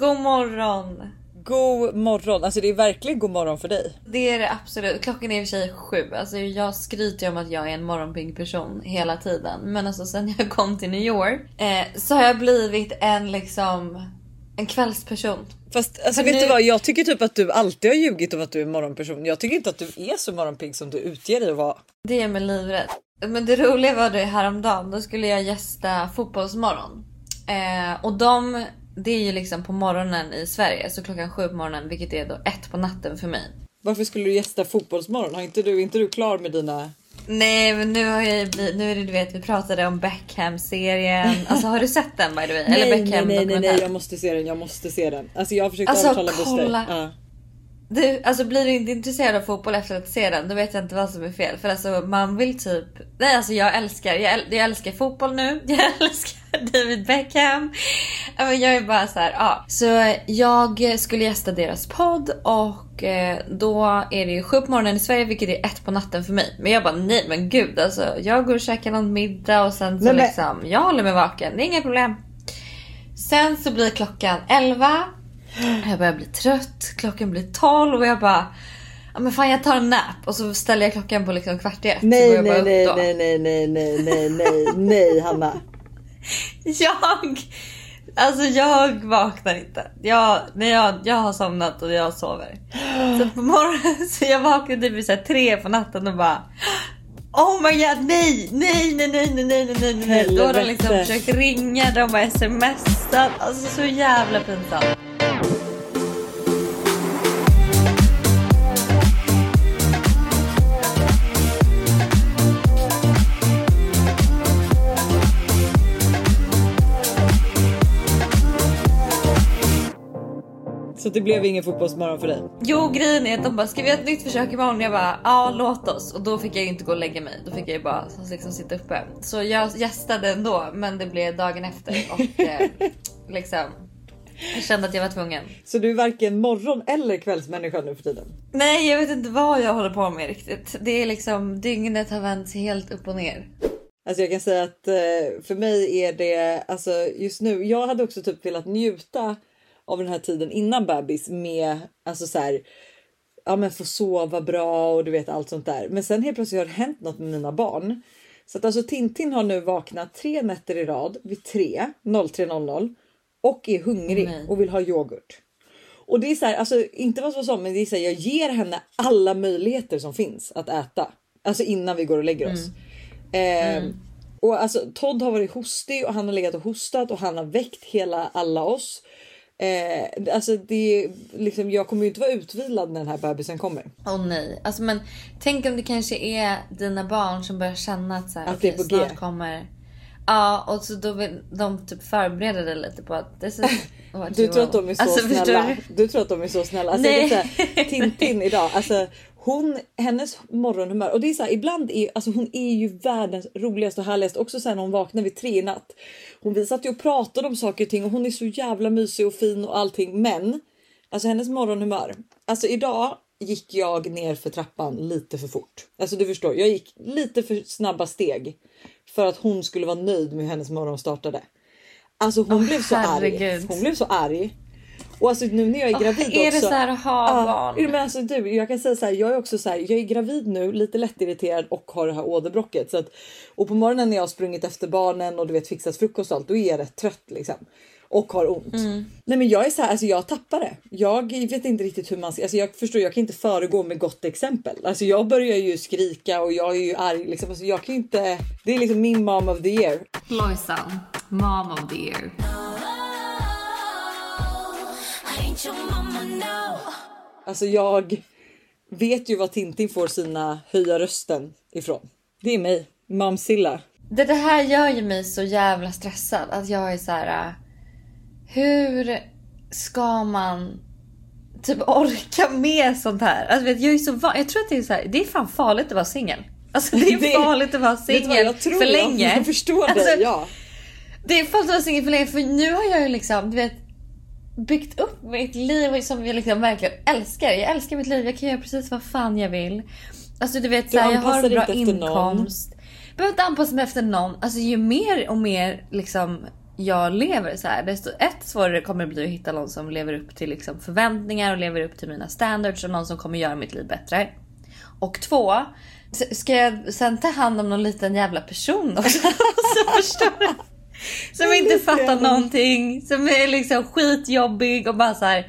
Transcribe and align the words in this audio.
God 0.00 0.20
morgon! 0.20 1.02
God 1.44 1.96
morgon, 1.96 2.44
alltså 2.44 2.60
det 2.60 2.68
är 2.68 2.74
verkligen 2.74 3.18
god 3.18 3.30
morgon 3.30 3.58
för 3.58 3.68
dig. 3.68 3.92
Det 4.06 4.28
är 4.30 4.38
det 4.38 4.50
absolut. 4.50 5.00
Klockan 5.00 5.30
är 5.32 5.40
i 5.40 5.44
och 5.44 5.48
för 5.48 5.50
sig 5.50 5.72
sju. 5.72 6.14
Alltså 6.14 6.36
jag 6.36 6.74
skryter 6.74 7.28
om 7.28 7.36
att 7.36 7.50
jag 7.50 7.70
är 7.70 7.74
en 7.74 7.84
morgonpigg 7.84 8.36
person 8.36 8.80
hela 8.84 9.16
tiden. 9.16 9.60
Men 9.64 9.86
alltså 9.86 10.04
sen 10.04 10.34
jag 10.38 10.50
kom 10.56 10.78
till 10.78 10.90
New 10.90 11.00
York 11.00 11.40
eh, 11.60 12.00
så 12.00 12.14
har 12.14 12.22
jag 12.22 12.38
blivit 12.38 12.92
en 13.00 13.32
liksom 13.32 14.06
en 14.56 14.66
kvällsperson. 14.66 15.38
Fast 15.72 16.00
alltså, 16.06 16.22
vet 16.22 16.34
nu- 16.34 16.40
du 16.40 16.46
vad, 16.48 16.62
jag 16.62 16.82
tycker 16.82 17.04
typ 17.04 17.22
att 17.22 17.34
du 17.34 17.52
alltid 17.52 17.90
har 17.90 17.96
ljugit 17.96 18.34
om 18.34 18.40
att 18.40 18.52
du 18.52 18.60
är 18.60 18.66
morgonperson. 18.66 19.24
Jag 19.24 19.40
tycker 19.40 19.56
inte 19.56 19.70
att 19.70 19.78
du 19.78 19.84
är 19.84 20.16
så 20.16 20.32
morgonpigg 20.32 20.76
som 20.76 20.90
du 20.90 20.98
utger 20.98 21.40
dig 21.40 21.50
att 21.50 21.56
vara. 21.56 21.76
Det 22.08 22.22
är 22.22 22.28
mig 22.28 22.42
livrädd. 22.42 22.88
Men 23.26 23.46
det 23.46 23.56
roliga 23.56 23.94
var 23.94 24.10
det 24.10 24.24
häromdagen. 24.24 24.90
Då 24.90 25.00
skulle 25.00 25.26
jag 25.26 25.42
gästa 25.42 26.08
Fotbollsmorgon. 26.16 27.04
Eh, 27.48 28.04
och 28.04 28.12
de, 28.18 28.64
det 29.02 29.10
är 29.10 29.20
ju 29.24 29.32
liksom 29.32 29.62
på 29.64 29.72
morgonen 29.72 30.32
i 30.32 30.46
Sverige. 30.46 30.90
Så 30.90 31.02
klockan 31.02 31.30
sju 31.30 31.48
på 31.48 31.54
morgonen, 31.56 31.88
vilket 31.88 32.12
är 32.12 32.28
då 32.28 32.34
ett 32.34 32.70
på 32.70 32.76
natten 32.76 33.18
för 33.18 33.28
mig. 33.28 33.42
Varför 33.82 34.04
skulle 34.04 34.24
du 34.24 34.32
gästa 34.32 34.64
Fotbollsmorgon? 34.64 35.34
Har 35.34 35.42
inte 35.42 35.62
du, 35.62 35.70
är 35.78 35.80
inte 35.82 35.98
du 35.98 36.08
klar 36.08 36.38
med 36.38 36.52
dina... 36.52 36.90
Nej 37.26 37.74
men 37.74 37.92
nu 37.92 38.06
har 38.08 38.22
jag 38.22 38.50
blivit, 38.50 38.76
nu 38.76 38.90
är 38.90 38.94
det 38.96 39.04
du 39.04 39.12
vet 39.12 39.34
vi 39.34 39.40
pratade 39.42 39.86
om 39.86 39.98
Beckham-serien. 39.98 41.34
Alltså 41.48 41.66
har 41.66 41.78
du 41.80 41.88
sett 41.88 42.16
den 42.16 42.36
by 42.36 42.46
the 42.46 42.52
way? 42.52 42.62
Eller 42.62 42.68
nej, 42.78 42.90
nej, 42.90 43.02
Beckham 43.04 43.28
nej, 43.28 43.46
nej, 43.46 43.60
nej, 43.60 43.78
jag 43.80 43.90
måste 43.90 44.16
se 44.16 44.34
den, 44.34 44.46
jag 44.46 44.58
måste 44.58 44.90
se 44.90 45.10
den. 45.10 45.30
Alltså 45.34 45.54
jag 45.54 45.64
har 45.64 45.70
försökt 45.70 45.90
Alltså, 45.90 46.06
övertala 46.06 46.32
Buster. 46.32 46.44
kolla. 46.44 46.86
Ja. 46.88 47.10
Du, 47.88 48.22
alltså 48.24 48.44
blir 48.44 48.64
du 48.64 48.70
inte 48.70 48.92
intresserad 48.92 49.36
av 49.36 49.40
fotboll 49.40 49.74
efter 49.74 49.96
att 49.96 50.08
se 50.08 50.30
den, 50.30 50.48
då 50.48 50.54
vet 50.54 50.74
jag 50.74 50.84
inte 50.84 50.94
vad 50.94 51.10
som 51.10 51.22
är 51.24 51.32
fel. 51.32 51.56
För 51.58 51.68
alltså 51.68 51.88
man 52.06 52.36
vill 52.36 52.58
typ... 52.58 52.84
Nej 53.18 53.36
alltså 53.36 53.52
jag 53.52 53.76
älskar, 53.76 54.14
jag, 54.14 54.32
äl- 54.32 54.44
jag 54.50 54.64
älskar 54.64 54.92
fotboll 54.92 55.34
nu. 55.34 55.60
Jag 55.66 55.80
älskar 56.00 56.39
David 56.72 57.06
Beckham. 57.06 57.72
Ja, 58.36 58.44
men 58.44 58.60
Jag 58.60 58.74
är 58.74 58.80
bara 58.80 59.06
så 59.06 59.18
här, 59.18 59.30
ja. 59.38 59.64
Så 59.68 60.14
jag 60.26 60.98
skulle 61.00 61.24
gästa 61.24 61.52
deras 61.52 61.86
podd 61.86 62.30
och 62.44 63.04
eh, 63.04 63.38
då 63.50 63.84
är 64.10 64.26
det 64.26 64.32
ju 64.32 64.42
sju 64.42 64.60
på 64.60 64.70
morgonen 64.70 64.96
i 64.96 64.98
Sverige 64.98 65.24
vilket 65.24 65.48
är 65.48 65.66
ett 65.66 65.84
på 65.84 65.90
natten 65.90 66.24
för 66.24 66.32
mig. 66.32 66.56
Men 66.58 66.72
jag 66.72 66.82
bara 66.82 66.94
nej 66.96 67.24
men 67.28 67.48
gud 67.48 67.78
alltså. 67.78 68.14
Jag 68.20 68.46
går 68.46 68.54
och 68.54 68.60
käkar 68.60 68.90
någon 68.90 69.12
middag 69.12 69.64
och 69.64 69.74
sen 69.74 69.98
så 69.98 70.04
Nej, 70.04 70.14
men- 70.14 70.24
liksom, 70.24 70.60
jag 70.64 70.80
håller 70.80 71.02
mig 71.02 71.12
vaken. 71.12 71.56
Det 71.56 71.62
är 71.62 71.66
inga 71.66 71.80
problem. 71.82 72.14
Sen 73.30 73.56
så 73.56 73.70
blir 73.70 73.90
klockan 73.90 74.38
11. 74.48 75.04
Jag 75.88 75.98
börjar 75.98 76.12
bli 76.12 76.24
trött. 76.26 76.84
Klockan 76.96 77.30
blir 77.30 77.52
12 77.52 78.00
och 78.00 78.06
jag 78.06 78.20
bara... 78.20 78.46
Ja 79.14 79.20
men 79.20 79.32
fan 79.32 79.50
jag 79.50 79.64
tar 79.64 79.76
en 79.76 79.90
nap 79.90 80.00
och 80.26 80.34
så 80.34 80.54
ställer 80.54 80.86
jag 80.86 80.92
klockan 80.92 81.24
på 81.24 81.32
liksom 81.32 81.58
kvart 81.58 81.84
i 81.84 81.88
ett. 81.90 82.02
Nej, 82.02 82.42
nej, 82.42 82.62
nej, 82.62 82.86
då. 82.86 82.94
nej, 82.96 83.14
nej, 83.14 83.38
nej, 83.38 83.66
nej, 83.68 83.98
nej, 84.02 84.30
nej, 84.30 84.66
nej, 84.76 85.20
Hanna. 85.20 85.52
Jag... 86.80 87.40
Alltså 88.16 88.44
jag 88.44 89.04
vaknar 89.04 89.54
inte. 89.54 89.90
Jag, 90.02 90.38
när 90.54 90.70
jag, 90.70 90.94
jag 91.04 91.14
har 91.14 91.32
somnat 91.32 91.82
och 91.82 91.92
jag 91.92 92.14
sover. 92.14 92.58
Så 93.18 93.30
på 93.34 93.42
morgonen 93.42 94.08
så 94.10 94.24
jag 94.24 94.40
vaknade 94.40 94.80
typ 94.88 94.92
vid 94.92 95.24
tre 95.24 95.56
på 95.56 95.68
natten 95.68 96.06
och 96.06 96.16
bara 96.16 96.42
Oh 97.32 97.62
my 97.62 97.70
god 97.70 98.04
nej, 98.06 98.48
nej, 98.52 98.94
nej, 98.94 99.08
nej, 99.08 99.32
nej, 99.34 99.44
nej, 99.44 99.76
nej, 99.80 99.94
nej. 100.06 100.36
Då 100.36 100.46
har 100.46 100.52
de 100.52 100.62
liksom 100.62 100.88
försökt 100.88 101.28
ringa, 101.28 101.90
de 101.94 102.00
har 102.00 102.30
smsat. 102.30 103.30
Alltså 103.38 103.74
så 103.76 103.84
jävla 103.84 104.40
pinsamt. 104.40 105.09
Så 121.02 121.08
det 121.08 121.20
blev 121.20 121.44
ingen 121.44 121.64
fotbollsmorgon 121.64 122.20
för 122.20 122.26
dig? 122.26 122.42
Jo 122.62 122.90
grejen 122.94 123.26
är 123.26 123.38
att 123.38 123.44
de 123.44 123.56
bara 123.56 123.66
ska 123.66 123.82
vi 123.82 123.88
göra 123.88 123.98
ett 123.98 124.06
nytt 124.06 124.22
försök 124.22 124.52
imorgon? 124.52 124.80
Jag 124.80 124.92
bara 124.92 125.20
ja 125.24 125.54
låt 125.58 125.88
oss 125.88 126.14
och 126.14 126.22
då 126.22 126.38
fick 126.38 126.56
jag 126.56 126.62
ju 126.62 126.68
inte 126.68 126.84
gå 126.84 126.92
och 126.92 126.98
lägga 126.98 127.20
mig. 127.20 127.34
Då 127.44 127.50
fick 127.50 127.68
jag 127.68 127.76
ju 127.76 127.82
bara 127.82 128.04
liksom 128.30 128.52
sitta 128.52 128.74
uppe. 128.74 129.02
Så 129.20 129.42
jag 129.42 129.76
gästade 129.76 130.30
ändå 130.30 130.70
men 130.74 130.98
det 130.98 131.06
blev 131.06 131.36
dagen 131.36 131.64
efter 131.64 131.94
och 132.12 132.20
eh, 132.40 132.90
liksom 133.28 133.64
jag 134.54 134.64
kände 134.64 134.88
att 134.88 134.94
jag 134.94 135.02
var 135.02 135.10
tvungen. 135.10 135.44
Så 135.64 135.78
du 135.78 135.90
är 135.90 135.94
varken 135.94 136.40
morgon 136.40 136.82
eller 136.86 137.16
kvällsmänniska 137.16 137.80
nu 137.80 137.94
för 137.94 138.02
tiden? 138.02 138.24
Nej 138.52 138.90
jag 138.90 139.00
vet 139.00 139.10
inte 139.10 139.28
vad 139.30 139.62
jag 139.62 139.74
håller 139.74 139.90
på 139.90 140.10
med 140.10 140.26
riktigt. 140.26 140.76
Det 140.80 140.90
är 141.02 141.06
liksom 141.06 141.60
dygnet 141.60 142.10
har 142.10 142.20
vänt 142.20 142.54
helt 142.54 142.92
upp 142.92 143.08
och 143.08 143.16
ner. 143.16 143.48
Alltså 144.08 144.22
jag 144.22 144.30
kan 144.30 144.40
säga 144.40 144.62
att 144.62 144.88
eh, 144.88 145.42
för 145.42 145.54
mig 145.54 146.00
är 146.00 146.12
det 146.12 146.64
alltså 146.68 146.90
just 147.16 147.40
nu. 147.40 147.64
Jag 147.64 147.86
hade 147.86 148.02
också 148.02 148.22
typ 148.22 148.46
velat 148.46 148.66
njuta 148.66 149.36
av 149.90 149.98
den 149.98 150.08
här 150.08 150.18
tiden 150.18 150.50
innan 150.52 150.86
bebis 150.86 151.28
med 151.28 151.78
alltså 152.04 152.26
så 152.26 152.38
här. 152.38 152.60
Ja, 153.44 153.56
men 153.56 153.70
få 153.70 153.84
sova 153.84 154.40
bra 154.40 154.94
och 154.94 155.04
du 155.04 155.10
vet 155.10 155.28
allt 155.28 155.48
sånt 155.48 155.66
där. 155.66 155.88
Men 155.88 156.02
sen 156.02 156.22
helt 156.22 156.34
plötsligt 156.34 156.58
har 156.58 156.66
det 156.66 156.72
hänt 156.72 157.00
något 157.00 157.18
med 157.18 157.28
mina 157.30 157.52
barn. 157.52 158.02
Så 158.46 158.58
att 158.58 158.64
alltså 158.64 158.82
Tintin 158.82 159.32
har 159.32 159.42
nu 159.42 159.60
vaknat 159.60 160.14
tre 160.14 160.42
nätter 160.42 160.76
i 160.76 160.84
rad 160.84 161.16
vid 161.22 161.44
3 161.44 161.86
03.00 162.04 162.94
och 163.40 163.68
är 163.68 163.82
hungrig 163.82 164.24
Nej. 164.24 164.46
och 164.48 164.60
vill 164.60 164.68
ha 164.68 164.80
yoghurt. 164.80 165.38
Och 166.06 166.20
det 166.20 166.30
är 166.30 166.34
så 166.34 166.46
här, 166.46 166.54
alltså 166.54 166.84
inte 166.92 167.22
vad 167.22 167.32
som 167.32 167.44
så, 167.44 167.56
men 167.56 167.72
det 167.74 167.80
är 167.80 167.86
så 167.86 167.96
här, 167.96 168.02
jag 168.02 168.12
ger 168.12 168.48
henne 168.48 168.82
alla 168.96 169.34
möjligheter 169.34 169.98
som 169.98 170.14
finns 170.14 170.52
att 170.54 170.68
äta. 170.68 171.12
Alltså 171.44 171.62
innan 171.62 171.96
vi 171.96 172.04
går 172.04 172.18
och 172.18 172.24
lägger 172.24 172.52
oss. 172.52 172.66
Eh, 173.32 173.82
Och 174.40 174.62
alltså 174.62 174.80
Todd 174.94 175.22
har 175.22 175.30
varit 175.30 175.50
hostig 175.50 176.06
och 176.06 176.14
han 176.14 176.26
har 176.26 176.32
legat 176.32 176.54
och 176.54 176.62
hostat 176.62 177.10
och 177.10 177.18
han 177.18 177.36
har 177.36 177.44
väckt 177.44 177.84
hela 177.84 178.30
alla 178.34 178.62
oss. 178.62 179.02
Eh, 179.60 180.34
alltså 180.34 180.56
det 180.56 181.04
är 181.04 181.10
liksom, 181.32 181.70
jag 181.70 181.86
kommer 181.86 182.02
ju 182.02 182.08
inte 182.08 182.20
vara 182.20 182.30
utvilad 182.30 182.90
när 182.90 183.00
den 183.00 183.08
här 183.08 183.18
bebisen 183.18 183.58
kommer. 183.58 183.84
Åh 184.06 184.26
nej, 184.26 184.60
alltså 184.64 184.82
men 184.82 185.00
tänk 185.40 185.66
om 185.66 185.76
det 185.76 185.82
kanske 185.82 186.16
är 186.16 186.56
dina 186.70 187.04
barn 187.04 187.44
som 187.44 187.58
börjar 187.58 187.74
känna 187.74 188.16
att, 188.16 188.30
så 188.30 188.38
här, 188.38 188.46
Att 188.46 188.60
det 188.60 188.68
är 188.68 188.76
på 188.76 188.82
G. 188.82 188.88
snart 188.88 189.16
kommer. 189.16 189.66
Ja, 190.26 190.64
och 190.68 190.84
så 190.84 190.94
då 190.94 191.12
vill 191.12 191.42
de 191.52 191.86
typ 191.86 192.02
förbereda 192.02 192.62
dig 192.62 192.76
lite 192.76 193.02
på 193.02 193.14
att 193.14 193.40
this 193.40 193.58
is 193.58 193.64
what 194.12 194.36
Du 194.36 194.46
tror 194.48 194.62
att 194.62 194.72
de 194.72 194.88
är 194.88 194.94
så 194.94 195.02
Alltså, 195.02 195.28
snälla. 195.28 195.76
du? 195.88 195.94
Du 195.94 196.08
tror 196.08 196.22
att 196.22 196.28
de 196.28 196.42
är 196.42 196.48
så 196.48 196.64
snälla. 196.64 196.92
Alltså, 196.92 197.08
Nej. 197.10 197.28
här, 197.28 197.84
Tintin 197.84 198.42
idag, 198.42 198.70
alltså 198.74 199.06
hon, 199.52 199.78
hennes 199.96 200.38
morgonhumör 200.50 201.12
och 201.12 201.20
det 201.20 201.30
är 201.30 201.34
så 201.34 201.42
här, 201.42 201.52
ibland 201.52 201.90
är 201.90 202.10
alltså 202.14 202.30
hon 202.30 202.50
är 202.52 202.74
ju 202.74 202.88
världens 202.98 203.46
roligaste 203.54 204.00
och 204.00 204.04
härligaste. 204.04 204.38
Också 204.38 204.60
sen 204.60 204.78
hon 204.78 204.90
vaknade 204.90 205.24
vid 205.24 205.36
tre 205.36 205.58
i 205.58 205.62
natt. 205.62 205.92
Hon 206.42 206.54
vi 206.54 206.66
satt 206.66 206.84
ju 206.84 206.88
och 206.90 206.98
pratade 206.98 207.48
om 207.48 207.56
saker 207.56 207.84
och 207.84 207.90
ting 207.90 208.04
och 208.04 208.10
hon 208.10 208.26
är 208.26 208.30
så 208.30 208.44
jävla 208.44 208.90
mysig 208.90 209.26
och 209.26 209.34
fin 209.34 209.64
och 209.64 209.78
allting. 209.78 210.22
Men 210.22 210.60
alltså 211.08 211.28
hennes 211.28 211.48
morgonhumör. 211.48 212.14
Alltså 212.44 212.66
idag 212.66 213.16
gick 213.40 213.74
jag 213.74 214.10
ner 214.10 214.34
för 214.34 214.50
trappan 214.50 214.96
lite 214.96 215.38
för 215.38 215.48
fort. 215.48 215.86
Alltså 215.98 216.16
du 216.16 216.26
förstår, 216.26 216.54
jag 216.54 216.68
gick 216.68 216.94
lite 216.96 217.42
för 217.42 217.62
snabba 217.66 218.06
steg 218.06 218.56
för 219.14 219.26
att 219.26 219.36
hon 219.36 219.64
skulle 219.64 219.86
vara 219.86 220.00
nöjd 220.02 220.32
med 220.32 220.44
hur 220.44 220.50
hennes 220.50 220.70
morgon 220.70 220.98
startade. 220.98 221.42
Alltså 222.18 222.42
hon 222.42 222.52
Åh, 222.52 222.66
blev 222.66 222.82
så 222.82 222.96
arg. 222.96 223.06
herregud. 223.06 223.68
Hon 223.68 223.80
blev 223.80 223.94
så 223.94 224.04
arg. 224.04 224.56
Och 225.20 225.28
alltså 225.28 225.44
nu 225.44 225.66
när 225.68 225.78
jag 225.78 225.88
är 225.88 225.98
gravid 225.98 226.32
är 226.32 226.48
också. 226.48 226.60
det 226.60 226.66
så 226.66 226.74
här 226.74 226.88
att 226.88 227.02
ha 227.02 227.44
barn? 227.44 227.90
men 227.90 227.94
alltså 227.94 228.22
du, 228.22 228.54
jag 228.54 228.68
kan 228.68 228.78
säga 228.78 228.96
så 228.96 229.06
här. 229.06 229.12
Jag 229.12 229.30
är 229.30 229.36
också 229.36 229.58
så 229.58 229.68
här. 229.68 229.78
Jag 229.78 229.90
är 229.90 230.02
gravid 230.02 230.46
nu, 230.46 230.72
lite 230.72 230.98
lättirriterad 230.98 231.66
och 231.68 231.90
har 231.94 232.06
det 232.06 232.12
här 232.12 232.24
åderbråcket. 232.24 232.90
Så 232.90 232.98
att, 232.98 233.06
och 233.54 233.68
på 233.68 233.74
morgonen 233.74 234.10
när 234.10 234.16
jag 234.16 234.22
har 234.22 234.28
sprungit 234.28 234.64
efter 234.64 234.88
barnen 234.88 235.38
och 235.38 235.46
du 235.46 235.52
vet 235.52 235.68
fixat 235.68 235.96
frukost 235.96 236.30
och 236.30 236.36
allt, 236.36 236.48
då 236.48 236.56
är 236.56 236.68
jag 236.68 236.78
rätt 236.78 236.96
trött 236.96 237.22
liksom. 237.26 237.54
Och 238.08 238.32
har 238.32 238.50
ont. 238.50 238.74
Mm. 238.74 239.04
Nej 239.24 239.38
men 239.38 239.48
jag 239.48 239.66
är 239.66 239.70
så 239.70 239.82
här, 239.82 239.90
alltså 239.90 240.06
jag 240.06 240.26
tappar 240.26 240.60
det. 240.60 240.76
Jag 240.90 241.32
vet 241.32 241.64
inte 241.64 241.84
riktigt 241.84 242.12
hur 242.12 242.16
man 242.16 242.32
ska, 242.32 242.42
alltså 242.42 242.56
jag 242.56 242.76
förstår, 242.76 243.00
jag 243.00 243.12
kan 243.14 243.20
inte 243.20 243.32
föregå 243.32 243.82
med 243.82 243.98
gott 243.98 244.24
exempel. 244.24 244.76
Alltså 244.84 245.04
jag 245.04 245.26
börjar 245.26 245.56
ju 245.56 245.78
skrika 245.78 246.42
och 246.42 246.52
jag 246.52 246.76
är 246.76 246.80
ju 246.80 246.94
arg 246.94 247.24
liksom. 247.24 247.48
Alltså 247.48 247.64
jag 247.64 247.82
kan 247.82 247.94
inte, 247.94 248.38
det 248.64 248.74
är 248.74 248.78
liksom 248.78 249.00
min 249.00 249.24
mom 249.24 249.48
of 249.48 249.62
the 249.62 249.70
year. 249.70 249.98
Lojsan, 250.28 250.98
mom 251.28 251.72
of 251.72 251.90
the 251.90 251.96
year. 251.96 252.30
Alltså 257.46 257.66
jag 257.66 258.16
vet 258.90 259.28
ju 259.28 259.36
var 259.36 259.46
Tintin 259.46 259.88
får 259.88 260.06
sina 260.06 260.60
höja 260.70 260.98
rösten 260.98 261.52
ifrån. 261.72 262.08
Det 262.42 262.54
är 262.54 262.58
mig, 262.58 262.86
Mamsilla. 263.08 263.80
Det, 264.10 264.24
det 264.24 264.34
här 264.34 264.62
gör 264.62 264.88
ju 264.88 265.02
mig 265.02 265.24
så 265.24 265.42
jävla 265.42 265.92
stressad. 265.92 266.48
Att 266.50 266.68
jag 266.68 266.92
är 266.92 266.98
så 266.98 267.10
här. 267.12 267.46
äh, 267.46 267.52
Hur 268.54 269.18
ska 269.70 270.24
man 270.24 270.80
typ 271.62 271.88
orka 271.88 272.48
med 272.50 272.96
sånt 272.96 273.20
här? 273.22 273.46
Alltså, 273.46 273.64
vet, 273.64 273.80
jag 273.80 273.94
är 273.94 273.98
så 273.98 274.12
van. 274.12 274.32
Jag 274.36 274.48
tror 274.48 274.62
att 274.62 274.68
det 274.68 274.76
är 274.76 274.82
så 274.82 274.92
här. 274.92 275.06
Det 275.08 275.20
är 275.20 275.24
fan 275.24 275.48
farligt 275.48 275.86
att 275.86 275.92
vara 275.92 276.04
singel. 276.04 276.44
Alltså 276.72 276.96
det 276.96 277.06
är 277.12 277.16
Det- 277.20 277.32
farligt 277.32 277.74
att 277.74 277.80
vara 277.80 277.96
singel 277.96 278.46
jag 278.46 278.60
för 278.60 278.70
Jag- 278.70 278.92
länge. 278.92 279.36
Jag 279.36 279.46
förstår 279.46 279.84
Alltså, 279.84 280.04
dig, 280.04 280.20
ja. 280.22 280.46
Det 281.26 281.40
är 281.40 281.44
farligt 281.44 281.64
att 281.70 281.74
vara 281.74 281.82
singel 281.82 282.04
för 282.04 282.10
länge 282.10 282.26
för 282.26 282.40
nu 282.40 282.72
har 282.72 282.84
jag 282.90 283.00
ju 283.02 283.08
liksom, 283.08 283.50
du 283.50 283.56
vet, 283.56 283.72
byggt 284.66 285.00
upp 285.00 285.22
mitt 285.22 285.54
liv 285.54 286.00
som 286.00 286.26
jag 286.26 286.36
liksom 286.36 286.60
verkligen 286.60 286.94
älskar. 287.06 287.48
Jag 287.50 287.70
älskar 287.70 287.96
mitt 287.96 288.06
liv, 288.06 288.24
jag 288.24 288.38
kan 288.38 288.48
göra 288.48 288.60
precis 288.60 288.90
vad 288.90 289.02
fan 289.02 289.38
jag 289.38 289.48
vill. 289.48 289.82
Alltså 290.40 290.60
du 290.60 290.68
vet, 290.68 290.84
Du 290.84 290.90
så 290.90 290.98
här, 290.98 291.12
jag 291.12 291.20
har 291.20 291.48
bra 291.48 291.66
inkomst. 291.66 292.74
Jag 293.08 293.16
behöver 293.16 293.32
inte 293.32 293.42
anpassa 293.42 293.74
mig 293.74 293.84
efter 293.84 294.02
någon. 294.02 294.36
Alltså 294.40 294.58
ju 294.58 294.76
mer 294.76 295.30
och 295.30 295.38
mer 295.38 295.86
liksom 295.90 296.46
jag 296.76 297.12
lever 297.12 297.56
så 297.56 297.68
här, 297.68 297.82
desto 297.82 298.10
ett 298.10 298.44
svårare 298.44 298.80
kommer 298.80 299.06
det 299.06 299.14
bli 299.14 299.24
att 299.24 299.30
hitta 299.30 299.52
någon 299.52 299.68
som 299.68 299.90
lever 299.90 300.12
upp 300.12 300.36
till 300.36 300.50
liksom 300.50 300.80
förväntningar 300.80 301.52
och 301.52 301.58
lever 301.58 301.80
upp 301.80 301.98
till 301.98 302.08
mina 302.08 302.28
standards 302.28 302.84
och 302.84 302.90
någon 302.90 303.06
som 303.06 303.16
kommer 303.16 303.38
göra 303.38 303.56
mitt 303.56 303.74
liv 303.74 303.86
bättre. 303.86 304.28
Och 305.00 305.20
två, 305.20 305.54
ska 306.32 306.54
jag 306.54 306.94
sen 306.94 307.18
ta 307.18 307.28
hand 307.28 307.60
om 307.60 307.68
någon 307.68 307.82
liten 307.82 308.14
jävla 308.14 308.40
person 308.40 308.98
också? 308.98 309.18
så 309.74 309.90
förstår 309.96 310.38
du? 310.38 310.69
Som 311.32 311.52
inte 311.52 311.78
fattar 311.78 312.20
någonting, 312.20 313.02
som 313.02 313.28
är 313.28 313.48
liksom 313.48 313.84
skitjobbig 313.84 314.88
och 314.88 314.94
bara 314.94 315.14
så 315.14 315.24
här. 315.24 315.48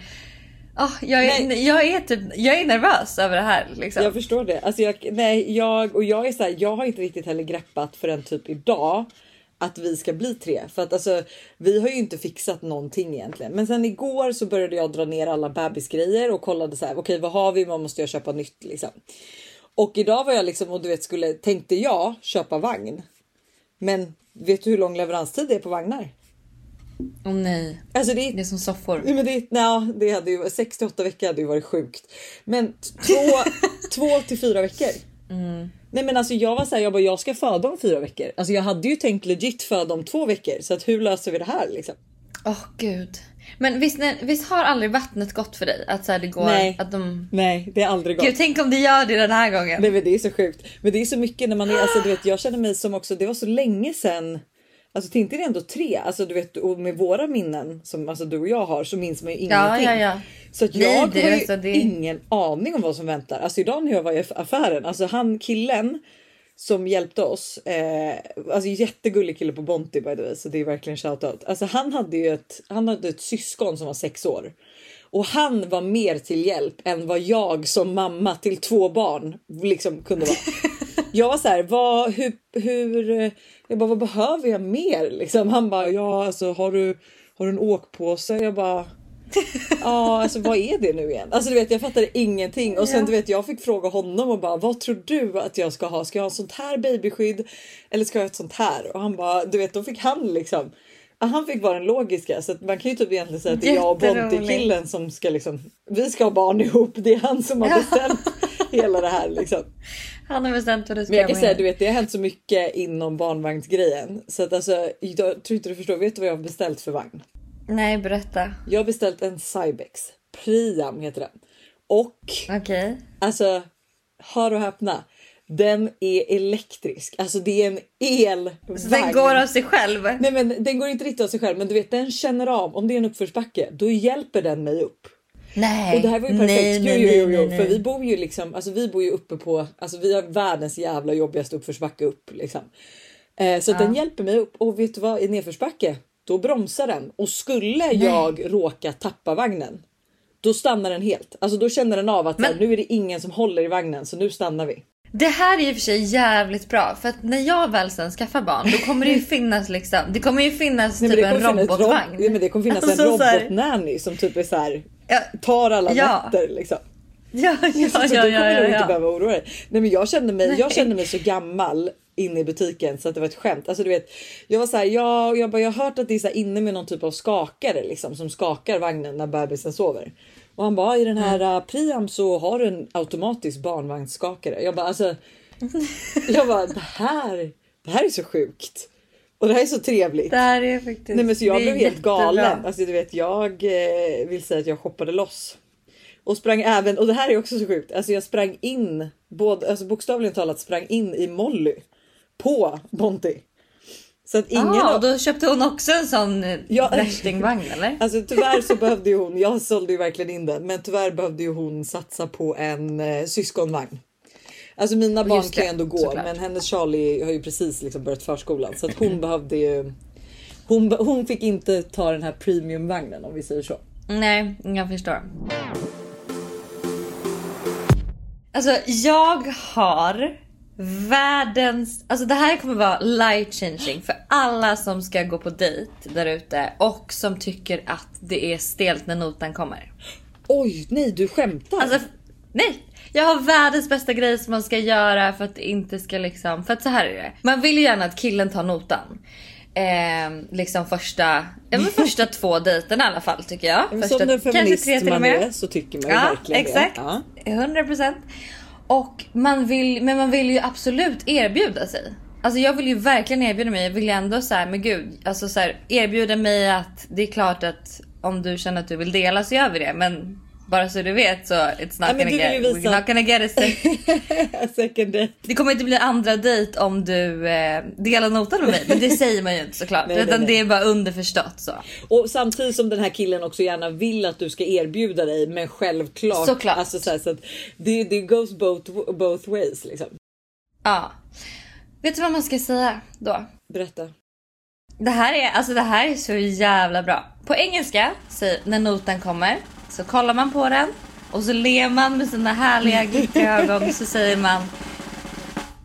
ah, 0.76 0.90
jag, 1.02 1.26
är, 1.26 1.48
Nej. 1.48 1.68
jag, 1.68 1.88
är 1.88 2.00
typ, 2.00 2.20
jag 2.36 2.60
är 2.60 2.66
nervös 2.66 3.20
över 3.20 3.36
det 3.36 3.42
här. 3.42 3.68
Liksom. 3.76 4.04
Jag 4.04 4.14
förstår 4.14 4.46
det. 4.46 4.60
Alltså 4.60 4.82
jag, 4.82 5.10
nej, 5.12 5.58
jag, 5.58 5.96
och 5.96 6.04
jag 6.04 6.28
är 6.28 6.32
så 6.32 6.44
här, 6.44 6.56
jag 6.58 6.76
har 6.76 6.86
inte 6.86 7.02
riktigt 7.02 7.26
heller 7.26 7.44
greppat 7.44 7.96
förrän 7.96 8.24
typ 8.24 8.50
idag 8.50 9.06
att 9.62 9.78
vi 9.78 9.98
ska 9.98 10.14
bli 10.14 10.36
tre. 10.36 10.62
För 10.74 10.82
att 10.82 10.94
alltså, 10.94 11.24
vi 11.58 11.82
har 11.82 11.88
ju 11.88 11.96
inte 11.96 12.18
fixat 12.18 12.62
någonting 12.62 13.14
egentligen. 13.14 13.52
Men 13.52 13.68
sen 13.68 13.86
igår 13.86 14.32
så 14.32 14.46
började 14.46 14.76
jag 14.76 14.92
dra 14.92 15.06
ner 15.06 15.28
alla 15.28 15.50
bebisgrejer 15.50 16.32
och 16.32 16.42
kollade 16.42 16.78
så 16.78 16.86
här, 16.86 16.98
okej 16.98 17.20
vad 17.20 17.32
har 17.32 17.52
vi? 17.52 17.66
Vad 17.66 17.80
måste 17.80 18.02
jag 18.02 18.10
köpa 18.10 18.32
nytt 18.32 18.64
liksom? 18.64 18.90
Och 19.76 19.98
idag 19.98 20.24
var 20.24 20.34
jag 20.34 20.46
liksom 20.46 20.70
och 20.70 20.82
du 20.82 20.90
vet 20.90 21.04
skulle 21.04 21.34
tänkte 21.34 21.76
jag 21.76 22.16
köpa 22.22 22.58
vagn. 22.58 23.02
Men 23.78 24.14
vet 24.34 24.64
du 24.64 24.70
hur 24.70 24.78
lång 24.78 24.98
leveranstid 24.98 25.48
det 25.48 25.56
är 25.56 25.60
på 25.60 25.70
vagnar? 25.70 26.14
Åh 27.26 27.34
nej, 27.34 27.82
Alltså 27.94 28.14
det 28.14 28.22
är 28.22 28.34
det 28.34 28.42
är 28.42 28.44
som 28.44 28.60
soffor. 28.60 29.02
Men 29.06 29.26
det, 29.26 29.48
ja, 29.50 29.88
det 29.96 30.12
hade 30.12 30.32
ju 30.32 30.50
68 30.50 31.04
veckor 31.04 31.28
hade 31.28 31.42
ju 31.42 31.48
varit 31.48 31.66
sjukt. 31.66 32.12
Men 32.44 32.74
två, 33.08 33.50
två 33.92 34.22
till 34.28 34.40
fyra 34.40 34.62
veckor. 34.62 34.90
Nej 35.92 36.06
men 36.06 36.18
alltså 36.18 36.34
jag 36.34 36.56
var 36.56 36.66
så 36.66 36.76
här, 36.76 36.84
jag 36.84 36.94
bara 36.94 37.02
jag 37.02 37.20
ska 37.20 37.34
föda 37.34 37.70
om 37.70 37.78
fyra 37.78 38.00
veckor. 38.00 38.32
Alltså 38.38 38.54
jag 38.54 38.62
hade 38.62 38.88
ju 38.88 38.96
tänkt 38.96 39.26
legit 39.26 39.64
föda 39.64 39.94
om 39.94 40.04
två 40.04 40.26
veckor 40.26 40.54
så 40.62 40.74
att 40.74 40.88
hur 40.88 41.02
löser 41.02 41.32
vi 41.32 41.38
det 41.38 41.46
här 41.46 41.70
liksom? 41.70 41.96
Åh 42.46 42.66
gud. 42.78 43.18
Men 43.58 43.80
visst, 43.80 43.98
nej, 43.98 44.18
visst 44.22 44.50
har 44.50 44.64
aldrig 44.64 44.92
vattnet 44.92 45.34
gått 45.34 45.56
för 45.56 45.66
dig? 45.66 45.86
Att 45.88 46.06
så 46.06 46.18
det 46.18 46.28
går 46.28 46.46
Nej. 46.46 46.76
att 46.80 46.92
de... 46.92 47.28
Nej, 47.32 47.72
det 47.76 47.82
är 47.82 47.88
aldrig 47.88 48.18
gått. 48.18 48.26
Gud 48.26 48.36
tänk 48.38 48.60
om 48.60 48.70
det 48.70 48.78
gör 48.78 49.06
det 49.06 49.16
den 49.16 49.32
här 49.32 49.52
gången. 49.52 49.82
Nej 49.82 49.92
men 49.92 50.04
det 50.04 50.16
är 50.16 50.20
så 50.20 50.32
sjukt. 50.32 50.66
Men 50.82 50.92
det 50.92 51.02
är 51.02 51.06
så 51.06 51.18
mycket 51.18 51.50
när 51.50 51.56
man 51.56 51.70
är, 51.70 51.78
alltså 51.82 52.00
du 52.00 52.10
vet 52.10 52.26
jag 52.26 52.40
känner 52.40 52.58
mig 52.58 52.76
som 52.76 52.94
också, 52.94 53.16
det 53.16 53.26
var 53.26 53.34
så 53.34 53.46
länge 53.46 53.94
sedan. 53.94 54.40
Alltså 54.94 55.12
Tintin 55.12 55.40
är 55.42 55.46
ändå 55.46 55.62
tre, 55.62 55.96
alltså 56.06 56.26
du 56.26 56.34
vet 56.34 56.58
och 56.58 56.80
med 56.80 56.98
våra 56.98 57.28
minnen 57.28 57.82
som 57.84 58.10
alltså 58.10 58.26
du 58.26 58.40
och 58.40 58.48
jag 58.48 58.66
har 58.66 58.84
så 58.84 58.98
minns 58.98 59.24
man 59.24 59.32
ju 59.34 59.38
ingenting. 59.38 59.86
Ja, 59.86 59.94
ja, 59.94 59.96
ja. 59.96 60.22
Så 60.52 60.66
att 60.66 60.74
Nej, 60.74 60.84
jag 60.84 60.94
är 61.18 61.22
har 61.24 61.30
ju 61.30 61.34
alltså 61.36 61.56
det- 61.58 61.72
ingen 61.72 62.20
aning 62.30 62.76
om 62.76 62.82
vad 62.82 62.96
som 62.96 63.06
väntar. 63.06 63.40
Alltså 63.40 63.62
idag 63.62 63.84
när 63.86 63.92
jag 63.92 64.04
var 64.04 64.12
i 64.12 64.24
affären, 64.36 64.86
alltså 64.86 65.06
han 65.06 65.40
killen 65.40 66.00
som 66.62 66.88
hjälpte 66.88 67.24
oss, 67.24 67.58
eh, 67.58 68.20
alltså 68.52 68.70
jättegullig 68.70 69.38
kille 69.38 69.54
på 69.54 69.62
Bonti 69.62 70.02
by 70.02 70.16
the 70.16 70.22
way, 70.22 70.36
så 70.36 70.50
det 70.50 70.60
är 70.60 70.66
verkligen 70.66 70.98
shoutout. 70.98 71.44
Alltså 71.44 71.66
han 71.66 71.94
hade 71.94 72.18
ju 72.18 72.28
ett, 72.28 72.62
han 72.68 72.88
hade 72.88 73.10
ett 73.10 73.22
syskon 73.22 73.78
som 73.78 73.88
var 73.88 73.94
sex 73.94 74.26
år 74.26 74.54
och 75.12 75.26
han 75.26 75.70
var 75.70 75.82
mer 75.82 76.20
till 76.20 76.46
hjälp 76.46 76.76
än 76.84 77.08
vad 77.08 77.20
jag 77.20 77.68
som 77.68 77.94
mamma 77.94 78.36
till 78.36 78.58
två 78.58 78.90
barn 78.90 79.38
liksom 79.62 80.04
kunde 80.04 80.26
vara. 80.26 80.38
Jag 81.14 81.28
var 81.28 81.38
så 81.38 81.48
här, 81.48 81.64
vad, 81.64 82.12
hur, 82.12 82.34
hur, 82.54 83.32
jag 83.68 83.78
bara, 83.78 83.90
vad 83.90 83.98
behöver 83.98 84.50
jag 84.50 84.62
mer? 84.62 85.12
Liksom. 85.12 85.50
Han 85.50 85.70
bara, 85.70 85.90
ja 85.90 86.26
alltså 86.26 86.54
har 86.54 86.72
du, 86.72 86.98
har 87.38 87.46
du 87.46 87.52
en 87.52 87.60
åkpåse? 87.60 88.38
Jag 88.38 88.54
bara, 88.54 88.86
ja 89.82 90.22
alltså 90.24 90.40
vad 90.40 90.58
är 90.58 90.78
det 90.78 90.94
nu 90.94 91.12
igen? 91.12 91.28
Alltså 91.32 91.50
du 91.50 91.56
vet 91.56 91.72
jag 91.72 91.82
fattade 91.82 92.18
ingenting 92.18 92.80
och 92.80 92.90
sen 92.90 93.00
Ja. 93.00 93.06
du 93.06 93.12
vet 93.12 93.30
jag 93.30 93.46
fick 93.46 93.62
fråga 93.62 93.90
honom 93.90 94.30
och 94.30 94.40
bara, 94.40 94.58
vad 94.58 94.80
tror 94.80 95.02
du 95.06 95.40
att 95.40 95.58
jag 95.58 95.74
ska 95.74 95.86
ha? 95.86 96.06
Ska 96.06 96.20
jag 96.20 96.24
ha 96.24 96.30
sånt 96.30 96.52
här 96.52 96.78
babyskydd 96.78 97.48
eller 97.90 98.06
ska 98.06 98.18
jag 98.20 98.24
ha 98.24 98.28
ett 98.28 98.36
sånt 98.36 98.54
här? 98.54 98.96
Och 98.96 99.02
han 99.02 99.16
bara, 99.16 99.46
du 99.46 99.58
vet 99.58 99.74
då 99.74 99.84
fick 99.84 100.00
han 100.00 100.28
liksom 100.34 100.72
Han 101.20 101.46
fick 101.46 101.64
vara 101.64 101.74
den 101.74 101.84
logiska 101.88 102.42
så 102.42 102.52
att 102.52 102.62
man 102.62 102.78
kan 102.80 102.92
ju 102.92 102.98
typ 102.98 103.12
egentligen 103.12 103.42
säga 103.42 103.54
att 103.54 103.62
det 103.62 103.70
är 103.70 103.76
jag 103.76 103.92
och 103.92 103.98
Bonte 104.00 104.20
Jätteroligt. 104.20 104.50
killen 104.52 104.88
som 104.88 105.12
ska 105.12 105.30
liksom. 105.30 105.60
Vi 105.90 106.10
ska 106.10 106.24
ha 106.24 106.32
barn 106.32 106.62
ihop. 106.62 106.92
Det 106.96 107.14
är 107.14 107.20
han 107.20 107.44
som 107.44 107.62
har 107.62 107.70
bestämt 107.70 108.20
hela 108.72 109.02
det 109.02 109.08
här 109.10 109.30
liksom. 109.30 109.64
Han 110.28 110.46
har 110.46 110.52
bestämt 110.52 110.90
vad 110.90 110.98
du 110.98 111.06
ska 111.06 111.12
Men 111.12 111.20
jag 111.20 111.28
kan 111.30 111.38
säga 111.40 111.54
du 111.54 111.64
vet 111.64 111.80
det 111.80 111.86
har 111.86 111.94
hänt 111.94 112.12
så 112.12 112.20
mycket 112.20 112.76
inom 112.76 113.18
barnvagnsgrejen 113.18 114.22
så 114.28 114.44
att 114.44 114.54
alltså 114.54 114.90
jag 115.00 115.44
tror 115.44 115.56
inte 115.56 115.70
du 115.70 115.76
förstår. 115.76 115.98
Vet 115.98 116.16
du 116.16 116.20
vad 116.22 116.30
jag 116.30 116.36
har 116.36 116.44
beställt 116.44 116.82
för 116.82 116.92
vagn? 116.92 117.24
Nej 117.68 117.98
berätta. 117.98 118.54
Jag 118.68 118.80
har 118.80 118.86
beställt 118.86 119.22
en 119.22 119.40
Cybex 119.40 120.02
Priam 120.44 121.02
heter 121.02 121.22
den 121.22 121.30
och 121.88 122.20
Okej. 122.50 122.98
alltså 123.20 123.62
hör 124.24 124.54
och 124.54 124.60
häpna. 124.60 125.04
Den 125.48 125.90
är 126.00 126.36
elektrisk, 126.36 127.16
alltså 127.18 127.40
det 127.40 127.64
är 127.64 127.68
en 127.68 127.80
elvagn. 128.00 128.80
Så 128.80 128.88
den 128.88 129.12
går 129.12 129.36
av 129.36 129.48
sig 129.48 129.64
själv? 129.64 130.04
Nej 130.20 130.32
men 130.32 130.64
den 130.64 130.80
går 130.80 130.90
inte 130.90 131.06
riktigt 131.06 131.22
av 131.22 131.28
sig 131.28 131.40
själv 131.40 131.58
men 131.58 131.68
du 131.68 131.74
vet 131.74 131.92
den 131.92 132.12
känner 132.12 132.48
av 132.48 132.76
om 132.76 132.88
det 132.88 132.94
är 132.94 132.98
en 132.98 133.06
uppförsbacke 133.06 133.70
då 133.72 133.92
hjälper 133.92 134.42
den 134.42 134.64
mig 134.64 134.82
upp. 134.82 135.08
Nej. 135.54 135.96
Och 135.96 136.02
det 136.02 136.08
här 136.08 136.20
var 136.20 136.30
ju 136.30 136.38
perfekt. 136.38 136.62
Nej, 136.62 136.78
jo, 136.78 136.84
nej, 136.84 137.18
jo, 137.18 137.24
jo, 137.24 137.28
nej, 137.28 137.36
jo. 137.36 137.50
nej, 137.50 137.58
För 137.58 137.68
vi 137.68 137.80
bor 137.80 138.04
ju 138.06 138.18
liksom, 138.18 138.56
alltså 138.56 138.72
vi 138.72 138.88
bor 138.88 139.04
ju 139.04 139.12
uppe 139.12 139.38
på, 139.38 139.68
alltså 139.78 139.98
vi 139.98 140.14
har 140.14 140.22
världens 140.22 140.78
jävla 140.78 141.14
jobbigaste 141.14 141.56
uppförsbacke 141.56 142.06
upp 142.06 142.32
liksom. 142.34 142.62
Eh, 143.40 143.60
så 143.62 143.72
att 143.72 143.80
den 143.80 143.96
hjälper 143.96 144.24
mig 144.24 144.38
upp 144.38 144.56
och 144.58 144.80
vet 144.80 144.96
du 144.96 145.02
vad 145.02 145.22
i 145.22 145.28
nedförsbacke? 145.28 145.96
Då 146.32 146.38
bromsar 146.38 146.88
den 146.88 147.12
och 147.16 147.30
skulle 147.30 147.86
jag 147.94 148.54
råka 148.54 148.94
tappa 148.94 149.36
vagnen. 149.36 149.84
Då 150.42 150.54
stannar 150.54 150.90
den 150.90 151.02
helt. 151.02 151.36
Alltså 151.42 151.58
då 151.58 151.70
känner 151.70 151.98
den 151.98 152.10
av 152.10 152.28
att 152.28 152.36
så 152.40 152.44
här, 152.46 152.54
Men- 152.54 152.68
nu 152.68 152.74
är 152.74 152.78
det 152.78 152.94
ingen 152.94 153.22
som 153.22 153.32
håller 153.32 153.62
i 153.64 153.68
vagnen 153.68 154.06
så 154.06 154.18
nu 154.18 154.30
stannar 154.30 154.66
vi. 154.66 154.84
Det 155.12 155.26
här 155.28 155.60
är 155.60 155.68
i 155.70 155.72
och 155.72 155.76
för 155.76 155.82
sig 155.82 156.04
jävligt 156.04 156.70
bra 156.70 156.98
för 157.02 157.10
att 157.10 157.24
när 157.24 157.40
jag 157.40 157.72
väl 157.72 157.92
sen 157.92 158.12
skaffar 158.12 158.42
barn 158.42 158.72
då 158.72 158.78
kommer 158.78 159.06
det 159.06 159.12
ju 159.12 159.22
finnas 159.36 159.70
liksom. 159.70 160.00
Det 160.14 160.20
kommer 160.20 160.42
ju 160.44 160.52
finnas 160.52 161.02
Nej, 161.02 161.10
men 161.10 161.18
typ 161.18 161.26
en 161.26 161.58
robotvagn. 161.58 161.92
rob- 162.12 162.20
Nej, 162.20 162.30
men 162.30 162.42
det 162.42 162.50
kommer 162.50 162.64
finnas 162.64 162.84
Alltså, 162.84 163.02
en 163.04 163.18
så 163.18 163.24
robotnanny 163.26 164.00
som 164.00 164.18
typ 164.18 164.38
är 164.38 164.44
så 164.44 164.56
här 164.56 164.84
Ja, 165.08 165.20
tar 165.42 165.72
alla 165.72 165.94
Ja. 165.94 166.22
nätter 166.26 166.48
liksom. 166.56 166.78
ja, 167.32 167.56
ja, 167.76 167.90
Så 167.90 168.00
ja, 168.00 168.02
du 168.04 168.08
kommer 168.10 168.28
ja, 168.28 168.52
ja, 168.52 168.60
nog 168.60 168.66
inte 168.66 168.80
ja. 168.80 168.88
behöva 168.88 169.08
oroa 169.08 169.32
dig. 169.32 169.44
Nej, 169.70 169.82
men 169.82 169.90
jag 169.92 170.10
kände 170.10 170.34
mig. 170.34 170.48
Nej. 170.48 170.60
Jag 170.60 170.72
kände 170.72 170.96
mig 170.96 171.06
så 171.06 171.18
gammal 171.24 171.90
inne 172.16 172.40
i 172.40 172.44
butiken 172.44 172.98
så 172.98 173.10
att 173.10 173.16
det 173.16 173.22
var 173.22 173.28
ett 173.28 173.36
skämt. 173.36 173.70
Alltså 173.70 173.84
du 173.84 173.90
vet, 173.90 174.10
jag 174.48 174.60
var 174.60 174.68
så 174.68 174.78
här. 174.78 174.86
Jag, 174.86 175.38
jag, 175.38 175.50
bara, 175.50 175.62
jag 175.62 175.72
har 175.72 175.84
hört 175.84 176.00
att 176.00 176.08
det 176.08 176.16
är 176.16 176.20
så 176.20 176.30
inne 176.30 176.62
med 176.62 176.74
någon 176.74 176.86
typ 176.86 177.04
av 177.04 177.12
skakare 177.12 177.84
liksom 177.84 178.16
som 178.16 178.30
skakar 178.30 178.80
vagnen 178.80 179.18
när 179.18 179.28
bebisen 179.28 179.74
sover. 179.74 180.12
Och 180.56 180.64
han 180.64 180.76
bara 180.76 180.98
i 180.98 181.06
den 181.06 181.18
här 181.18 181.36
Mm. 181.36 181.56
uh, 181.56 181.64
Priam 181.64 182.08
så 182.08 182.40
har 182.40 182.60
du 182.60 182.68
en 182.68 182.88
automatisk 182.92 183.62
barnvagnsskakare. 183.62 184.64
Jag 184.64 184.76
bara 184.76 184.88
alltså. 184.88 185.16
jag 186.30 186.48
bara 186.48 186.66
det 186.66 186.80
här. 186.80 187.52
Det 187.86 187.92
här 187.92 188.06
är 188.06 188.10
så 188.10 188.24
sjukt 188.24 188.88
och 189.42 189.48
det 189.48 189.54
här 189.54 189.62
är 189.62 189.66
så 189.66 189.80
trevligt. 189.80 190.32
Det 190.32 190.38
här 190.38 190.62
är 190.62 190.80
faktiskt. 190.80 191.08
Nej 191.08 191.26
men 191.26 191.36
så 191.36 191.46
jag 191.46 191.62
blev 191.62 191.76
helt 191.76 192.02
galen. 192.02 192.66
Alltså 192.66 192.86
du 192.86 192.92
vet 192.92 193.14
jag 193.14 193.64
eh, 193.64 194.28
vill 194.28 194.44
säga 194.44 194.60
att 194.60 194.68
jag 194.68 194.80
shoppade 194.80 195.12
loss. 195.12 195.58
Och 196.24 196.38
sprang 196.38 196.62
även, 196.62 196.98
och 196.98 197.08
det 197.08 197.14
här 197.14 197.30
är 197.30 197.38
också 197.38 197.60
så 197.60 197.68
sjukt, 197.68 197.92
alltså 197.92 198.12
jag 198.12 198.24
sprang 198.24 198.58
in, 198.62 199.08
både, 199.30 199.70
alltså 199.70 199.86
bokstavligen 199.86 200.34
talat 200.34 200.60
sprang 200.60 200.86
in 200.90 201.16
i 201.16 201.28
Molly. 201.28 201.76
På 202.42 202.80
Bonti. 202.90 203.38
Så 204.26 204.38
att 204.38 204.46
ingen 204.52 204.68
ah, 204.68 204.96
och 204.96 205.02
då 205.02 205.18
köpte 205.18 205.48
hon 205.48 205.62
också 205.62 205.92
en 205.92 206.08
sån 206.08 206.44
eh, 206.44 206.60
Ja. 206.68 206.90
värstingvagn 206.92 207.64
eller? 207.72 207.98
Alltså 208.00 208.22
tyvärr 208.28 208.62
så 208.62 208.76
behövde 208.80 209.10
ju 209.10 209.18
hon, 209.18 209.38
jag 209.38 209.62
sålde 209.62 209.92
ju 209.94 209.98
verkligen 209.98 210.32
in 210.32 210.46
den, 210.46 210.68
men 210.68 210.82
tyvärr 210.82 211.12
behövde 211.12 211.44
ju 211.44 211.54
hon 211.54 211.86
satsa 211.86 212.28
på 212.28 212.56
en 212.56 213.00
eh, 213.00 213.26
syskonvagn. 213.26 214.00
Alltså 214.76 214.96
mina 214.98 215.24
barn 215.24 215.44
kan 215.44 215.64
ju 215.64 215.70
ändå 215.70 215.86
gå, 215.86 215.98
såklart. 215.98 216.26
men 216.26 216.40
hennes 216.40 216.66
Charlie 216.66 217.24
har 217.24 217.32
ju 217.32 217.42
precis 217.44 217.82
liksom 217.82 218.04
börjat 218.04 218.24
förskolan 218.24 218.74
så 218.78 218.86
att 218.86 218.94
hon 219.00 219.22
behövde 219.22 219.58
ju. 219.58 219.94
Hon, 220.68 220.92
hon 220.92 221.26
fick 221.26 221.44
inte 221.44 221.84
ta 221.84 222.12
den 222.12 222.24
här 222.24 222.32
premiumvagnen 222.32 223.26
om 223.26 223.34
vi 223.34 223.44
säger 223.44 223.62
så. 223.62 223.78
Nej, 224.08 224.56
jag 224.64 224.90
förstår. 224.90 225.22
Alltså 228.54 228.72
jag 228.86 229.38
har 229.74 230.38
världens... 231.10 232.06
Alltså 232.08 232.26
det 232.26 232.34
här 232.34 232.58
kommer 232.58 232.74
vara 232.74 233.00
life 233.00 233.52
changing 233.52 234.02
för 234.02 234.16
alla 234.28 234.76
som 234.76 235.02
ska 235.02 235.24
gå 235.24 235.38
på 235.38 235.50
dejt 235.50 235.92
där 236.04 236.26
ute 236.26 236.74
och 236.78 237.14
som 237.14 237.40
tycker 237.40 237.82
att 237.86 238.08
det 238.20 238.54
är 238.54 238.58
stelt 238.58 239.08
när 239.08 239.16
notan 239.16 239.54
kommer. 239.54 239.92
Oj, 240.48 240.88
nej 240.90 241.12
du 241.12 241.28
skämtar. 241.28 241.82
Alltså 241.82 242.00
nej! 242.54 242.84
Jag 243.14 243.24
har 243.24 243.42
världens 243.42 243.90
bästa 243.90 244.14
grej 244.14 244.38
som 244.38 244.52
man 244.52 244.64
ska 244.64 244.78
göra 244.78 245.34
för 245.34 245.46
att 245.46 245.56
det 245.56 245.70
inte 245.70 246.00
ska 246.00 246.18
liksom... 246.18 246.64
För 246.64 246.74
att 246.74 246.84
så 246.84 246.90
här 246.90 247.06
är 247.06 247.14
det. 247.14 247.32
Man 247.42 247.62
vill 247.62 247.78
ju 247.78 247.84
gärna 247.84 248.06
att 248.06 248.16
killen 248.16 248.50
tar 248.50 248.64
notan. 248.64 249.20
Eh, 249.74 250.56
liksom 250.58 250.86
första, 250.86 251.46
ja, 251.70 251.80
men 251.80 251.86
första 251.96 252.26
två 252.26 252.60
dejterna 252.60 253.04
i 253.04 253.08
alla 253.08 253.22
fall 253.22 253.44
tycker 253.44 253.68
jag. 253.68 253.90
Första, 253.90 254.08
som 254.08 254.18
den 254.18 254.28
kanske 254.28 254.52
feminist 254.52 254.86
tre 254.86 255.00
till 255.00 255.10
man 255.10 255.26
är 255.26 255.52
så 255.52 255.68
tycker 255.68 256.02
man 256.02 256.10
ju 256.10 256.16
Ja, 256.16 256.30
verkligen 256.30 256.62
exakt. 256.62 256.96
det. 256.96 257.02
Ja. 257.02 257.22
100%. 257.46 258.14
Och 258.92 259.26
man 259.32 259.66
vill, 259.66 260.04
men 260.04 260.18
man 260.18 260.32
vill 260.32 260.50
ju 260.50 260.60
absolut 260.60 261.28
erbjuda 261.28 261.88
sig. 261.88 262.14
Alltså 262.42 262.60
jag 262.60 262.74
vill 262.74 262.88
ju 262.88 262.96
verkligen 262.96 263.44
erbjuda 263.44 263.72
mig. 263.72 263.84
Jag 263.84 263.92
vill 263.92 264.04
ju 264.04 264.10
ändå 264.10 264.42
så 264.42 264.54
här, 264.54 264.66
men 264.66 264.82
gud, 264.82 265.20
alltså 265.26 265.50
så 265.50 265.60
här, 265.60 265.80
erbjuda 265.88 266.36
mig 266.36 266.72
att 266.72 267.06
det 267.10 267.22
är 267.22 267.32
klart 267.32 267.64
att 267.64 268.02
om 268.22 268.42
du 268.42 268.58
känner 268.58 268.82
att 268.82 268.88
du 268.88 268.96
vill 268.96 269.12
dela 269.12 269.44
så 269.44 269.56
gör 269.56 269.70
vi 269.70 269.80
det. 269.80 269.94
Men 269.94 270.40
bara 270.72 270.90
så 270.90 271.02
du 271.02 271.12
vet 271.12 271.48
så 271.48 271.54
it's 271.54 272.00
not, 272.00 272.18
gonna, 272.18 272.30
get, 272.30 272.62
visa- 272.62 272.98
not 272.98 273.08
gonna 273.08 273.22
get 273.22 273.42
a 273.42 273.50
second. 273.62 274.00
Second 274.76 275.14
date. 275.14 275.34
Det 275.42 275.56
kommer 275.56 275.72
inte 275.72 275.84
bli 275.84 275.96
andra 275.96 276.38
dejt 276.38 276.80
om 276.80 277.06
du 277.06 277.48
eh, 277.48 277.84
delar 277.98 278.30
notan 278.30 278.62
med 278.62 278.70
mig. 278.70 278.84
Men 278.88 279.00
det 279.00 279.10
säger 279.10 279.42
man 279.42 279.56
ju 279.56 279.62
inte 279.62 279.78
såklart. 279.78 280.08
Nej, 280.08 280.20
utan 280.20 280.40
nej. 280.40 280.48
det 280.48 280.60
är 280.60 280.66
bara 280.66 280.82
underförstått 280.82 281.60
så. 281.60 281.72
Och 282.08 282.30
samtidigt 282.30 282.76
som 282.76 282.90
den 282.90 283.00
här 283.00 283.10
killen 283.10 283.44
också 283.44 283.64
gärna 283.64 283.90
vill 283.90 284.26
att 284.26 284.40
du 284.40 284.50
ska 284.50 284.64
erbjuda 284.64 285.26
dig, 285.26 285.48
men 285.48 285.68
självklart. 285.68 286.46
Såklart. 286.46 286.78
Alltså, 286.78 287.00
så 287.00 287.10
här, 287.10 287.20
så 287.20 287.30
att 287.30 287.40
det, 287.78 288.04
det 288.04 288.22
goes 288.22 288.52
both, 288.52 288.92
both 289.14 289.50
ways 289.50 289.86
liksom. 289.86 290.08
Ja. 290.84 291.12
Vet 292.02 292.16
du 292.16 292.22
vad 292.22 292.32
man 292.32 292.44
ska 292.44 292.60
säga 292.60 293.02
då? 293.20 293.46
Berätta. 293.74 294.10
Det 295.00 295.12
här 295.12 295.34
är, 295.34 295.52
alltså 295.52 295.74
det 295.74 295.82
här 295.82 296.08
är 296.08 296.16
så 296.16 296.34
jävla 296.34 297.04
bra. 297.04 297.26
På 297.46 297.56
engelska, 297.56 298.12
så 298.30 298.46
när 298.64 298.80
notan 298.80 299.20
kommer, 299.22 299.58
så 299.92 300.04
kollar 300.04 300.34
man 300.34 300.52
på 300.52 300.70
den 300.70 300.90
och 301.32 301.44
så 301.44 301.54
ler 301.54 301.90
man 301.90 302.18
med 302.18 302.30
sina 302.30 302.54
härliga 302.54 303.06
glittriga 303.06 303.60
ögon 303.62 303.94
så 303.94 304.06
säger 304.06 304.38
man 304.38 304.62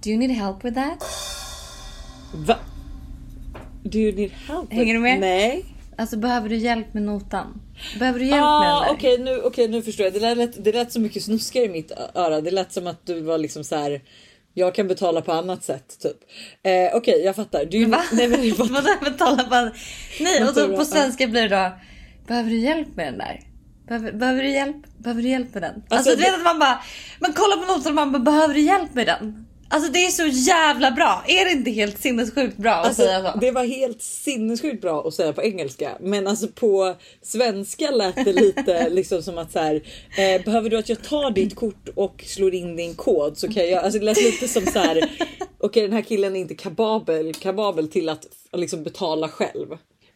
Do 0.03 0.11
you 0.11 0.19
need 0.19 0.31
help 0.31 0.65
with 0.65 0.75
that? 0.75 1.05
Va? 2.35 2.57
Do 3.83 3.99
you 3.99 4.15
need 4.17 4.31
help? 4.31 4.73
Hänger 4.73 4.95
du 4.95 5.01
med? 5.01 5.21
Nej. 5.21 5.65
Alltså 5.99 6.17
behöver 6.17 6.49
du 6.49 6.57
hjälp 6.57 6.95
med 6.95 7.03
notan? 7.03 7.61
Behöver 7.99 8.19
du 8.19 8.25
hjälp 8.25 8.41
med 8.41 8.63
den 8.63 8.73
Ah, 8.73 8.85
där? 8.85 8.93
Okej 8.93 9.19
nu, 9.19 9.43
okay, 9.43 9.69
nu 9.69 9.83
förstår 9.83 10.05
jag. 10.05 10.15
Det 10.15 10.35
lät, 10.35 10.65
det 10.65 10.73
lät 10.73 10.93
så 10.93 11.01
mycket 11.01 11.23
snuskigare 11.23 11.67
i 11.67 11.71
mitt 11.71 11.93
öra. 12.15 12.41
Det 12.41 12.51
lät 12.51 12.73
som 12.73 12.87
att 12.87 13.07
du 13.07 13.21
var 13.21 13.39
liksom 13.39 13.65
så 13.65 13.77
här. 13.77 14.01
Jag 14.55 14.75
kan 14.75 14.89
betala 14.89 15.21
på 15.21 15.33
annat 15.33 15.65
sätt 15.65 15.99
typ. 16.03 16.17
Eh, 16.63 16.97
Okej 16.97 17.23
jag 17.25 17.37
fattar. 17.37 17.65
Du, 17.65 17.85
Va? 17.85 18.03
nej, 18.13 18.29
men, 18.29 18.49
jag 18.49 18.57
fattar. 18.69 19.11
Betala 19.11 19.45
på... 19.45 19.71
Nej 20.21 20.45
och 20.45 20.55
då 20.55 20.77
på 20.77 20.85
svenska 20.85 21.27
blir 21.27 21.49
det 21.49 21.57
då 21.57 21.73
Behöver 22.27 22.51
du 22.51 22.59
hjälp 22.59 22.97
med 22.97 23.07
den 23.07 23.19
där? 23.19 23.41
Behöver, 23.89 24.13
behöver 24.13 24.43
du 24.43 24.51
hjälp? 24.51 24.77
Behöver 24.99 25.23
du 25.23 25.29
hjälp 25.29 25.55
med 25.55 25.63
den? 25.63 25.75
Alltså, 25.75 25.95
Alltså, 25.95 26.11
du 26.11 26.17
vet 26.17 26.35
att 26.35 26.45
man 26.45 26.59
bara 26.59 26.81
Man 27.21 27.33
kollar 27.33 27.57
på 27.57 27.73
notan 27.73 27.93
och 27.93 27.95
man 27.95 28.13
bara 28.13 28.19
behöver 28.19 28.55
du 28.55 28.61
hjälp 28.61 28.95
med 28.95 29.07
den? 29.07 29.47
Alltså 29.69 29.93
det 29.93 30.07
är 30.07 30.11
så 30.11 30.27
jävla 30.27 30.91
bra. 30.91 31.25
Är 31.27 31.45
det 31.45 31.51
inte 31.51 31.71
helt 31.71 31.99
sinnessjukt 32.01 32.57
bra 32.57 32.73
att 32.75 32.97
säga 32.97 33.21
så? 33.21 33.27
Alltså, 33.27 33.41
det 33.41 33.51
var 33.51 33.65
helt 33.65 34.03
sinnessjukt 34.03 34.83
bra 34.83 35.09
att 35.09 35.15
säga 35.15 35.33
på 35.33 35.43
engelska, 35.43 35.97
men 36.01 36.27
alltså 36.27 36.49
på 36.49 36.95
svenska 37.23 37.91
lät 37.91 38.25
det 38.25 38.33
lite 38.33 38.89
liksom 38.91 39.23
som 39.23 39.39
att 39.39 39.53
så 39.53 39.59
här. 39.59 39.75
Eh, 40.19 40.45
behöver 40.45 40.71
du 40.71 40.79
att 40.79 40.89
jag 40.89 41.03
tar 41.03 41.31
ditt 41.31 41.55
kort 41.55 41.89
och 41.95 42.25
slår 42.27 42.55
in 42.55 42.77
din 42.77 42.95
kod 42.95 43.39
så 43.39 43.49
kan 43.49 43.69
jag. 43.69 43.85
Alltså 43.85 43.99
det 43.99 44.05
lät 44.05 44.23
lite 44.23 44.49
som 44.49 44.67
så 44.67 44.79
här. 44.79 45.11
Okej, 45.59 45.83
den 45.83 45.93
här 45.93 46.03
killen 46.03 46.37
är 46.37 46.41
inte 46.41 46.55
kapabel, 46.55 47.35
kapabel 47.35 47.89
till 47.89 48.09
att 48.09 48.27
liksom 48.53 48.83
betala 48.83 49.29
själv. 49.29 49.67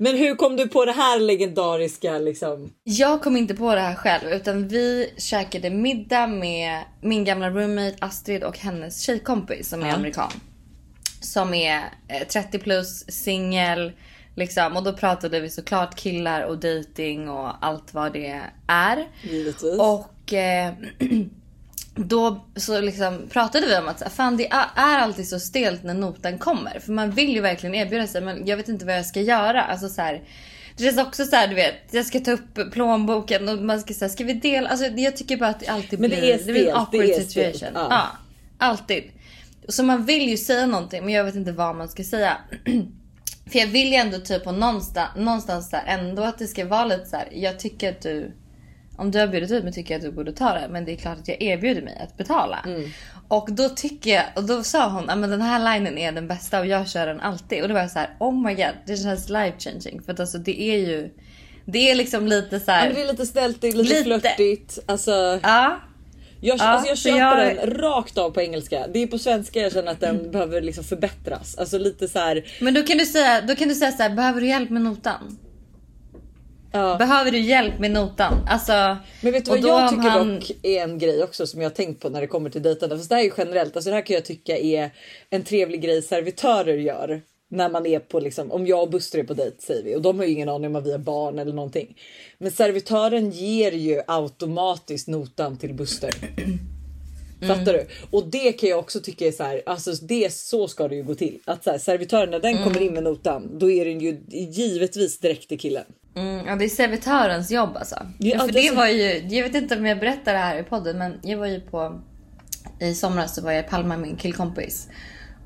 Men 0.03 0.17
hur 0.17 0.35
kom 0.35 0.57
du 0.57 0.69
på 0.69 0.85
det 0.85 0.93
här 0.93 1.21
legendariska 1.21 2.19
liksom? 2.19 2.73
Jag 2.85 3.23
kom 3.23 3.37
inte 3.37 3.55
på 3.55 3.75
det 3.75 3.81
här 3.81 3.95
själv 3.95 4.31
utan 4.33 4.69
vi 4.69 5.13
käkade 5.17 5.71
middag 5.71 6.27
med 6.27 6.81
min 7.01 7.25
gamla 7.25 7.51
roommate 7.51 7.97
Astrid 7.99 8.45
och 8.45 8.59
hennes 8.59 9.01
tjejkompis 9.01 9.69
som 9.69 9.83
är 9.83 9.89
Ja. 9.89 9.95
amerikan. 9.95 10.31
Som 11.21 11.55
är 11.55 11.79
eh, 12.09 12.27
30 12.29 12.59
plus, 12.59 13.05
singel. 13.09 13.93
Liksom, 14.37 14.77
och 14.77 14.83
då 14.83 14.93
pratade 14.93 15.41
vi 15.41 15.51
såklart 15.51 15.95
killar 15.95 16.43
och 16.43 16.59
dating 16.59 17.29
och 17.29 17.65
allt 17.67 17.95
vad 17.95 18.13
det 18.13 18.43
är. 18.67 19.09
Givetvis. 19.23 19.79
Och 19.81 20.33
eh, 20.33 20.73
då 21.95 22.45
så 22.57 22.81
liksom 22.81 23.29
pratade 23.31 23.67
vi 23.67 23.77
om 23.77 23.89
att 23.89 24.13
fan 24.13 24.37
det 24.37 24.47
är 24.77 24.99
alltid 24.99 25.29
så 25.29 25.41
stelt 25.41 25.85
när 25.85 25.95
notan 25.95 26.39
kommer. 26.39 26.79
För 26.81 26.93
man 26.93 27.11
vill 27.11 27.31
ju 27.35 27.41
verkligen 27.41 27.75
erbjuda 27.75 28.07
sig 28.07 28.21
men 28.21 28.47
jag 28.47 28.57
vet 28.57 28.69
inte 28.69 28.85
vad 28.87 28.97
jag 28.97 29.07
ska 29.07 29.21
göra. 29.21 29.63
Alltså 29.63 29.89
så 29.89 30.03
här, 30.03 30.23
det 30.77 30.85
känns 30.85 30.99
också 30.99 31.25
så 31.25 31.37
här, 31.37 31.49
du 31.49 31.55
vet, 31.55 31.75
jag 31.91 32.07
ska 32.07 32.21
ta 32.21 32.31
upp 32.31 32.73
plånboken 32.73 33.49
och 33.49 33.59
man 33.59 33.81
ska 33.81 33.95
säga, 33.95 34.09
ska 34.09 34.25
vi 34.25 34.33
dela? 34.33 34.69
Alltså 34.69 34.87
jag 34.87 35.17
tycker 35.17 35.37
bara 35.37 35.51
att 35.51 35.61
det 35.61 35.69
alltid 35.69 36.01
Men 36.01 36.11
det 36.11 36.17
blir, 36.17 36.33
är 36.33 36.45
blir 36.45 36.57
en 36.57 36.63
stelt, 36.63 36.77
awkward 36.77 37.03
det 37.03 37.15
är 37.15 37.21
situation. 37.21 37.55
stelt, 37.59 37.73
Ja. 37.75 37.87
ja. 37.91 38.07
alltid. 38.59 39.05
Så 39.69 39.83
man 39.83 40.05
vill 40.05 40.29
ju 40.29 40.37
säga 40.37 40.67
någonting 40.67 41.05
men 41.05 41.15
jag 41.15 41.25
vet 41.25 41.35
inte 41.35 41.53
vad 41.53 41.77
man 41.77 41.89
ska 41.89 42.05
säga. 42.05 42.37
För 43.51 43.59
jag 43.59 43.67
vill 43.67 43.89
ju 43.89 43.95
ändå 43.95 44.19
typ 44.19 44.45
på 44.45 44.53
någonstans, 44.53 45.11
någonstans 45.17 45.71
där 45.71 45.83
ändå 45.87 46.23
att 46.23 46.39
det 46.39 46.47
ska 46.47 46.65
vara 46.67 46.85
lite 46.85 47.07
så 47.07 47.17
här. 47.17 47.29
jag 47.33 47.59
tycker 47.59 47.91
att 47.91 48.03
du 48.03 48.33
om 49.01 49.11
du 49.11 49.19
har 49.19 49.27
bjudit 49.27 49.51
ut 49.51 49.65
mig 49.65 49.73
tycker 49.73 49.95
jag 49.95 49.99
att 49.99 50.05
du 50.05 50.13
borde 50.13 50.33
ta 50.33 50.53
det. 50.55 50.69
Men 50.71 50.85
det 50.85 50.93
är 50.93 50.97
klart 50.97 51.19
att 51.19 51.29
jag 51.29 51.43
erbjuder 51.43 51.83
mig 51.83 51.99
att 52.05 52.17
betala. 52.17 52.59
Mm. 52.67 52.91
Och 53.29 53.49
då 53.53 53.69
tycker 53.69 54.11
jag, 54.11 54.25
och 54.37 54.45
då 54.45 54.63
sa 54.63 54.89
hon 54.89 55.11
att 55.11 55.31
den 55.31 55.41
här 55.43 55.75
linen 55.75 55.99
är 55.99 56.13
den 56.13 56.29
bästa 56.29 56.61
och 56.61 56.67
jag 56.67 56.89
kör 56.89 57.07
den 57.07 57.21
alltid. 57.21 57.63
Och 57.63 57.69
då 57.69 57.75
var 57.75 57.81
jag 57.81 57.91
så 57.91 57.99
här: 57.99 58.11
oh 58.21 58.43
my 58.47 58.55
god 58.55 58.75
det 58.87 58.97
känns 58.97 59.29
life 59.29 59.55
changing. 59.59 60.03
För 60.03 60.13
att 60.13 60.21
alltså 60.21 60.39
det 60.39 60.61
är 60.63 60.77
ju, 60.79 61.11
det 61.65 61.91
är 61.91 61.95
liksom 61.95 62.27
lite 62.27 62.61
så 62.61 62.71
Ja, 62.71 62.75
här. 62.75 62.87
men 62.87 62.95
det 62.95 63.03
är 63.03 63.07
lite 63.13 63.27
snällt, 63.27 63.61
det 63.61 63.69
är 63.69 63.73
lite, 63.73 63.89
Lite. 63.95 64.05
flörtigt. 64.05 64.79
Alltså, 64.87 65.11
ja. 65.43 65.81
jag, 66.41 66.59
Ja, 66.59 66.65
alltså 66.65 66.89
jag 66.89 66.99
köper 66.99 67.19
jag- 67.19 67.57
den 67.57 67.71
rakt 67.71 68.19
av 68.19 68.31
på 68.31 68.41
engelska. 68.41 68.87
Det 68.93 68.99
är 69.03 69.07
på 69.07 69.19
svenska 69.19 69.61
jag 69.61 69.73
känner 69.73 69.93
att 69.93 70.01
den 70.01 70.31
behöver 70.31 70.61
liksom 70.61 70.85
förbättras. 70.85 71.59
Alltså 71.59 71.79
lite 71.79 72.09
så 72.09 72.19
här. 72.19 72.45
Men 72.61 72.75
då 72.75 72.83
kan 72.83 72.99
du 72.99 73.07
säga, 73.07 73.41
då 73.41 73.55
kan 73.57 73.69
du 73.69 73.75
säga 73.75 73.93
så 73.93 74.03
här, 74.03 74.11
behöver 74.11 74.41
du 74.41 74.47
hjälp 74.49 74.71
med 74.71 74.83
notan? 74.83 75.39
Ja. 76.73 76.97
Behöver 76.99 77.31
du 77.31 77.39
hjälp 77.41 77.79
med 77.79 77.91
notan? 77.91 78.47
Alltså. 78.49 78.97
Men 79.21 79.33
vet 79.33 79.45
du 79.45 79.51
vad 79.51 79.61
jag 79.61 79.91
tycker 79.91 80.03
han- 80.03 80.35
dock 80.35 80.51
är 80.63 80.83
en 80.83 80.99
grej 80.99 81.23
också 81.25 81.47
som 81.47 81.61
jag 81.61 81.71
har 81.71 81.75
tänkt 81.75 82.03
på 82.03 82.09
när 82.09 82.21
det 82.21 82.27
kommer 82.27 82.51
till 82.51 82.63
dejtande. 82.63 82.97
Fast 82.97 83.09
det 83.09 83.15
här 83.15 83.23
är 83.23 83.27
ju 83.27 83.33
generellt. 83.39 83.77
Alltså 83.77 83.91
det 83.91 83.97
här 83.97 84.07
kan 84.07 84.15
jag 84.15 84.25
tycka 84.25 84.59
är 84.59 84.91
en 85.31 85.43
trevlig 85.43 85.81
grej 85.83 86.03
servitörer 86.03 86.77
gör. 86.77 87.23
När 87.53 87.69
man 87.69 87.87
är 87.87 87.99
på 87.99 88.21
liksom, 88.21 88.53
om 88.53 88.67
jag 88.67 88.83
och 88.83 88.91
Buster 88.91 89.19
är 89.19 89.23
på 89.25 89.35
dejt 89.35 89.57
säger 89.63 89.85
vi 89.85 89.97
och 89.97 90.03
de 90.03 90.19
har 90.19 90.27
ju 90.27 90.33
ingen 90.33 90.49
aning 90.49 90.67
om 90.67 90.77
att 90.77 90.87
vi 90.87 90.93
har 90.93 90.99
barn 90.99 91.39
eller 91.39 91.53
någonting. 91.53 91.97
Men 92.39 92.51
servitören 92.53 93.31
ger 93.31 93.73
ju 93.73 94.01
automatiskt 94.07 95.09
notan 95.09 95.57
till 95.57 95.75
Buster. 95.75 96.15
Fattar 97.49 97.73
du? 97.73 97.87
Och 98.11 98.27
det 98.27 98.53
kan 98.53 98.69
jag 98.69 98.79
också 98.79 99.01
tycka 99.01 99.27
är 99.27 99.33
så 99.33 99.43
här, 99.43 99.63
alltså 99.67 99.93
det 99.93 100.33
så 100.35 100.69
ska 100.69 100.89
det 100.89 100.95
ju 100.95 101.03
gå 101.03 101.15
till. 101.15 101.39
Att 101.45 101.65
så 101.65 101.71
här, 101.71 101.79
servitören 101.79 102.31
när 102.31 102.41
den 102.41 102.63
kommer 102.65 102.81
in 102.83 102.93
med 102.95 103.03
notan, 103.03 103.59
då 103.59 103.71
är 103.71 103.85
den 103.85 104.01
ju 104.01 104.21
givetvis 104.29 105.19
direkt 105.19 105.49
till 105.49 105.59
killen. 105.61 105.85
Mm, 106.17 106.47
ja, 106.47 106.57
det 106.57 106.65
är 106.65 106.69
servitörens 106.69 107.51
jobb 107.51 107.71
alltså. 107.77 107.97
Ja, 108.19 108.39
för 108.39 108.53
det 108.53 108.71
det 108.71 108.77
var 108.77 108.87
ju, 108.87 109.03
jag 109.37 109.45
vet 109.45 109.55
inte 109.55 109.77
om 109.77 109.87
jag 109.87 109.99
berättar 110.01 110.33
det 110.33 110.39
här 110.39 110.59
i 110.59 110.63
podden 110.63 110.99
men 110.99 111.19
jag 111.23 111.39
var 111.39 111.47
ju 111.47 111.61
på 111.61 112.01
i 112.81 112.95
somras 112.95 113.35
så 113.35 113.43
var 113.43 113.53
jag 113.53 113.65
i 113.65 113.69
Palma 113.69 113.89
med 113.89 114.01
min 114.09 114.17
killkompis. 114.17 114.89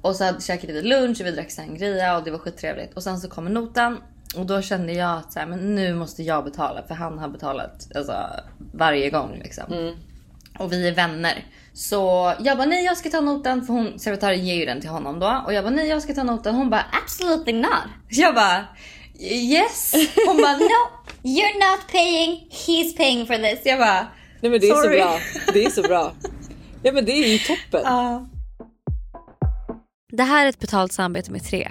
Och 0.02 0.16
så 0.16 0.24
hade- 0.24 0.40
käkade 0.40 0.72
vi 0.72 0.82
lunch 0.82 1.20
och 1.20 1.26
vi 1.26 1.30
drack 1.30 1.50
sangria 1.50 2.16
och 2.18 2.24
det 2.24 2.30
var 2.30 2.38
skittrevligt. 2.38 2.94
Och 2.94 3.02
sen 3.02 3.20
så 3.20 3.28
kommer 3.30 3.50
notan 3.50 3.98
och 4.36 4.46
då 4.46 4.62
kände 4.62 4.92
jag 4.92 5.18
att 5.18 5.32
så 5.32 5.38
här, 5.38 5.46
men 5.46 5.74
nu 5.74 5.94
måste 5.94 6.22
jag 6.22 6.44
betala 6.44 6.82
för 6.88 6.94
han 6.94 7.18
har 7.18 7.28
betalat 7.28 7.88
alltså, 7.94 8.14
varje 8.74 9.10
gång 9.10 9.40
liksom. 9.42 9.64
Och 10.58 10.72
vi 10.72 10.88
är 10.88 10.94
vänner. 10.94 11.44
Så 11.74 12.32
jag 12.40 12.56
bara 12.56 12.66
nej 12.66 12.84
jag 12.84 12.96
ska 12.96 13.10
ta 13.10 13.20
notan 13.20 13.66
för 13.66 13.74
hon, 13.74 13.98
servitören 13.98 14.46
ger 14.46 14.54
ju 14.54 14.64
den 14.64 14.80
till 14.80 14.90
honom 14.90 15.18
då. 15.20 15.42
Och 15.46 15.52
jag 15.52 15.64
bara 15.64 15.74
nej 15.74 15.88
jag 15.88 16.02
ska 16.02 16.14
ta 16.14 16.22
notan. 16.22 16.54
Hon 16.54 16.70
bara 16.70 16.84
absolutely 17.02 17.52
not. 17.52 17.84
Jag 18.08 18.34
bara 18.34 18.64
yes. 19.20 19.94
Hon 20.26 20.36
bara 20.36 20.56
no 20.56 20.68
you're 21.22 21.54
not 21.54 21.92
paying 21.92 22.48
he's 22.50 22.96
paying 22.96 23.26
for 23.26 23.34
this. 23.34 23.60
Jag 23.64 23.78
bara 23.78 24.06
Nej 24.40 24.50
men 24.50 24.60
det 24.60 24.68
är 24.68 24.74
Sorry. 24.74 24.98
så 25.00 25.04
bra. 25.04 25.18
Det 25.52 25.64
är 25.64 25.70
så 25.70 25.82
bra. 25.82 26.12
Ja 26.82 26.92
men 26.92 27.04
det 27.04 27.12
är 27.12 27.28
ju 27.28 27.38
toppen. 27.38 27.80
ja. 27.84 28.26
Det 30.12 30.22
här 30.22 30.44
är 30.44 30.48
ett 30.48 30.58
betalt 30.58 30.92
samarbete 30.92 31.32
med 31.32 31.44
Tre. 31.44 31.70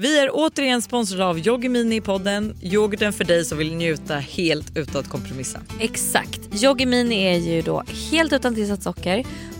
Vi 0.00 0.18
är 0.18 0.30
återigen 0.32 0.82
sponsrade 0.82 1.24
av 1.24 1.38
Yoggi 1.38 1.68
Mini 1.68 1.96
i 1.96 2.00
podden, 2.00 2.56
yoghurten 2.62 3.12
för 3.12 3.24
dig 3.24 3.44
som 3.44 3.58
vill 3.58 3.74
njuta 3.74 4.14
helt 4.14 4.76
utan 4.76 5.00
att 5.00 5.08
kompromissa. 5.08 5.60
Exakt. 5.80 6.40
Yoggi 6.62 6.86
Mini 6.86 7.24
är 7.24 7.38
ju 7.38 7.62
då 7.62 7.82
helt 8.10 8.32
utan 8.32 8.54
tillsatt 8.54 8.82
socker, 8.82 9.24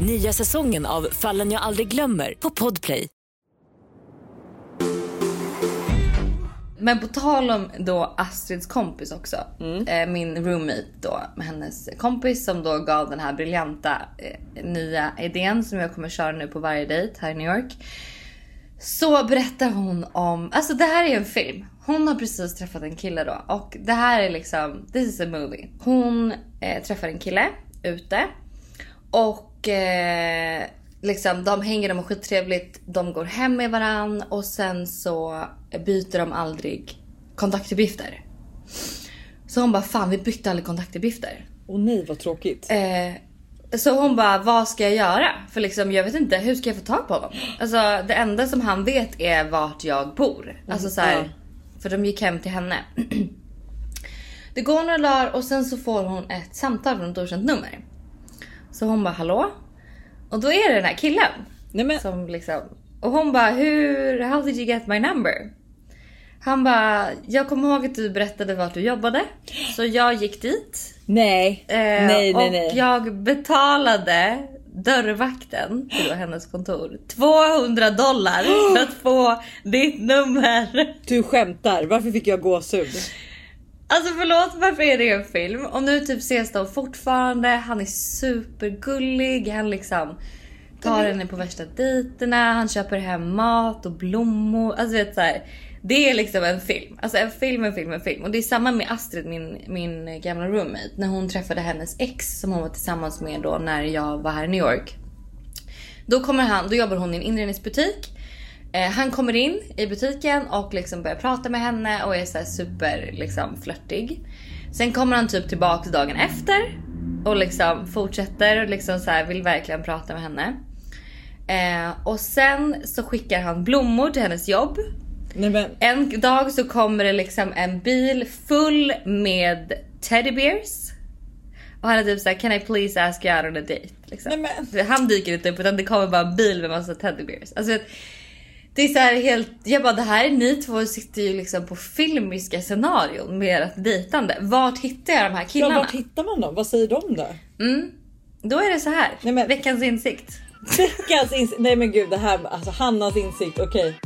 Nya 0.00 0.32
säsongen 0.32 0.86
av 0.86 1.08
Fallen 1.12 1.50
jag 1.50 1.62
aldrig 1.62 1.88
glömmer 1.88 2.34
på 2.40 2.50
Podplay. 2.50 3.08
Men 6.78 7.00
på 7.00 7.06
tal 7.06 7.50
om 7.50 7.70
då 7.78 8.14
Astrids 8.16 8.66
kompis 8.66 9.12
också. 9.12 9.36
Eh, 9.86 10.08
min 10.08 10.44
roommate 10.44 10.86
då 11.00 11.20
med 11.36 11.46
hennes 11.46 11.88
kompis 11.98 12.44
som 12.44 12.62
då 12.62 12.78
gav 12.78 13.10
den 13.10 13.20
här 13.20 13.32
briljanta 13.32 14.02
eh, 14.18 14.64
nya 14.64 15.12
idén 15.18 15.64
som 15.64 15.78
jag 15.78 15.94
kommer 15.94 16.08
köra 16.08 16.32
nu 16.32 16.48
på 16.48 16.58
varje 16.58 16.86
dejt 16.86 17.14
här 17.20 17.30
i 17.30 17.34
New 17.34 17.56
York. 17.56 17.72
Så 18.78 19.24
berättar 19.24 19.70
hon 19.70 20.06
om, 20.12 20.50
alltså 20.52 20.74
det 20.74 20.84
här 20.84 21.04
är 21.04 21.16
en 21.16 21.24
film. 21.24 21.66
Hon 21.86 22.08
har 22.08 22.14
precis 22.14 22.54
träffat 22.54 22.82
en 22.82 22.96
kille 22.96 23.24
då 23.24 23.54
och 23.54 23.76
det 23.80 23.92
här 23.92 24.22
är 24.22 24.30
liksom, 24.30 24.86
this 24.92 25.08
is 25.14 25.20
a 25.20 25.26
movie. 25.26 25.68
Hon 25.80 26.32
eh, 26.60 26.82
träffar 26.82 27.08
en 27.08 27.18
kille 27.18 27.46
ute 27.82 28.24
och 29.10 29.55
eh, 29.68 30.62
liksom 31.02 31.44
de 31.44 31.62
hänger, 31.62 31.88
de 31.88 31.96
har 31.98 32.04
skittrevligt, 32.04 32.80
de 32.86 33.12
går 33.12 33.24
hem 33.24 33.56
med 33.56 33.70
varann 33.70 34.22
och 34.28 34.44
sen 34.44 34.86
så 34.86 35.44
byter 35.86 36.18
de 36.18 36.32
aldrig 36.32 37.02
kontaktuppgifter. 37.34 38.24
Så 39.46 39.60
hon 39.60 39.72
bara 39.72 39.82
fan 39.82 40.10
vi 40.10 40.18
bytte 40.18 40.50
aldrig 40.50 40.66
kontaktuppgifter. 40.66 41.48
Och 41.66 41.80
nej 41.80 42.04
vad 42.08 42.18
tråkigt. 42.18 42.66
Eh, 42.70 43.78
så 43.78 44.00
hon 44.00 44.16
bara, 44.16 44.38
vad 44.38 44.68
ska 44.68 44.82
jag 44.82 44.94
göra? 44.94 45.28
För 45.50 45.60
liksom, 45.60 45.92
jag 45.92 46.04
vet 46.04 46.14
inte, 46.14 46.36
hur 46.36 46.54
ska 46.54 46.68
jag 46.68 46.76
få 46.76 46.84
tag 46.84 47.08
på 47.08 47.14
honom? 47.14 47.32
Alltså 47.60 47.76
det 48.08 48.14
enda 48.14 48.46
som 48.46 48.60
han 48.60 48.84
vet 48.84 49.20
är 49.20 49.50
vart 49.50 49.84
jag 49.84 50.14
bor. 50.14 50.62
Alltså 50.68 50.88
så 50.88 51.00
här, 51.00 51.16
ja. 51.16 51.24
För 51.82 51.90
de 51.90 52.04
gick 52.04 52.22
hem 52.22 52.38
till 52.38 52.50
henne. 52.50 52.76
Det 54.54 54.62
går 54.62 54.82
några 54.82 54.98
dagar 54.98 55.30
och 55.34 55.44
sen 55.44 55.64
så 55.64 55.76
får 55.76 56.04
hon 56.04 56.30
ett 56.30 56.56
samtal 56.56 56.96
från 56.96 57.10
ett 57.10 57.18
okänt 57.18 57.44
nummer. 57.44 57.78
Så 58.72 58.86
hon 58.86 59.04
bara, 59.04 59.14
hallå? 59.14 59.50
Och 60.30 60.40
då 60.40 60.52
är 60.52 60.68
det 60.68 60.74
den 60.74 60.84
här 60.84 60.96
killen. 60.96 61.30
Nej 61.72 62.00
Som 62.00 62.28
liksom, 62.28 62.60
och 63.00 63.10
hon 63.10 63.32
bara, 63.32 63.50
hur, 63.50 64.20
how 64.20 64.42
did 64.42 64.56
you 64.56 64.64
get 64.64 64.86
my 64.86 64.98
number? 65.00 65.50
Han 66.40 66.64
bara, 66.64 67.08
jag 67.26 67.48
kommer 67.48 67.68
ihåg 67.68 67.86
att 67.86 67.94
du 67.94 68.10
berättade 68.10 68.54
vart 68.54 68.74
du 68.74 68.80
jobbade. 68.80 69.22
Så 69.76 69.84
jag 69.84 70.14
gick 70.14 70.42
dit. 70.42 70.94
nej. 71.06 71.64
Eh, 71.68 71.76
nej 71.76 72.06
nej 72.06 72.34
och 72.34 72.52
nej. 72.52 72.72
jag 72.74 73.14
betalade 73.14 74.38
dörrvakten 74.74 75.88
till 75.88 76.14
hennes 76.14 76.46
kontor 76.46 76.98
200 77.08 77.90
dollar 77.90 78.42
för 78.74 78.82
att 78.82 78.94
få 79.02 79.42
ditt 79.62 80.00
nummer. 80.00 80.94
Du 81.06 81.22
skämtar. 81.22 81.84
Varför 81.84 82.10
fick 82.10 82.26
jag 82.26 82.40
gåshud? 82.40 82.94
Alltså 83.88 84.14
förlåt 84.14 84.60
varför 84.60 84.82
är 84.82 84.98
det 84.98 85.10
en 85.10 85.24
film? 85.24 85.66
Och 85.66 85.82
nu 85.82 86.00
typ 86.00 86.18
ses 86.18 86.52
de 86.52 86.66
fortfarande. 86.66 87.48
Han 87.48 87.80
är 87.80 87.84
supergullig. 87.84 89.48
Han 89.48 89.70
liksom 89.70 90.14
tar 90.82 91.04
henne 91.04 91.26
på 91.26 91.36
värsta 91.36 91.64
dejterna. 91.76 92.52
Han 92.52 92.68
köper 92.68 92.98
hem 92.98 93.34
mat 93.36 93.86
och 93.86 93.92
blommor. 93.92 94.74
Alltså 94.78 94.96
vet 94.96 95.14
så 95.14 95.20
här, 95.20 95.42
Det 95.82 96.10
är 96.10 96.14
liksom 96.14 96.44
en 96.44 96.60
film. 96.60 96.98
Alltså 97.02 97.18
en 97.18 97.30
film, 97.30 97.64
en 97.64 97.74
film, 97.74 97.92
en 97.92 98.00
film. 98.00 98.22
Och 98.22 98.30
det 98.30 98.38
är 98.38 98.42
samma 98.42 98.72
med 98.72 98.86
Astrid, 98.90 99.26
min, 99.26 99.58
min 99.66 100.20
gamla 100.20 100.48
roommate. 100.48 100.90
När 100.96 101.08
hon 101.08 101.28
träffade 101.28 101.60
hennes 101.60 101.96
ex 101.98 102.40
som 102.40 102.52
hon 102.52 102.62
var 102.62 102.68
tillsammans 102.68 103.20
med 103.20 103.40
då 103.42 103.58
när 103.58 103.82
jag 103.82 104.18
var 104.18 104.30
här 104.30 104.44
i 104.44 104.48
New 104.48 104.60
York. 104.60 104.94
Då 106.06 106.20
kommer 106.20 106.42
han, 106.42 106.68
då 106.68 106.74
jobbar 106.74 106.96
hon 106.96 107.14
i 107.14 107.16
en 107.16 107.22
inredningsbutik. 107.22 108.15
Eh, 108.76 108.90
han 108.90 109.10
kommer 109.10 109.36
in 109.36 109.60
i 109.76 109.86
butiken 109.86 110.46
och 110.46 110.74
liksom 110.74 111.02
börjar 111.02 111.16
prata 111.16 111.48
med 111.48 111.60
henne 111.60 112.04
och 112.04 112.16
är 112.16 112.24
så 112.24 112.38
super 112.44 113.10
liksom 113.12 113.62
flörtig. 113.62 114.20
Sen 114.72 114.92
kommer 114.92 115.16
han 115.16 115.28
typ 115.28 115.48
tillbaks 115.48 115.88
dagen 115.88 116.16
efter 116.16 116.80
och 117.24 117.36
liksom 117.36 117.86
fortsätter 117.86 118.62
och 118.62 118.68
liksom 118.68 118.98
så 118.98 119.10
här 119.10 119.26
vill 119.26 119.42
verkligen 119.42 119.82
prata 119.82 120.12
med 120.12 120.22
henne. 120.22 120.56
Eh, 121.48 122.06
och 122.06 122.20
sen 122.20 122.86
så 122.86 123.02
skickar 123.02 123.40
han 123.40 123.64
blommor 123.64 124.10
till 124.10 124.22
hennes 124.22 124.48
jobb. 124.48 124.78
Nej 125.34 125.76
En 125.78 126.20
dag 126.20 126.52
så 126.52 126.64
kommer 126.64 127.04
det 127.04 127.12
liksom 127.12 127.52
en 127.56 127.80
bil 127.80 128.28
full 128.48 128.92
med 129.04 129.72
teddybears. 130.00 130.90
Och 131.80 131.88
han 131.88 131.98
är 131.98 132.04
typ 132.04 132.20
såhär, 132.20 132.36
can 132.38 132.52
I 132.52 132.60
please 132.60 133.02
ask 133.02 133.24
you 133.24 133.36
out 133.36 133.44
on 133.44 133.56
a 133.56 133.60
date? 133.60 133.88
Liksom. 134.06 134.46
Nej, 134.72 134.84
Han 134.84 135.08
dyker 135.08 135.34
inte 135.34 135.50
upp 135.50 135.60
utan 135.60 135.76
det 135.76 135.84
kommer 135.84 136.06
bara 136.06 136.28
en 136.28 136.36
bil 136.36 136.60
med 136.60 136.70
massa 136.70 136.94
teddybears. 136.94 137.52
Alltså, 137.56 137.78
det 138.76 138.82
är 138.82 138.88
så 138.88 138.98
här 138.98 139.14
helt, 139.14 139.48
jag 139.64 139.82
bara 139.82 139.92
det 139.92 140.02
här 140.02 140.24
är 140.24 140.30
ni 140.30 140.56
två 140.56 140.86
sitter 140.86 141.22
ju 141.22 141.32
liksom 141.36 141.66
på 141.66 141.76
filmiska 141.76 142.62
scenarion 142.62 143.38
med 143.38 143.62
ert 143.62 143.72
dejtande. 143.76 144.38
Vart 144.40 144.78
hittar 144.78 145.12
jag 145.12 145.24
de 145.24 145.34
här 145.34 145.42
ja, 145.42 145.48
killarna? 145.48 145.78
vart 145.78 145.90
hittar 145.90 146.24
man 146.24 146.40
dem? 146.40 146.54
Vad 146.54 146.66
säger 146.66 146.88
de 146.88 147.14
då? 147.14 147.26
Mm. 147.64 147.90
Då 148.42 148.58
är 148.58 148.70
det 148.70 148.80
så 148.80 148.90
här. 148.90 149.10
Nej, 149.20 149.32
men- 149.32 149.48
veckans 149.48 149.82
insikt. 149.82 150.32
Veckans 150.78 151.32
insikt. 151.32 151.60
Nej 151.60 151.76
men 151.76 151.92
gud 151.92 152.10
det 152.10 152.16
här, 152.16 152.46
alltså 152.46 152.70
Hannas 152.70 153.16
insikt. 153.16 153.58
Okej. 153.58 154.00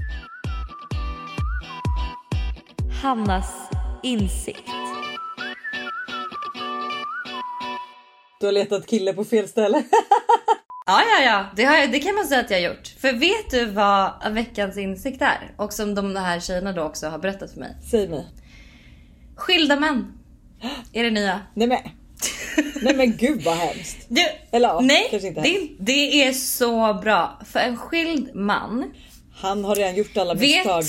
Hannas 3.02 3.52
insikt. 4.02 4.68
Du 8.40 8.46
har 8.46 8.52
letat 8.52 8.86
kille 8.86 9.12
på 9.12 9.24
fel 9.24 9.48
ställe. 9.48 9.82
Ja, 10.90 11.02
ja, 11.18 11.24
ja. 11.24 11.46
Det, 11.56 11.62
jag, 11.62 11.92
det 11.92 12.00
kan 12.00 12.14
man 12.14 12.26
säga 12.26 12.40
att 12.40 12.50
jag 12.50 12.58
har 12.58 12.68
gjort. 12.68 12.88
För 13.00 13.12
vet 13.12 13.50
du 13.50 13.64
vad 13.64 14.32
veckans 14.32 14.76
insikt 14.76 15.22
är? 15.22 15.52
Och 15.56 15.72
som 15.72 15.94
de 15.94 16.16
här 16.16 16.40
tjejerna 16.40 16.72
då 16.72 16.82
också 16.82 17.08
har 17.08 17.18
berättat 17.18 17.52
för 17.52 17.60
mig. 17.60 17.76
Säg 17.90 18.08
mig. 18.08 18.26
Skilda 19.36 19.76
män. 19.80 20.12
Är 20.92 21.04
det 21.04 21.10
nya. 21.10 21.40
Nej 21.54 21.68
men. 21.68 21.78
Nej 22.82 22.96
men 22.96 23.16
gud 23.16 23.42
vad 23.42 23.56
hemskt. 23.56 23.96
Du, 24.08 24.22
Eller 24.50 24.68
ja, 24.68 24.80
nej, 24.80 25.08
kanske 25.10 25.28
inte 25.28 25.40
det, 25.40 25.68
det 25.78 26.24
är 26.24 26.32
så 26.32 26.94
bra. 26.94 27.40
För 27.46 27.60
en 27.60 27.76
skild 27.76 28.34
man, 28.34 28.94
Han 29.34 29.64
har 29.64 29.74
redan 29.74 29.94
gjort 29.94 30.16
alla 30.16 30.34
Vet. 30.34 30.40
misstag. 30.42 30.84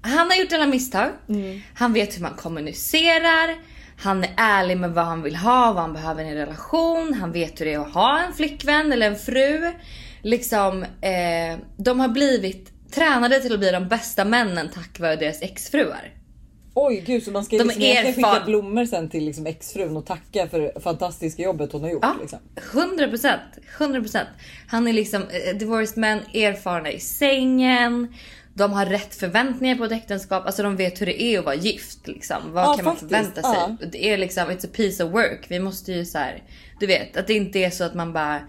Han 0.00 0.30
har 0.30 0.36
gjort 0.36 0.52
alla 0.52 0.66
misstag. 0.66 1.10
Mm. 1.28 1.62
Han 1.74 1.92
vet 1.92 2.16
hur 2.16 2.22
man 2.22 2.34
kommunicerar. 2.36 3.56
Han 3.98 4.24
är 4.24 4.30
ärlig 4.36 4.76
med 4.76 4.90
vad 4.90 5.04
han 5.04 5.22
vill 5.22 5.36
ha, 5.36 5.72
vad 5.72 5.82
han 5.82 5.92
behöver 5.92 6.24
i 6.24 6.28
en 6.28 6.34
relation. 6.34 7.14
Han 7.14 7.32
vet 7.32 7.60
hur 7.60 7.64
det 7.66 7.72
är 7.72 7.78
att 7.78 7.94
ha 7.94 8.20
en 8.20 8.32
flickvän 8.32 8.92
eller 8.92 9.06
en 9.06 9.16
fru. 9.16 9.72
Liksom, 10.22 10.82
eh, 10.82 11.58
de 11.76 12.00
har 12.00 12.08
blivit 12.08 12.90
tränade 12.94 13.40
till 13.40 13.52
att 13.52 13.58
bli 13.58 13.70
de 13.70 13.88
bästa 13.88 14.24
männen 14.24 14.68
tack 14.74 15.00
vare 15.00 15.16
deras 15.16 15.42
exfruar. 15.42 16.12
Oj 16.74 17.02
gud 17.06 17.22
så 17.22 17.30
man 17.30 17.44
ska 17.44 17.56
liksom 17.56 17.82
skicka 18.14 18.42
blommor 18.46 18.84
sen 18.84 19.10
till 19.10 19.24
liksom 19.24 19.46
exfrun 19.46 19.96
och 19.96 20.06
tacka 20.06 20.48
för 20.48 20.60
det 20.60 20.80
fantastiska 20.80 21.42
jobbet 21.42 21.72
hon 21.72 21.82
har 21.82 21.90
gjort. 21.90 22.02
Ja, 22.02 22.16
Liksom. 22.20 22.38
100 22.72 23.08
procent. 23.08 23.40
100 23.78 24.00
procent. 24.00 24.28
Han 24.68 24.88
är 24.88 24.92
liksom 24.92 25.22
eh, 25.22 25.56
divorced 25.56 25.98
män, 25.98 26.18
erfarna 26.34 26.90
i 26.90 27.00
sängen. 27.00 28.14
De 28.56 28.72
har 28.72 28.86
rätt 28.86 29.14
förväntningar 29.14 29.76
på 29.76 29.84
ett 29.84 29.92
äktenskap. 29.92 30.46
Alltså 30.46 30.62
de 30.62 30.76
vet 30.76 31.00
hur 31.00 31.06
det 31.06 31.22
är 31.22 31.38
att 31.38 31.44
vara 31.44 31.54
gift. 31.54 32.06
Liksom. 32.06 32.52
Vad 32.52 32.64
Ja, 32.64 32.74
kan 32.74 32.84
faktiskt, 32.84 33.10
man 33.10 33.24
förvänta 33.24 33.42
sig? 33.42 33.76
ja. 33.80 33.86
Det 33.92 34.08
är 34.12 34.18
liksom, 34.18 34.44
it's 34.44 34.66
a 34.66 34.70
piece 34.72 35.04
of 35.04 35.12
work. 35.12 35.44
Vi 35.48 35.58
måste 35.60 35.92
ju 35.92 36.04
så 36.04 36.18
här, 36.18 36.42
du 36.80 36.86
vet 36.86 37.16
att 37.16 37.26
det 37.26 37.34
inte 37.34 37.58
är 37.58 37.70
så 37.70 37.84
att 37.84 37.94
man 37.94 38.12
bara 38.12 38.40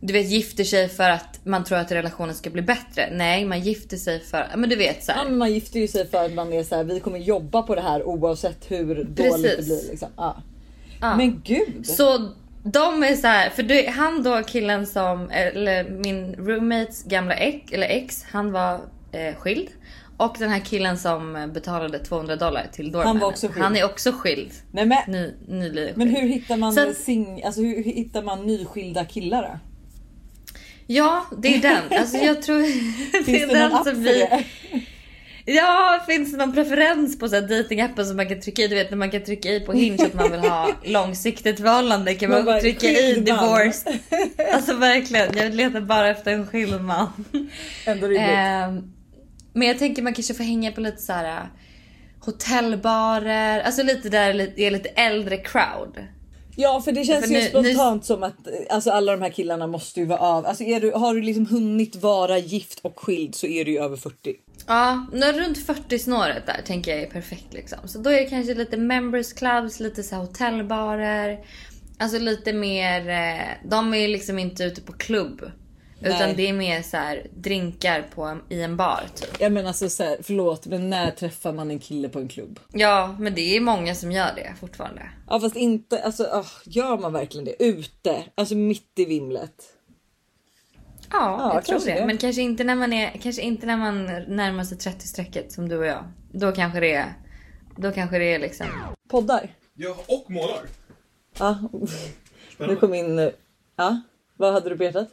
du 0.00 0.12
vet 0.12 0.26
gifter 0.30 0.64
sig 0.64 0.88
för 0.88 1.10
att 1.10 1.40
man 1.44 1.64
tror 1.64 1.78
att 1.78 1.92
relationen 1.92 2.34
ska 2.34 2.50
bli 2.50 2.62
bättre. 2.62 3.08
Nej, 3.12 3.44
man 3.44 3.60
gifter 3.60 3.96
sig 3.96 4.20
för, 4.20 4.46
men 4.56 4.70
du 4.70 4.76
vet 4.76 5.04
så 5.04 5.12
här. 5.12 5.24
Ja, 5.24 5.30
man 5.30 5.52
gifter 5.52 5.80
ju 5.80 5.88
sig 5.88 6.08
för 6.08 6.24
att 6.24 6.32
man 6.32 6.52
är 6.52 6.64
så 6.64 6.76
här, 6.76 6.84
vi 6.84 7.00
kommer 7.00 7.18
jobba 7.18 7.62
på 7.62 7.74
det 7.74 7.80
här 7.80 8.02
oavsett 8.02 8.70
hur 8.70 8.94
dåligt 8.94 9.16
Precis. 9.16 9.56
det 9.56 9.62
blir. 9.64 9.90
Liksom. 9.90 10.08
Ja. 10.16 10.42
Ja. 11.00 11.16
Men 11.16 11.42
gud. 11.44 11.86
Så 11.86 12.30
de 12.62 13.02
är 13.04 13.16
så 13.16 13.26
här, 13.26 13.50
för 13.50 13.62
det, 13.62 13.86
han 13.86 14.22
då 14.22 14.42
killen 14.42 14.86
som, 14.86 15.30
eller 15.30 15.84
min 15.90 16.34
roommates 16.36 17.02
gamla 17.04 17.34
ex, 17.34 17.72
eller 17.72 17.86
ex, 17.86 18.24
han 18.30 18.52
var 18.52 18.80
eh, 19.12 19.34
skild. 19.34 19.68
Och 20.16 20.36
den 20.38 20.50
här 20.50 20.60
killen 20.60 20.98
som 20.98 21.50
betalade 21.54 21.98
200 21.98 22.36
dollar 22.36 22.66
till 22.72 22.92
doormanen. 22.92 23.06
Han 23.06 23.18
var 23.18 23.28
också 23.28 23.48
skild. 23.48 23.64
Han 23.64 23.76
är 23.76 23.84
också 23.84 24.12
skild. 24.12 24.52
Nej, 24.72 24.86
men, 24.86 24.98
Ny, 25.08 25.34
nybliven 25.48 25.94
men 25.96 26.08
skild. 26.08 26.20
hur 26.20 26.28
hittar 26.28 26.56
man 26.56 26.72
Så 26.72 26.92
sing, 26.94 27.42
alltså, 27.44 27.60
hur 27.60 27.82
hittar 27.82 28.22
man 28.22 28.46
nyskilda 28.46 29.04
killar 29.04 29.42
då? 29.42 29.58
Ja, 30.86 31.24
det 31.38 31.54
är 31.54 31.60
den. 31.60 32.00
Alltså 32.00 32.16
jag 32.16 32.42
tror... 32.42 32.58
det 33.12 33.24
Finns 33.24 33.48
det 33.48 33.58
den 33.58 33.70
någon 33.70 33.78
app 33.78 33.84
för 33.84 33.94
vi... 33.94 34.18
det? 34.18 34.44
Ja, 35.44 36.02
finns 36.08 36.32
det 36.32 36.38
någon 36.38 36.52
preferens 36.52 37.18
på 37.18 37.26
datingappen 37.26 38.06
som 38.06 38.16
man 38.16 38.28
kan 38.28 38.40
trycka 38.40 38.62
i? 38.62 38.68
Du 38.68 38.74
vet 38.74 38.90
när 38.90 38.96
man 38.96 39.10
kan 39.10 39.24
trycka 39.24 39.48
i 39.48 39.60
på 39.60 39.72
Hinge 39.72 40.06
att 40.06 40.14
man 40.14 40.30
vill 40.30 40.40
ha 40.40 40.70
långsiktigt 40.84 41.56
förhållande 41.56 42.14
kan 42.14 42.30
Man 42.30 42.38
man, 42.38 42.44
bara, 42.46 42.60
trycka 42.60 42.86
i 42.86 43.20
divorced. 43.20 43.98
Alltså 44.52 44.76
verkligen, 44.76 45.36
jag 45.36 45.54
letar 45.54 45.80
bara 45.80 46.08
efter 46.08 46.32
en 46.32 46.46
skild 46.46 46.80
man. 46.80 47.24
Ändå 47.86 48.06
rimligt. 48.06 48.30
Ehm, 48.30 48.92
men 49.52 49.68
jag 49.68 49.78
tänker 49.78 50.02
man 50.02 50.14
kanske 50.14 50.34
får 50.34 50.44
hänga 50.44 50.72
på 50.72 50.80
lite 50.80 51.02
så 51.02 51.12
här 51.12 51.24
äh, 51.24 51.46
hotellbarer, 52.20 53.60
alltså 53.60 53.82
lite 53.82 54.08
där 54.08 54.34
det 54.56 54.66
är 54.66 54.70
lite 54.70 54.88
äldre 54.88 55.36
crowd. 55.36 56.06
Ja 56.56 56.80
för 56.80 56.92
det 56.92 57.04
känns 57.04 57.26
för 57.26 57.32
ju 57.32 57.40
nu- 57.40 57.48
spontant 57.48 58.04
som 58.04 58.22
att 58.22 58.36
alltså, 58.70 58.90
alla 58.90 59.12
de 59.12 59.22
här 59.22 59.30
killarna 59.30 59.66
måste 59.66 60.00
ju 60.00 60.06
vara 60.06 60.18
av. 60.18 60.46
Alltså 60.46 60.64
är 60.64 60.80
du, 60.80 60.90
har 60.90 61.14
du 61.14 61.22
liksom 61.22 61.46
hunnit 61.46 61.96
vara 61.96 62.38
gift 62.38 62.78
och 62.82 63.00
skild 63.00 63.34
så 63.34 63.46
är 63.46 63.64
du 63.64 63.70
ju 63.72 63.78
över 63.78 63.96
40. 63.96 64.34
Ja, 64.66 65.06
nu 65.12 65.32
runt 65.32 65.58
40 65.58 65.98
snåret 65.98 66.46
där 66.46 66.62
tänker 66.66 66.90
jag 66.90 67.00
är 67.00 67.10
perfekt 67.10 67.52
liksom. 67.52 67.78
Så 67.88 67.98
då 67.98 68.10
är 68.10 68.20
det 68.20 68.26
kanske 68.26 68.54
lite 68.54 68.76
members 68.76 69.32
clubs, 69.32 69.80
lite 69.80 70.02
så 70.02 70.14
här 70.14 70.22
hotellbarer. 70.22 71.38
Alltså 71.98 72.18
lite 72.18 72.52
mer, 72.52 73.08
eh, 73.08 73.68
de 73.70 73.94
är 73.94 74.08
liksom 74.08 74.38
inte 74.38 74.64
ute 74.64 74.80
på 74.80 74.92
klubb. 74.92 75.50
Nej. 76.00 76.12
Utan 76.14 76.36
det 76.36 76.48
är 76.48 76.52
mer 76.52 76.82
så 76.82 76.96
här 76.96 77.26
drinkar 77.36 78.02
på, 78.14 78.22
en- 78.24 78.42
i 78.48 78.62
en 78.62 78.76
bar 78.76 79.02
typ. 79.14 79.40
Jag 79.40 79.52
menar 79.52 79.68
alltså 79.68 79.88
så 79.88 80.02
här, 80.04 80.16
förlåt 80.22 80.66
men 80.66 80.90
när 80.90 81.10
träffar 81.10 81.52
man 81.52 81.70
en 81.70 81.78
kille 81.78 82.08
på 82.08 82.18
en 82.18 82.28
klubb? 82.28 82.60
Ja, 82.72 83.16
men 83.18 83.34
det 83.34 83.56
är 83.56 83.60
många 83.60 83.94
som 83.94 84.12
gör 84.12 84.34
det 84.36 84.54
fortfarande. 84.60 85.10
Ja 85.28 85.40
fast 85.40 85.56
inte, 85.56 86.02
alltså 86.02 86.24
ah, 86.24 86.46
gör 86.64 86.98
man 86.98 87.12
verkligen 87.12 87.44
det? 87.44 87.62
Ute, 87.64 88.22
alltså 88.34 88.54
mitt 88.54 88.92
i 88.98 89.04
vimlet. 89.04 89.54
Ja, 91.12 91.36
Ja, 91.38 91.54
jag 91.54 91.64
tror 91.64 91.80
det. 91.86 91.94
det. 92.00 92.06
Men 92.06 92.18
kanske 92.18 92.42
inte 92.42 92.64
när 92.64 92.74
man 92.74 92.92
är, 92.92 93.10
kanske 93.22 93.42
inte 93.42 93.66
när 93.66 93.76
man 93.76 94.06
närmar 94.06 94.64
sig 94.64 94.78
30-strecket 94.78 95.52
som 95.52 95.68
du 95.68 95.76
och 95.78 95.86
jag. 95.86 96.04
Då 96.32 96.52
kanske 96.52 96.80
det 96.80 96.92
är, 96.94 97.14
då 97.76 97.92
kanske 97.92 98.18
det 98.18 98.34
är 98.34 98.38
liksom. 98.38 98.66
Poddar? 99.10 99.54
Ja, 99.74 99.96
och 100.08 100.30
målar. 100.30 100.60
Ja. 101.38 101.58
Nu 102.58 102.76
kom 102.76 102.94
in, 102.94 103.18
eh, 103.18 103.28
ja. 103.76 104.00
Vad 104.36 104.52
hade 104.52 104.68
du 104.70 104.76
på 104.76 104.84
hjärtat? 104.84 105.08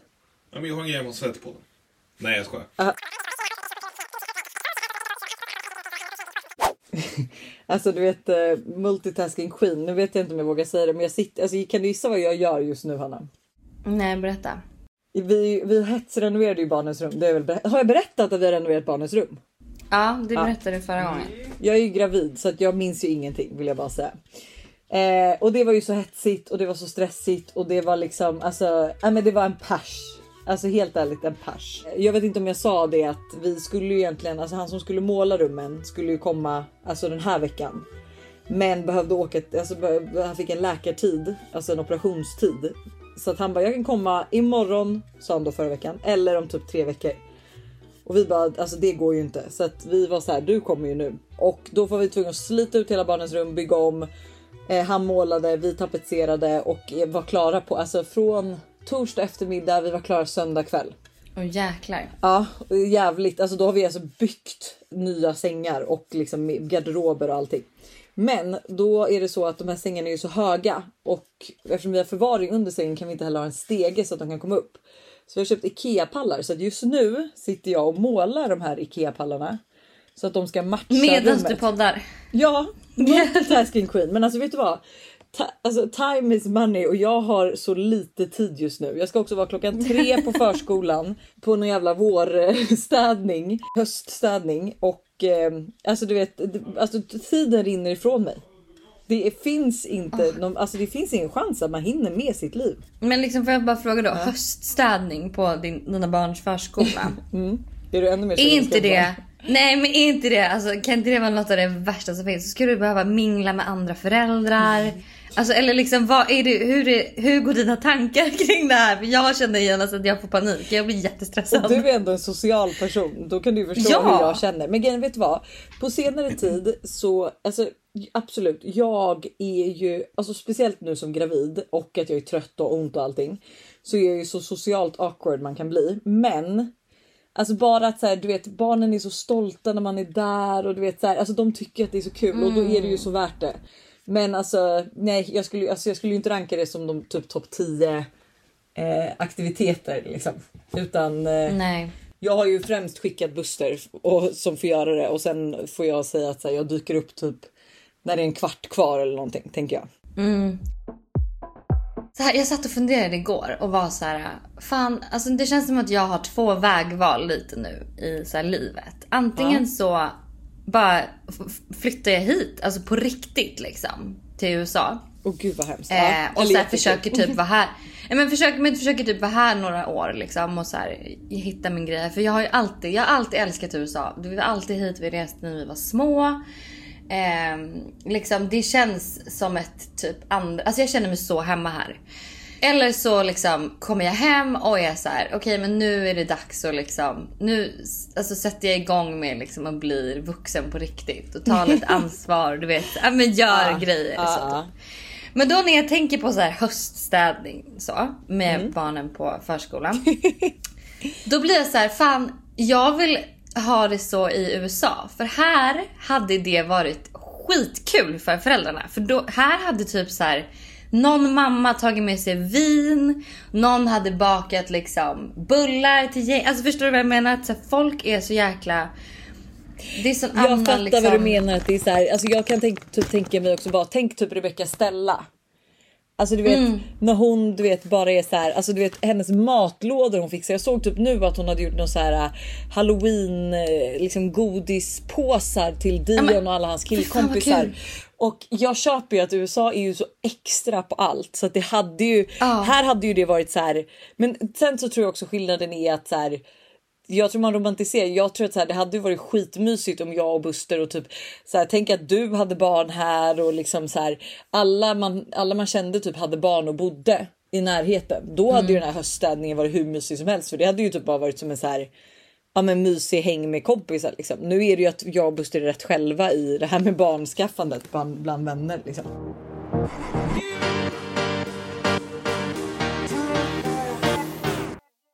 Ja, 0.52 0.60
men 0.60 0.70
jag 0.70 0.76
har 0.76 0.82
en 0.82 0.88
grej 0.88 0.98
jag 0.98 1.06
måste 1.06 1.20
säga 1.22 1.34
till 1.34 1.42
podden. 1.42 1.62
Nej, 2.18 2.38
jag 2.38 2.46
skojar. 2.46 2.66
Alltså 7.70 7.92
du 7.92 8.02
vet 8.02 8.30
eh, 8.30 8.36
multitasking 8.66 9.50
queen. 9.52 9.86
Nu 9.86 9.94
vet 9.94 10.16
jag 10.16 10.24
inte 10.24 10.34
om 10.34 10.40
jag 10.40 10.46
vågar 10.46 10.66
säga 10.66 10.86
det 10.86 10.94
men 10.94 11.02
jag 11.02 11.12
sitter, 11.12 11.42
alltså 11.42 11.58
kan 11.70 11.82
du 11.82 11.88
gissa 11.88 12.10
vad 12.10 12.20
jag 12.20 12.36
gör 12.36 12.60
just 12.60 12.86
nu 12.86 12.98
Hanna? 12.98 13.28
Nej, 13.86 14.18
berätta. 14.18 14.62
Vi, 15.14 15.62
vi 15.66 15.84
hetsrenoverade 15.84 16.62
ju 16.62 16.68
barnens 16.68 17.02
rum. 17.02 17.12
Det 17.20 17.28
är 17.28 17.34
väl, 17.34 17.44
ber- 17.44 17.70
har 17.70 17.78
jag 17.78 17.88
berättat 17.88 18.34
att 18.34 18.40
vi 18.42 18.46
har 18.46 18.52
renoverat 18.52 18.86
barnens 18.86 19.14
rum? 19.14 19.40
Ja, 19.92 20.20
det 20.30 20.36
berättade 20.36 20.76
du 20.76 20.82
förra 20.82 21.04
gången. 21.04 21.28
Jag 21.62 21.76
är 21.76 21.80
ju 21.80 21.88
gravid 21.88 22.40
så 22.40 22.50
att 22.50 22.62
jag 22.62 22.76
minns 22.76 23.04
ju 23.04 23.08
ingenting 23.08 23.58
vill 23.58 23.68
jag 23.68 23.78
bara 23.78 23.90
säga. 23.90 24.12
Eh, 24.90 25.38
och 25.42 25.54
det 25.54 25.64
var 25.64 25.74
ju 25.74 25.82
så 25.82 25.94
hetsigt 25.94 26.50
och 26.50 26.58
det 26.58 26.66
var 26.66 26.74
så 26.74 26.88
stressigt 26.88 27.52
och 27.54 27.68
det 27.68 27.82
var 27.82 27.96
liksom 27.98 28.42
alltså, 28.42 28.92
ja, 29.02 29.12
men 29.12 29.24
det 29.24 29.32
var 29.32 29.46
en 29.46 29.56
pers. 29.68 29.98
Alltså 30.48 30.68
helt 30.68 30.96
ärligt 30.96 31.24
en 31.24 31.36
pers. 31.36 31.86
Jag 31.98 32.14
vet 32.14 32.24
inte 32.24 32.40
om 32.40 32.48
jag 32.48 32.56
sa 32.56 32.88
det 32.88 33.04
att 33.04 33.34
vi 33.42 33.56
skulle 33.56 33.86
ju 33.86 33.98
egentligen, 33.98 34.40
alltså 34.40 34.56
han 34.56 34.70
som 34.70 34.80
skulle 34.80 35.02
måla 35.02 35.38
rummen 35.38 35.86
skulle 35.86 36.12
ju 36.12 36.18
komma 36.18 36.66
alltså 36.84 37.10
den 37.10 37.20
här 37.20 37.40
veckan. 37.40 37.86
Men 38.48 38.86
behövde 38.86 39.14
åka, 39.14 39.42
alltså 39.58 39.76
han 40.16 40.36
fick 40.36 40.50
en 40.50 40.62
läkartid, 40.62 41.36
alltså 41.52 41.72
en 41.72 41.80
operationstid. 41.80 42.74
Så 43.18 43.32
att 43.32 43.40
han 43.40 43.54
bara 43.54 43.64
jag 43.64 43.74
kan 43.74 43.84
komma 43.84 44.26
imorgon 44.32 45.02
sa 45.20 45.34
han 45.34 45.44
då 45.44 45.52
förra 45.52 45.70
veckan 45.70 46.00
eller 46.04 46.38
om 46.38 46.48
typ 46.48 46.68
tre 46.68 46.84
veckor. 46.84 47.12
Och 48.04 48.16
vi 48.16 48.26
bara 48.26 48.44
alltså 48.58 48.76
det 48.76 48.94
går 48.94 49.16
ju 49.16 49.22
inte 49.22 49.44
så 49.50 49.64
att 49.64 49.86
vi 49.86 50.08
var 50.08 50.20
så 50.20 50.32
här. 50.32 50.42
Du 50.42 50.62
kommer 50.62 50.88
ju 50.88 50.96
nu 50.96 51.18
och 51.40 51.60
då 51.72 51.86
var 51.86 51.98
vi 51.98 52.10
tvungna 52.10 52.30
att 52.30 52.36
slita 52.36 52.78
ut 52.78 52.92
hela 52.92 53.06
barnens 53.06 53.34
rum, 53.34 53.56
bygga 53.56 53.76
om. 53.76 54.08
Eh, 54.70 54.86
han 54.86 55.06
målade, 55.06 55.58
vi 55.58 55.74
tapetserade 55.74 56.62
och 56.62 56.94
var 57.08 57.22
klara 57.22 57.62
på 57.62 57.76
alltså 57.76 58.04
från 58.04 58.56
torsdag 58.88 59.22
eftermiddag. 59.22 59.82
Vi 59.82 59.92
var 59.92 60.00
klara 60.00 60.26
söndag 60.26 60.64
kväll. 60.64 60.94
Åh 61.38 61.46
jäklar. 61.56 62.10
Ja, 62.22 62.46
jävligt. 62.88 63.40
Alltså 63.40 63.58
då 63.58 63.66
har 63.66 63.74
vi 63.74 63.86
alltså 63.86 64.00
byggt 64.20 64.76
nya 64.90 65.34
sängar 65.34 65.82
och 65.82 66.08
liksom 66.12 66.68
garderober 66.68 67.30
och 67.30 67.36
allting. 67.36 67.64
Men 68.14 68.58
då 68.68 69.10
är 69.10 69.22
det 69.22 69.30
så 69.30 69.46
att 69.46 69.58
de 69.58 69.68
här 69.68 69.76
sängarna 69.76 70.08
är 70.08 70.12
ju 70.12 70.18
så 70.18 70.28
höga 70.28 70.84
och 71.04 71.28
eftersom 71.64 71.92
vi 71.92 71.98
har 71.98 72.06
förvaring 72.06 72.52
under 72.52 72.72
sängen 72.72 72.96
kan 72.96 73.08
vi 73.08 73.12
inte 73.12 73.24
heller 73.24 73.40
ha 73.40 73.46
en 73.46 73.54
stege 73.54 74.06
så 74.06 74.14
att 74.14 74.20
de 74.20 74.30
kan 74.30 74.40
komma 74.40 74.56
upp. 74.56 74.78
Så 75.28 75.34
vi 75.36 75.40
har 75.40 75.46
köpt 75.46 75.66
Ikea 75.66 76.06
pallar 76.06 76.42
så 76.42 76.54
att 76.54 76.60
just 76.60 76.84
nu 76.84 77.30
sitter 77.36 77.72
jag 77.72 77.88
och 77.88 78.00
målar 78.00 78.50
de 78.50 78.62
här 78.62 78.80
Ikea 78.80 79.12
pallarna 79.12 79.58
så 80.16 80.28
att 80.28 80.34
de 80.34 80.48
ska 80.48 80.64
matcha 80.64 80.86
rummet. 80.90 81.48
du 81.48 81.56
poddar. 81.56 82.04
Ja, 82.32 82.68
multitasking 82.96 83.88
queen. 83.88 84.10
Men 84.10 84.24
alltså 84.24 84.40
vet 84.40 84.52
du 84.52 84.58
vad? 84.58 84.80
Alltså, 85.62 85.88
time 85.88 86.36
is 86.36 86.46
money 86.46 86.86
och 86.86 86.96
jag 86.96 87.22
har 87.22 87.56
så 87.56 87.74
lite 87.74 88.28
tid 88.28 88.60
just 88.60 88.82
nu. 88.82 88.96
Jag 88.98 89.10
ska 89.10 89.20
också 89.20 89.36
vara 89.36 89.48
klockan 89.48 89.86
tre 89.86 90.22
på 90.22 90.32
förskolan 90.38 91.16
på 91.42 91.56
någon 91.56 91.68
jävla 91.68 91.94
vårstädning, 91.94 93.60
höststädning 93.76 94.76
och 94.80 95.24
eh, 95.24 95.52
alltså 95.84 96.06
du 96.06 96.14
vet, 96.14 96.42
alltså 96.78 97.02
tiden 97.30 97.64
rinner 97.64 97.92
ifrån 97.92 98.24
mig. 98.24 98.38
Det 99.08 99.44
finns 99.44 99.86
inte, 99.86 100.32
någon, 100.40 100.58
alltså 100.58 100.78
det 100.78 100.88
finns 100.88 101.14
ingen 101.14 101.30
chans 101.30 101.62
att 101.62 101.72
man 101.72 101.84
hinner 101.84 102.12
med 102.12 102.36
sitt 102.36 102.56
liv. 102.56 102.76
Men 103.00 103.22
liksom 103.22 103.46
får 103.46 103.54
jag 103.54 103.66
bara 103.66 103.76
fråga 103.76 104.02
då, 104.02 104.10
höststädning 104.10 105.30
på 105.30 105.56
din, 105.56 105.92
dina 105.92 106.08
barns 106.08 106.44
förskola. 106.44 107.12
Är 107.92 108.02
du 108.02 108.10
ännu 108.10 108.28
mer 108.28 108.40
är 108.40 108.48
inte 108.48 108.80
det, 108.80 109.16
nej 109.48 109.76
men 109.76 109.86
inte 109.86 110.30
det, 110.30 110.48
alltså, 110.48 110.70
kan 110.82 110.94
inte 110.94 111.10
det 111.10 111.20
vara 111.20 111.30
något 111.30 111.52
av 111.52 111.58
det 111.58 111.68
värsta 111.68 112.16
som 112.16 112.26
finns? 112.26 112.44
Så 112.44 112.50
ska 112.50 112.66
du 112.66 112.78
behöva 112.78 113.04
mingla 113.04 113.54
med 113.54 113.70
andra 113.70 113.96
föräldrar. 113.96 114.92
Alltså 115.38 115.54
eller 115.54 115.74
liksom 115.74 116.06
vad 116.06 116.32
är 116.32 116.44
det, 116.44 116.58
hur, 116.66 116.88
är, 116.88 117.22
hur 117.22 117.40
går 117.40 117.54
dina 117.54 117.76
tankar 117.76 118.30
kring 118.48 118.68
det 118.68 118.74
här? 118.74 118.96
För 118.98 119.06
jag 119.06 119.38
känner 119.38 119.60
genast 119.60 119.94
att 119.94 120.06
jag 120.06 120.22
får 120.22 120.28
panik, 120.28 120.72
jag 120.72 120.86
blir 120.86 120.96
jättestressad. 120.96 121.64
Och 121.64 121.70
du 121.70 121.76
är 121.76 121.96
ändå 121.96 122.12
en 122.12 122.20
social 122.20 122.70
person. 122.80 123.28
Då 123.30 123.40
kan 123.40 123.56
du 123.56 123.62
ju 123.62 123.68
förstå 123.74 123.90
Ja. 123.92 124.02
hur 124.02 124.26
jag 124.28 124.40
känner. 124.40 124.68
Men 124.68 124.82
grejen 124.82 125.02
vet 125.02 125.14
du 125.14 125.20
vad? 125.20 125.40
På 125.80 125.90
senare 125.90 126.32
tid 126.34 126.76
så 126.84 127.32
alltså 127.44 127.70
absolut. 128.12 128.60
Jag 128.64 129.26
är 129.40 129.68
ju 129.68 130.04
alltså 130.18 130.34
speciellt 130.34 130.82
nu 130.82 130.96
som 130.96 131.14
gravid 131.14 131.64
och 131.70 131.98
att 131.98 132.10
jag 132.10 132.18
är 132.18 132.22
trött 132.22 132.60
och 132.60 132.74
ont 132.74 132.96
och 132.96 133.04
allting 133.04 133.44
så 133.84 133.98
är 133.98 134.08
jag 134.08 134.18
ju 134.18 134.26
så 134.26 134.40
socialt 134.40 135.00
awkward 135.00 135.42
man 135.42 135.56
kan 135.56 135.70
bli. 135.70 136.00
Men 136.06 136.72
Alltså 137.34 137.54
bara 137.54 137.88
att 137.88 138.00
så 138.00 138.08
här, 138.08 138.16
du 138.16 138.28
vet 138.28 138.48
barnen 138.48 138.94
är 138.94 139.00
så 139.00 139.10
stolta 139.10 139.74
när 139.74 139.82
man 139.82 139.98
är 139.98 140.06
där 140.06 140.68
och 140.68 140.76
du 140.76 140.82
vet 140.82 141.02
så 141.02 141.08
här, 141.08 141.18
alltså 141.18 141.34
de 141.34 141.54
tycker 141.54 141.84
att 141.84 141.92
det 141.92 141.98
är 141.98 142.02
så 142.02 142.10
kul 142.10 142.44
och 142.44 142.54
då 142.54 142.62
är 142.62 142.82
det 142.82 142.88
ju 142.88 142.98
så 142.98 143.12
värt 143.12 143.42
det. 143.42 143.56
Men 144.10 144.36
alltså 144.36 144.86
nej, 144.96 145.30
jag 145.34 145.46
skulle, 145.46 145.70
alltså, 145.70 145.90
jag 145.90 145.98
skulle 145.98 146.12
ju 146.12 146.18
inte 146.18 146.30
ranka 146.30 146.56
det 146.56 146.66
som 146.66 146.88
de 146.88 147.04
typ 147.04 147.28
topp 147.28 147.50
10 147.50 148.06
eh, 148.74 149.06
aktiviteter 149.18 150.02
liksom. 150.06 150.34
Utan 150.74 151.28
eh, 151.28 151.54
Nej. 151.54 151.92
Jag 152.20 152.36
har 152.36 152.46
ju 152.46 152.60
främst 152.60 153.00
skickat 153.00 153.36
Buster 153.36 153.80
och, 153.92 154.24
som 154.24 154.58
får 154.58 154.70
göra 154.70 154.96
det 154.96 155.08
och 155.08 155.22
sen 155.22 155.68
får 155.68 155.86
jag 155.86 156.06
säga 156.06 156.30
att 156.30 156.44
här, 156.44 156.52
jag 156.52 156.68
dyker 156.68 156.96
upp 156.96 157.16
typ 157.16 157.36
när 158.04 158.16
det 158.16 158.22
är 158.22 158.26
en 158.26 158.34
kvart 158.34 158.70
kvar 158.70 159.00
eller 159.00 159.16
någonting 159.16 159.50
tänker 159.54 159.76
jag. 159.76 159.88
Så 162.18 162.24
här, 162.24 162.34
jag 162.34 162.48
satt 162.48 162.66
och 162.66 162.72
funderade 162.72 163.16
igår 163.16 163.58
och 163.60 163.72
var 163.72 163.90
så 163.90 164.06
här, 164.06 164.40
fan, 164.62 165.04
alltså 165.12 165.30
det 165.30 165.46
känns 165.46 165.68
som 165.68 165.78
att 165.78 165.90
jag 165.90 166.02
har 166.02 166.20
två 166.20 166.56
vägval 166.56 167.28
lite 167.28 167.56
nu 167.56 168.06
i 168.06 168.26
så 168.26 168.38
här 168.38 168.44
livet. 168.44 168.96
Antingen 169.10 169.68
så 169.68 170.10
bara 170.72 171.02
flyttar 171.82 172.12
jag 172.12 172.20
hit, 172.20 172.60
alltså 172.64 172.82
på 172.82 172.96
riktigt 172.96 173.60
liksom, 173.60 174.20
till 174.38 174.50
USA. 174.50 175.00
Åh 175.24 175.36
gud 175.40 175.56
vad 175.56 175.68
hemskt. 175.68 175.92
Eh, 175.92 175.98
och 176.36 176.42
eller 176.42 176.52
så 176.52 176.58
här, 176.58 176.66
försöker 176.66 177.10
typ 177.10 177.36
vara 177.36 177.48
här. 177.48 177.68
Ja, 178.10 178.16
men 178.16 178.30
försöker, 178.30 178.60
men 178.60 178.76
försöker 178.76 179.04
typ 179.04 179.22
vara 179.22 179.32
här 179.32 179.56
några 179.56 179.88
år 179.88 180.14
liksom 180.14 180.58
och 180.58 180.68
så 180.68 180.78
här, 180.78 181.16
hitta 181.30 181.70
min 181.70 181.86
grej. 181.86 182.10
För 182.10 182.22
jag 182.22 182.32
har 182.32 182.42
ju 182.42 182.48
alltid, 182.48 182.92
jag 182.94 183.02
har 183.02 183.16
alltid 183.16 183.40
älskat 183.40 183.76
USA. 183.76 184.16
Vi 184.24 184.36
var 184.36 184.44
alltid 184.44 184.78
hit, 184.78 185.00
vi 185.00 185.10
reste 185.10 185.38
när 185.42 185.56
vi 185.56 185.66
var 185.66 185.76
små. 185.76 186.44
Ehm, 187.10 187.70
liksom 188.06 188.50
det 188.50 188.64
känns 188.64 189.38
som 189.40 189.58
ett 189.58 189.98
typ 189.98 190.18
andra, 190.28 190.64
alltså 190.64 190.82
jag 190.82 190.90
känner 190.90 191.08
mig 191.08 191.18
så 191.18 191.42
hemma 191.42 191.70
här. 191.70 192.00
Eller 192.62 192.92
så 192.92 193.24
liksom 193.24 193.76
kommer 193.80 194.06
jag 194.06 194.12
hem 194.12 194.56
och 194.56 194.80
är 194.80 194.96
så 194.96 195.10
här: 195.10 195.32
okej 195.34 195.58
men 195.58 195.80
nu 195.80 196.10
är 196.10 196.16
det 196.16 196.24
dags 196.24 196.66
att 196.66 196.76
liksom, 196.76 197.28
nu 197.40 197.86
alltså 198.16 198.36
sätter 198.36 198.68
jag 198.68 198.78
igång 198.78 199.20
med 199.20 199.38
liksom 199.38 199.68
att 199.68 199.80
bli 199.80 200.20
vuxen 200.26 200.72
på 200.72 200.78
riktigt 200.78 201.36
och 201.36 201.46
ta 201.46 201.66
lite 201.66 201.86
ansvar, 201.88 202.58
du 202.58 202.68
vet, 202.68 202.86
ja 203.04 203.12
men 203.12 203.32
gör 203.32 203.80
grejer. 203.80 204.14
Ja, 204.14 204.26
så 204.26 204.40
ja. 204.42 204.62
typ. 204.62 204.84
Men 205.34 205.50
då 205.50 205.56
när 205.56 205.76
jag 205.76 205.88
tänker 205.88 206.18
på 206.18 206.34
så 206.34 206.40
här 206.40 206.52
höststädning 206.52 207.66
så 207.78 208.16
med 208.28 208.72
barnen 208.72 209.10
på 209.10 209.42
förskolan. 209.46 210.06
då 211.26 211.40
blir 211.40 211.54
jag 211.56 211.68
så 211.68 211.78
här, 211.78 211.90
fan 211.90 212.32
jag 212.56 212.98
vill 212.98 213.20
ha 213.56 213.88
det 213.88 214.00
så 214.00 214.30
i 214.30 214.56
USA. 214.56 215.10
För 215.18 215.24
här 215.24 215.84
hade 216.00 216.38
det 216.38 216.64
varit 216.64 217.10
skitkul 217.14 218.20
för 218.20 218.38
föräldrarna. 218.38 218.88
För 218.90 219.02
då, 219.02 219.26
här 219.28 219.66
hade 219.66 219.84
typ 219.84 220.12
så 220.12 220.24
här 220.24 220.48
någon 220.90 221.34
mamma 221.34 221.74
tagit 221.74 222.04
med 222.04 222.20
sig 222.20 222.36
vin, 222.36 223.26
någon 223.52 223.88
hade 223.88 224.12
bakat 224.12 224.70
liksom 224.70 225.32
bullar 225.36 226.08
till 226.08 226.30
gäng. 226.30 226.46
Alltså 226.46 226.64
förstår 226.64 226.86
du 226.86 226.92
vad 226.92 227.00
jag 227.00 227.06
menar? 227.06 227.34
Att 227.34 227.46
så 227.46 227.54
här, 227.54 227.60
folk 227.70 228.06
är 228.06 228.22
så 228.22 228.34
jäkla... 228.34 228.90
Det 230.04 230.10
är 230.10 230.14
sån 230.14 230.30
Jag 230.36 230.46
annan 230.46 230.66
fattar 230.66 230.80
liksom... 230.80 231.04
vad 231.04 231.14
du 231.14 231.20
menar 231.20 231.58
att 231.58 231.68
det 231.68 231.76
är 231.76 231.80
så 231.80 231.90
här, 231.90 232.12
alltså 232.12 232.28
jag 232.28 232.48
kan 232.48 232.60
tänk, 232.60 232.92
typ, 232.92 233.12
tänka 233.12 233.42
mig 233.42 233.54
också 233.54 233.70
bara, 233.70 233.86
tänk 233.86 234.16
typ 234.16 234.34
Rebecca 234.34 234.66
Stella. 234.66 235.26
Alltså 236.20 236.36
du 236.36 236.44
vet 236.44 236.58
Mm. 236.58 236.80
när 237.00 237.14
hon 237.14 237.56
du 237.56 237.64
vet 237.64 237.84
bara 237.84 238.12
är 238.12 238.24
så 238.24 238.36
här, 238.36 238.52
alltså 238.52 238.74
du 238.74 238.82
vet 238.82 239.06
hennes 239.06 239.30
matlådor 239.30 240.20
hon 240.20 240.30
fixar. 240.30 240.54
Jag 240.54 240.62
såg 240.62 240.84
typ 240.84 240.98
nu 240.98 241.26
att 241.26 241.38
hon 241.38 241.48
hade 241.48 241.62
gjort 241.64 241.78
någon 241.78 241.88
så 241.88 242.00
här 242.00 242.12
äh, 242.14 242.32
halloween 242.72 243.54
äh, 243.54 244.00
liksom 244.00 244.32
godispåsar 244.32 245.72
till 245.72 246.06
Dion 246.06 246.48
och 246.48 246.54
alla 246.54 246.68
hans 246.68 246.84
killkompisar. 246.84 247.70
Och 248.20 248.38
jag 248.50 248.78
köper 248.78 249.16
ju 249.16 249.22
att 249.22 249.34
USA 249.34 249.74
är 249.74 249.82
ju 249.82 249.94
så 249.94 250.06
extra 250.24 250.84
på 250.84 250.96
allt 250.96 251.36
så 251.36 251.46
att 251.46 251.54
det 251.54 251.60
hade 251.60 252.04
ju 252.04 252.26
Ja. 252.40 252.46
här 252.46 252.84
hade 252.84 253.08
ju 253.08 253.14
det 253.14 253.26
varit 253.26 253.52
så 253.52 253.60
här. 253.60 253.86
Men 254.16 254.36
sen 254.56 254.78
så 254.78 254.90
tror 254.90 255.04
jag 255.04 255.10
också 255.10 255.26
skillnaden 255.26 255.74
är 255.74 255.94
att 255.94 256.08
så 256.08 256.16
här 256.16 256.40
jag 257.08 257.32
tror 257.32 257.42
man 257.42 257.54
romantiserar. 257.54 258.08
Jag 258.08 258.34
tror 258.36 258.46
att 258.48 258.54
så 258.54 258.60
här, 258.60 258.68
det 258.68 258.74
hade 258.74 258.98
ju 258.98 259.04
varit 259.04 259.20
skitmysigt 259.20 260.02
om 260.02 260.14
jag 260.14 260.36
och 260.36 260.42
Buster 260.42 260.80
och 260.80 260.90
typ 260.90 261.08
så 261.46 261.58
här, 261.58 261.66
tänk 261.66 261.90
att 261.90 262.10
du 262.10 262.34
hade 262.36 262.56
barn 262.56 262.90
här 262.90 263.40
och 263.40 263.54
liksom 263.54 263.88
så 263.88 264.00
här 264.00 264.18
alla 264.50 264.94
man 264.94 265.26
alla 265.32 265.56
man 265.56 265.66
kände 265.66 266.00
typ 266.00 266.18
hade 266.18 266.38
barn 266.38 266.68
och 266.68 266.76
bodde 266.76 267.28
i 267.52 267.62
närheten. 267.62 268.36
Då 268.36 268.52
hade 268.52 268.68
ju 268.68 268.80
den 268.80 268.88
här 268.88 268.96
höststädningen 268.96 269.58
varit 269.58 269.76
hur 269.76 269.86
mysig 269.86 270.18
som 270.18 270.28
helst 270.28 270.50
för 270.50 270.58
det 270.58 270.66
hade 270.66 270.84
ju 270.84 270.90
typ 270.90 271.06
bara 271.06 271.18
varit 271.18 271.40
som 271.40 271.52
en 271.52 271.58
så 271.58 271.68
här 271.68 271.88
ja 272.58 272.62
men 272.62 272.84
mysig 272.84 273.22
häng 273.22 273.52
med 273.52 273.64
kompisar 273.64 274.14
liksom. 274.18 274.40
Nu 274.40 274.66
är 274.66 274.78
det 274.78 274.82
ju 274.82 274.88
att 274.88 275.04
jag 275.06 275.28
och 275.28 275.34
Buster 275.34 275.62
är 275.62 275.66
rätt 275.66 275.84
själva 275.84 276.32
i 276.32 276.58
det 276.58 276.66
här 276.66 276.80
med 276.80 276.96
barnskaffandet 276.96 277.92
bland, 277.92 278.22
bland 278.22 278.46
vänner 278.46 278.82
liksom. 278.86 279.06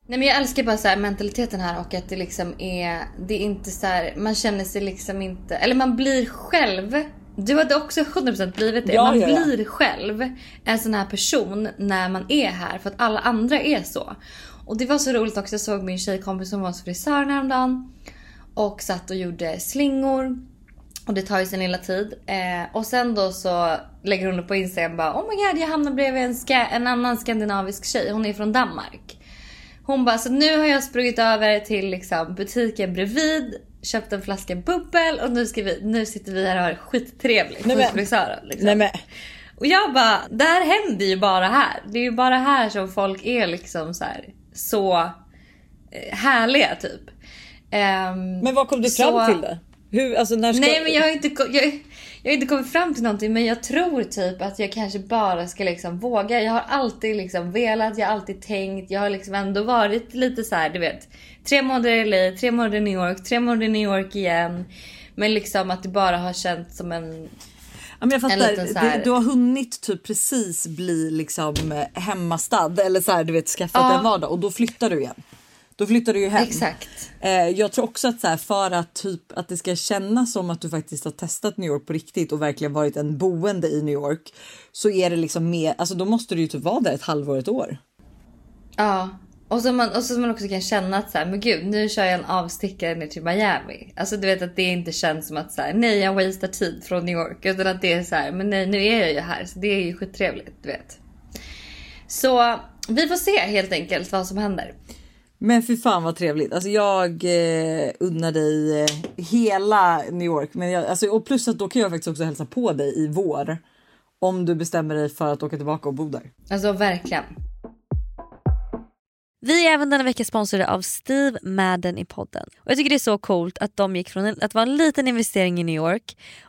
Nej 0.07 0.19
men 0.19 0.27
jag 0.27 0.37
älskar 0.37 0.63
bara 0.63 0.77
så 0.77 0.87
här 0.87 0.97
mentaliteten 0.97 1.59
här 1.59 1.79
och 1.79 1.93
att 1.93 2.09
det 2.09 2.15
liksom 2.15 2.55
är, 2.59 2.99
det 3.27 3.33
är 3.33 3.39
inte 3.39 3.71
så 3.71 3.87
här, 3.87 4.13
man 4.17 4.35
känner 4.35 4.63
sig 4.63 4.81
liksom 4.81 5.21
inte, 5.21 5.55
eller 5.55 5.75
man 5.75 5.95
blir 5.95 6.25
själv. 6.25 7.03
Du 7.35 7.57
hade 7.57 7.75
också 7.75 8.01
100% 8.01 8.55
blivit 8.55 8.87
det. 8.87 8.93
Ja, 8.93 9.03
man 9.03 9.19
ja, 9.19 9.29
ja. 9.29 9.45
blir 9.45 9.65
själv 9.65 10.29
en 10.63 10.79
sån 10.79 10.93
här 10.93 11.05
person 11.05 11.69
när 11.77 12.09
man 12.09 12.25
är 12.29 12.49
här 12.49 12.77
för 12.77 12.89
att 12.89 12.95
alla 13.01 13.19
andra 13.19 13.59
är 13.59 13.83
så. 13.83 14.15
Och 14.65 14.77
det 14.77 14.85
var 14.85 14.97
så 14.97 15.11
roligt 15.11 15.37
också, 15.37 15.53
jag 15.53 15.61
såg 15.61 15.83
min 15.83 15.99
tjejkompis 15.99 16.49
som 16.49 16.61
var 16.61 16.67
hos 16.67 16.83
frisören 16.83 17.29
häromdagen 17.29 17.93
och 18.53 18.81
satt 18.81 19.09
och 19.09 19.15
gjorde 19.15 19.59
slingor. 19.59 20.37
Och 21.07 21.13
det 21.13 21.21
tar 21.21 21.39
ju 21.39 21.45
sin 21.45 21.59
lilla 21.59 21.77
tid. 21.77 22.13
Eh, 22.25 22.75
och 22.75 22.85
sen 22.85 23.15
då 23.15 23.31
så 23.31 23.77
lägger 24.03 24.27
hon 24.27 24.39
upp 24.39 24.47
på 24.47 24.55
Instagram 24.55 24.97
bara 24.97 25.13
Oh 25.13 25.29
my 25.29 25.35
god 25.35 25.61
jag 25.61 25.67
hamnar 25.67 25.91
bredvid 25.91 26.23
en, 26.23 26.35
ska- 26.35 26.65
en 26.65 26.87
annan 26.87 27.17
skandinavisk 27.17 27.85
tjej. 27.85 28.11
Hon 28.11 28.25
är 28.25 28.33
från 28.33 28.51
Danmark. 28.51 29.19
Hon 29.83 30.05
bara 30.05 30.17
så 30.17 30.31
nu 30.31 30.57
har 30.57 30.65
jag 30.65 30.83
sprungit 30.83 31.19
över 31.19 31.59
till 31.59 31.89
liksom 31.89 32.35
butiken 32.35 32.93
bredvid. 32.93 33.55
Köpt 33.83 34.13
en 34.13 34.21
flaska 34.21 34.55
bubbel 34.55 35.19
och 35.19 35.31
nu, 35.31 35.45
ska 35.45 35.63
vi, 35.63 35.79
nu 35.83 36.05
sitter 36.05 36.31
vi 36.31 36.47
här 36.47 36.55
och 36.57 36.63
har 36.63 36.73
skittrevligt 36.75 37.65
Nej, 37.65 37.75
hos 37.77 37.91
frisören. 37.91 38.47
Liksom. 38.47 38.65
Nej 38.65 38.75
men 38.75 38.89
Och 39.57 39.65
jag 39.67 39.93
bara, 39.93 40.19
det 40.31 40.43
här 40.43 40.65
händer 40.65 41.05
ju 41.05 41.17
bara 41.17 41.47
här. 41.47 41.83
Det 41.89 41.99
är 41.99 42.03
ju 42.03 42.11
bara 42.11 42.37
här 42.37 42.69
som 42.69 42.91
folk 42.91 43.25
är 43.25 43.47
liksom 43.47 43.93
så 43.93 44.03
här, 44.03 44.25
så 44.53 44.93
eh, 45.91 46.15
härliga 46.15 46.75
typ. 46.75 47.01
Ehm, 47.71 48.39
Men 48.39 48.55
vad 48.55 48.67
kom 48.67 48.81
du 48.81 48.89
Så- 48.89 49.03
fram 49.03 49.31
till 49.31 49.41
då? 49.41 49.57
Hur, 49.91 50.15
alltså 50.15 50.35
när 50.35 50.53
ska... 50.53 50.61
Nej 50.65 50.83
men 50.83 50.93
jag 50.93 51.01
har, 51.01 51.09
inte, 51.09 51.27
jag, 51.51 51.79
jag 52.23 52.31
har 52.31 52.33
inte 52.33 52.45
kommit 52.47 52.71
fram 52.71 52.93
till 52.93 53.03
någonting 53.03 53.33
men 53.33 53.45
jag 53.45 53.63
tror 53.63 54.03
typ 54.03 54.41
att 54.41 54.59
jag 54.59 54.71
kanske 54.71 54.99
bara 54.99 55.47
ska 55.47 55.63
liksom 55.63 55.99
våga. 55.99 56.41
Jag 56.41 56.51
har 56.51 56.63
alltid 56.69 57.15
liksom 57.15 57.51
velat, 57.51 57.97
jag 57.97 58.07
har 58.07 58.13
alltid 58.13 58.41
tänkt, 58.41 58.91
jag 58.91 58.99
har 58.99 59.09
liksom 59.09 59.35
ändå 59.35 59.63
varit 59.63 60.13
lite 60.13 60.43
så 60.43 60.55
här, 60.55 60.69
du 60.69 60.79
vet. 60.79 61.07
Tre 61.45 61.61
månader 61.61 61.89
i 61.91 62.05
LA, 62.31 62.37
tre 62.37 62.51
månader 62.51 62.77
i 62.77 62.81
New 62.81 62.93
York, 62.93 63.23
tre 63.23 63.39
månader 63.39 63.65
i 63.65 63.69
New 63.69 63.81
York 63.81 64.15
igen. 64.15 64.65
Men 65.15 65.33
liksom 65.33 65.71
att 65.71 65.83
det 65.83 65.89
bara 65.89 66.17
har 66.17 66.33
känts 66.33 66.77
som 66.77 66.91
en... 66.91 67.29
Ja, 67.99 68.05
men 68.05 68.11
jag 68.11 68.21
fattar, 68.21 68.75
här- 68.79 68.97
du, 68.97 69.03
du 69.03 69.09
har 69.09 69.21
hunnit 69.21 69.81
typ 69.81 70.03
precis 70.03 70.67
bli 70.67 71.11
liksom 71.11 71.71
eh, 71.71 72.01
hemmastad 72.01 72.75
eller 72.85 73.01
så 73.01 73.11
här, 73.11 73.23
du 73.23 73.33
vet 73.33 73.47
skaffat 73.49 73.81
Ja. 73.81 73.97
en 73.97 74.03
vardag 74.03 74.31
och 74.31 74.39
då 74.39 74.51
flyttar 74.51 74.89
du 74.89 74.99
igen. 74.99 75.13
Då 75.75 75.85
flyttar 75.85 76.13
du 76.13 76.19
ju 76.19 76.27
hem. 76.27 76.43
Exakt. 76.43 77.11
Eh, 77.19 77.49
jag 77.49 77.71
tror 77.71 77.85
också 77.85 78.07
att 78.07 78.19
så 78.19 78.27
här, 78.27 78.37
för 78.37 78.71
att 78.71 78.93
typ 78.93 79.37
att 79.37 79.47
det 79.47 79.57
ska 79.57 79.75
kännas 79.75 80.33
som 80.33 80.49
att 80.49 80.61
du 80.61 80.69
faktiskt 80.69 81.05
har 81.05 81.11
testat 81.11 81.57
New 81.57 81.67
York 81.67 81.85
på 81.85 81.93
riktigt 81.93 82.31
och 82.31 82.41
verkligen 82.41 82.73
varit 82.73 82.97
en 82.97 83.17
boende 83.17 83.67
i 83.67 83.81
New 83.81 83.93
York 83.93 84.33
så 84.71 84.89
är 84.89 85.09
det 85.09 85.15
liksom 85.15 85.49
mer, 85.49 85.75
alltså 85.77 85.95
då 85.95 86.05
måste 86.05 86.35
du 86.35 86.41
ju 86.41 86.47
typ 86.47 86.63
vara 86.63 86.79
där 86.79 86.93
ett 86.93 87.01
halvår, 87.01 87.37
ett 87.37 87.47
år. 87.47 87.77
Ja. 88.77 89.09
Och 89.47 89.61
så, 89.61 89.71
man, 89.71 89.89
och 89.89 90.03
så 90.03 90.19
man 90.19 90.31
också 90.31 90.47
kan 90.47 90.61
känna 90.61 90.97
att 90.97 91.11
så 91.11 91.17
här, 91.17 91.25
men 91.25 91.39
gud 91.39 91.65
nu 91.65 91.89
kör 91.89 92.03
jag 92.03 92.13
en 92.13 92.25
avstickare 92.25 92.95
ner 92.95 93.07
till 93.07 93.23
Miami. 93.23 93.93
Alltså 93.95 94.17
du 94.17 94.27
vet 94.27 94.41
att 94.41 94.55
det 94.55 94.63
inte 94.63 94.91
känns 94.91 95.27
som 95.27 95.37
att 95.37 95.51
så 95.51 95.61
här, 95.61 95.73
nej 95.73 95.99
jag 95.99 96.13
wastar 96.13 96.47
tid 96.47 96.83
från 96.83 97.05
New 97.05 97.17
York. 97.17 97.45
Utan 97.45 97.67
att 97.67 97.81
det 97.81 97.93
är 97.93 98.03
så 98.03 98.15
här, 98.15 98.31
men 98.31 98.49
nej 98.49 98.67
nu 98.67 98.85
är 98.85 98.99
jag 98.99 99.13
ju 99.13 99.19
här. 99.19 99.45
Så 99.45 99.59
det 99.59 99.67
är 99.67 99.85
ju 99.85 99.97
skittrevligt 99.97 100.63
du 100.63 100.69
vet. 100.69 100.99
Så 102.07 102.59
vi 102.87 103.07
får 103.07 103.15
se 103.15 103.39
helt 103.39 103.71
enkelt 103.71 104.11
vad 104.11 104.27
som 104.27 104.37
händer. 104.37 104.73
Men 105.45 105.63
fy 105.63 105.77
fan 105.77 106.03
vad 106.03 106.15
trevligt. 106.15 106.53
Alltså 106.53 106.69
jag 106.69 107.09
eh, 107.09 107.91
unnar 107.99 108.31
dig 108.31 108.81
eh, 108.81 108.87
hela 109.15 109.97
New 109.97 110.25
York. 110.25 110.49
Men 110.53 110.71
jag, 110.71 110.85
alltså, 110.85 111.07
och 111.07 111.25
plus 111.25 111.47
att 111.47 111.57
då 111.57 111.67
kan 111.67 111.81
jag 111.81 111.91
faktiskt 111.91 112.07
också 112.07 112.23
hälsa 112.23 112.45
på 112.45 112.73
dig 112.73 113.03
i 113.03 113.07
vår. 113.07 113.57
Om 114.19 114.45
du 114.45 114.55
bestämmer 114.55 114.95
dig 114.95 115.09
för 115.09 115.33
att 115.33 115.43
åka 115.43 115.57
tillbaka 115.57 115.89
och 115.89 115.95
bo 115.95 116.09
där. 116.09 116.31
Alltså 116.49 116.71
verkligen. 116.71 117.23
Vi 119.41 119.67
är 119.67 119.73
även 119.73 119.89
denna 119.89 120.03
vecka 120.03 120.25
sponsrade 120.25 120.69
av 120.69 120.81
Steve 120.81 121.39
Madden 121.41 121.97
i 121.97 122.05
podden. 122.05 122.45
Och 122.57 122.71
Jag 122.71 122.77
tycker 122.77 122.89
det 122.89 122.95
är 122.95 122.99
så 122.99 123.17
coolt 123.17 123.57
att 123.57 123.77
de 123.77 123.95
gick 123.95 124.09
från 124.09 124.35
att 124.41 124.53
vara 124.53 124.63
en 124.63 124.77
liten 124.77 125.07
investering 125.07 125.59
i 125.59 125.63
New 125.63 125.75
York 125.75 126.17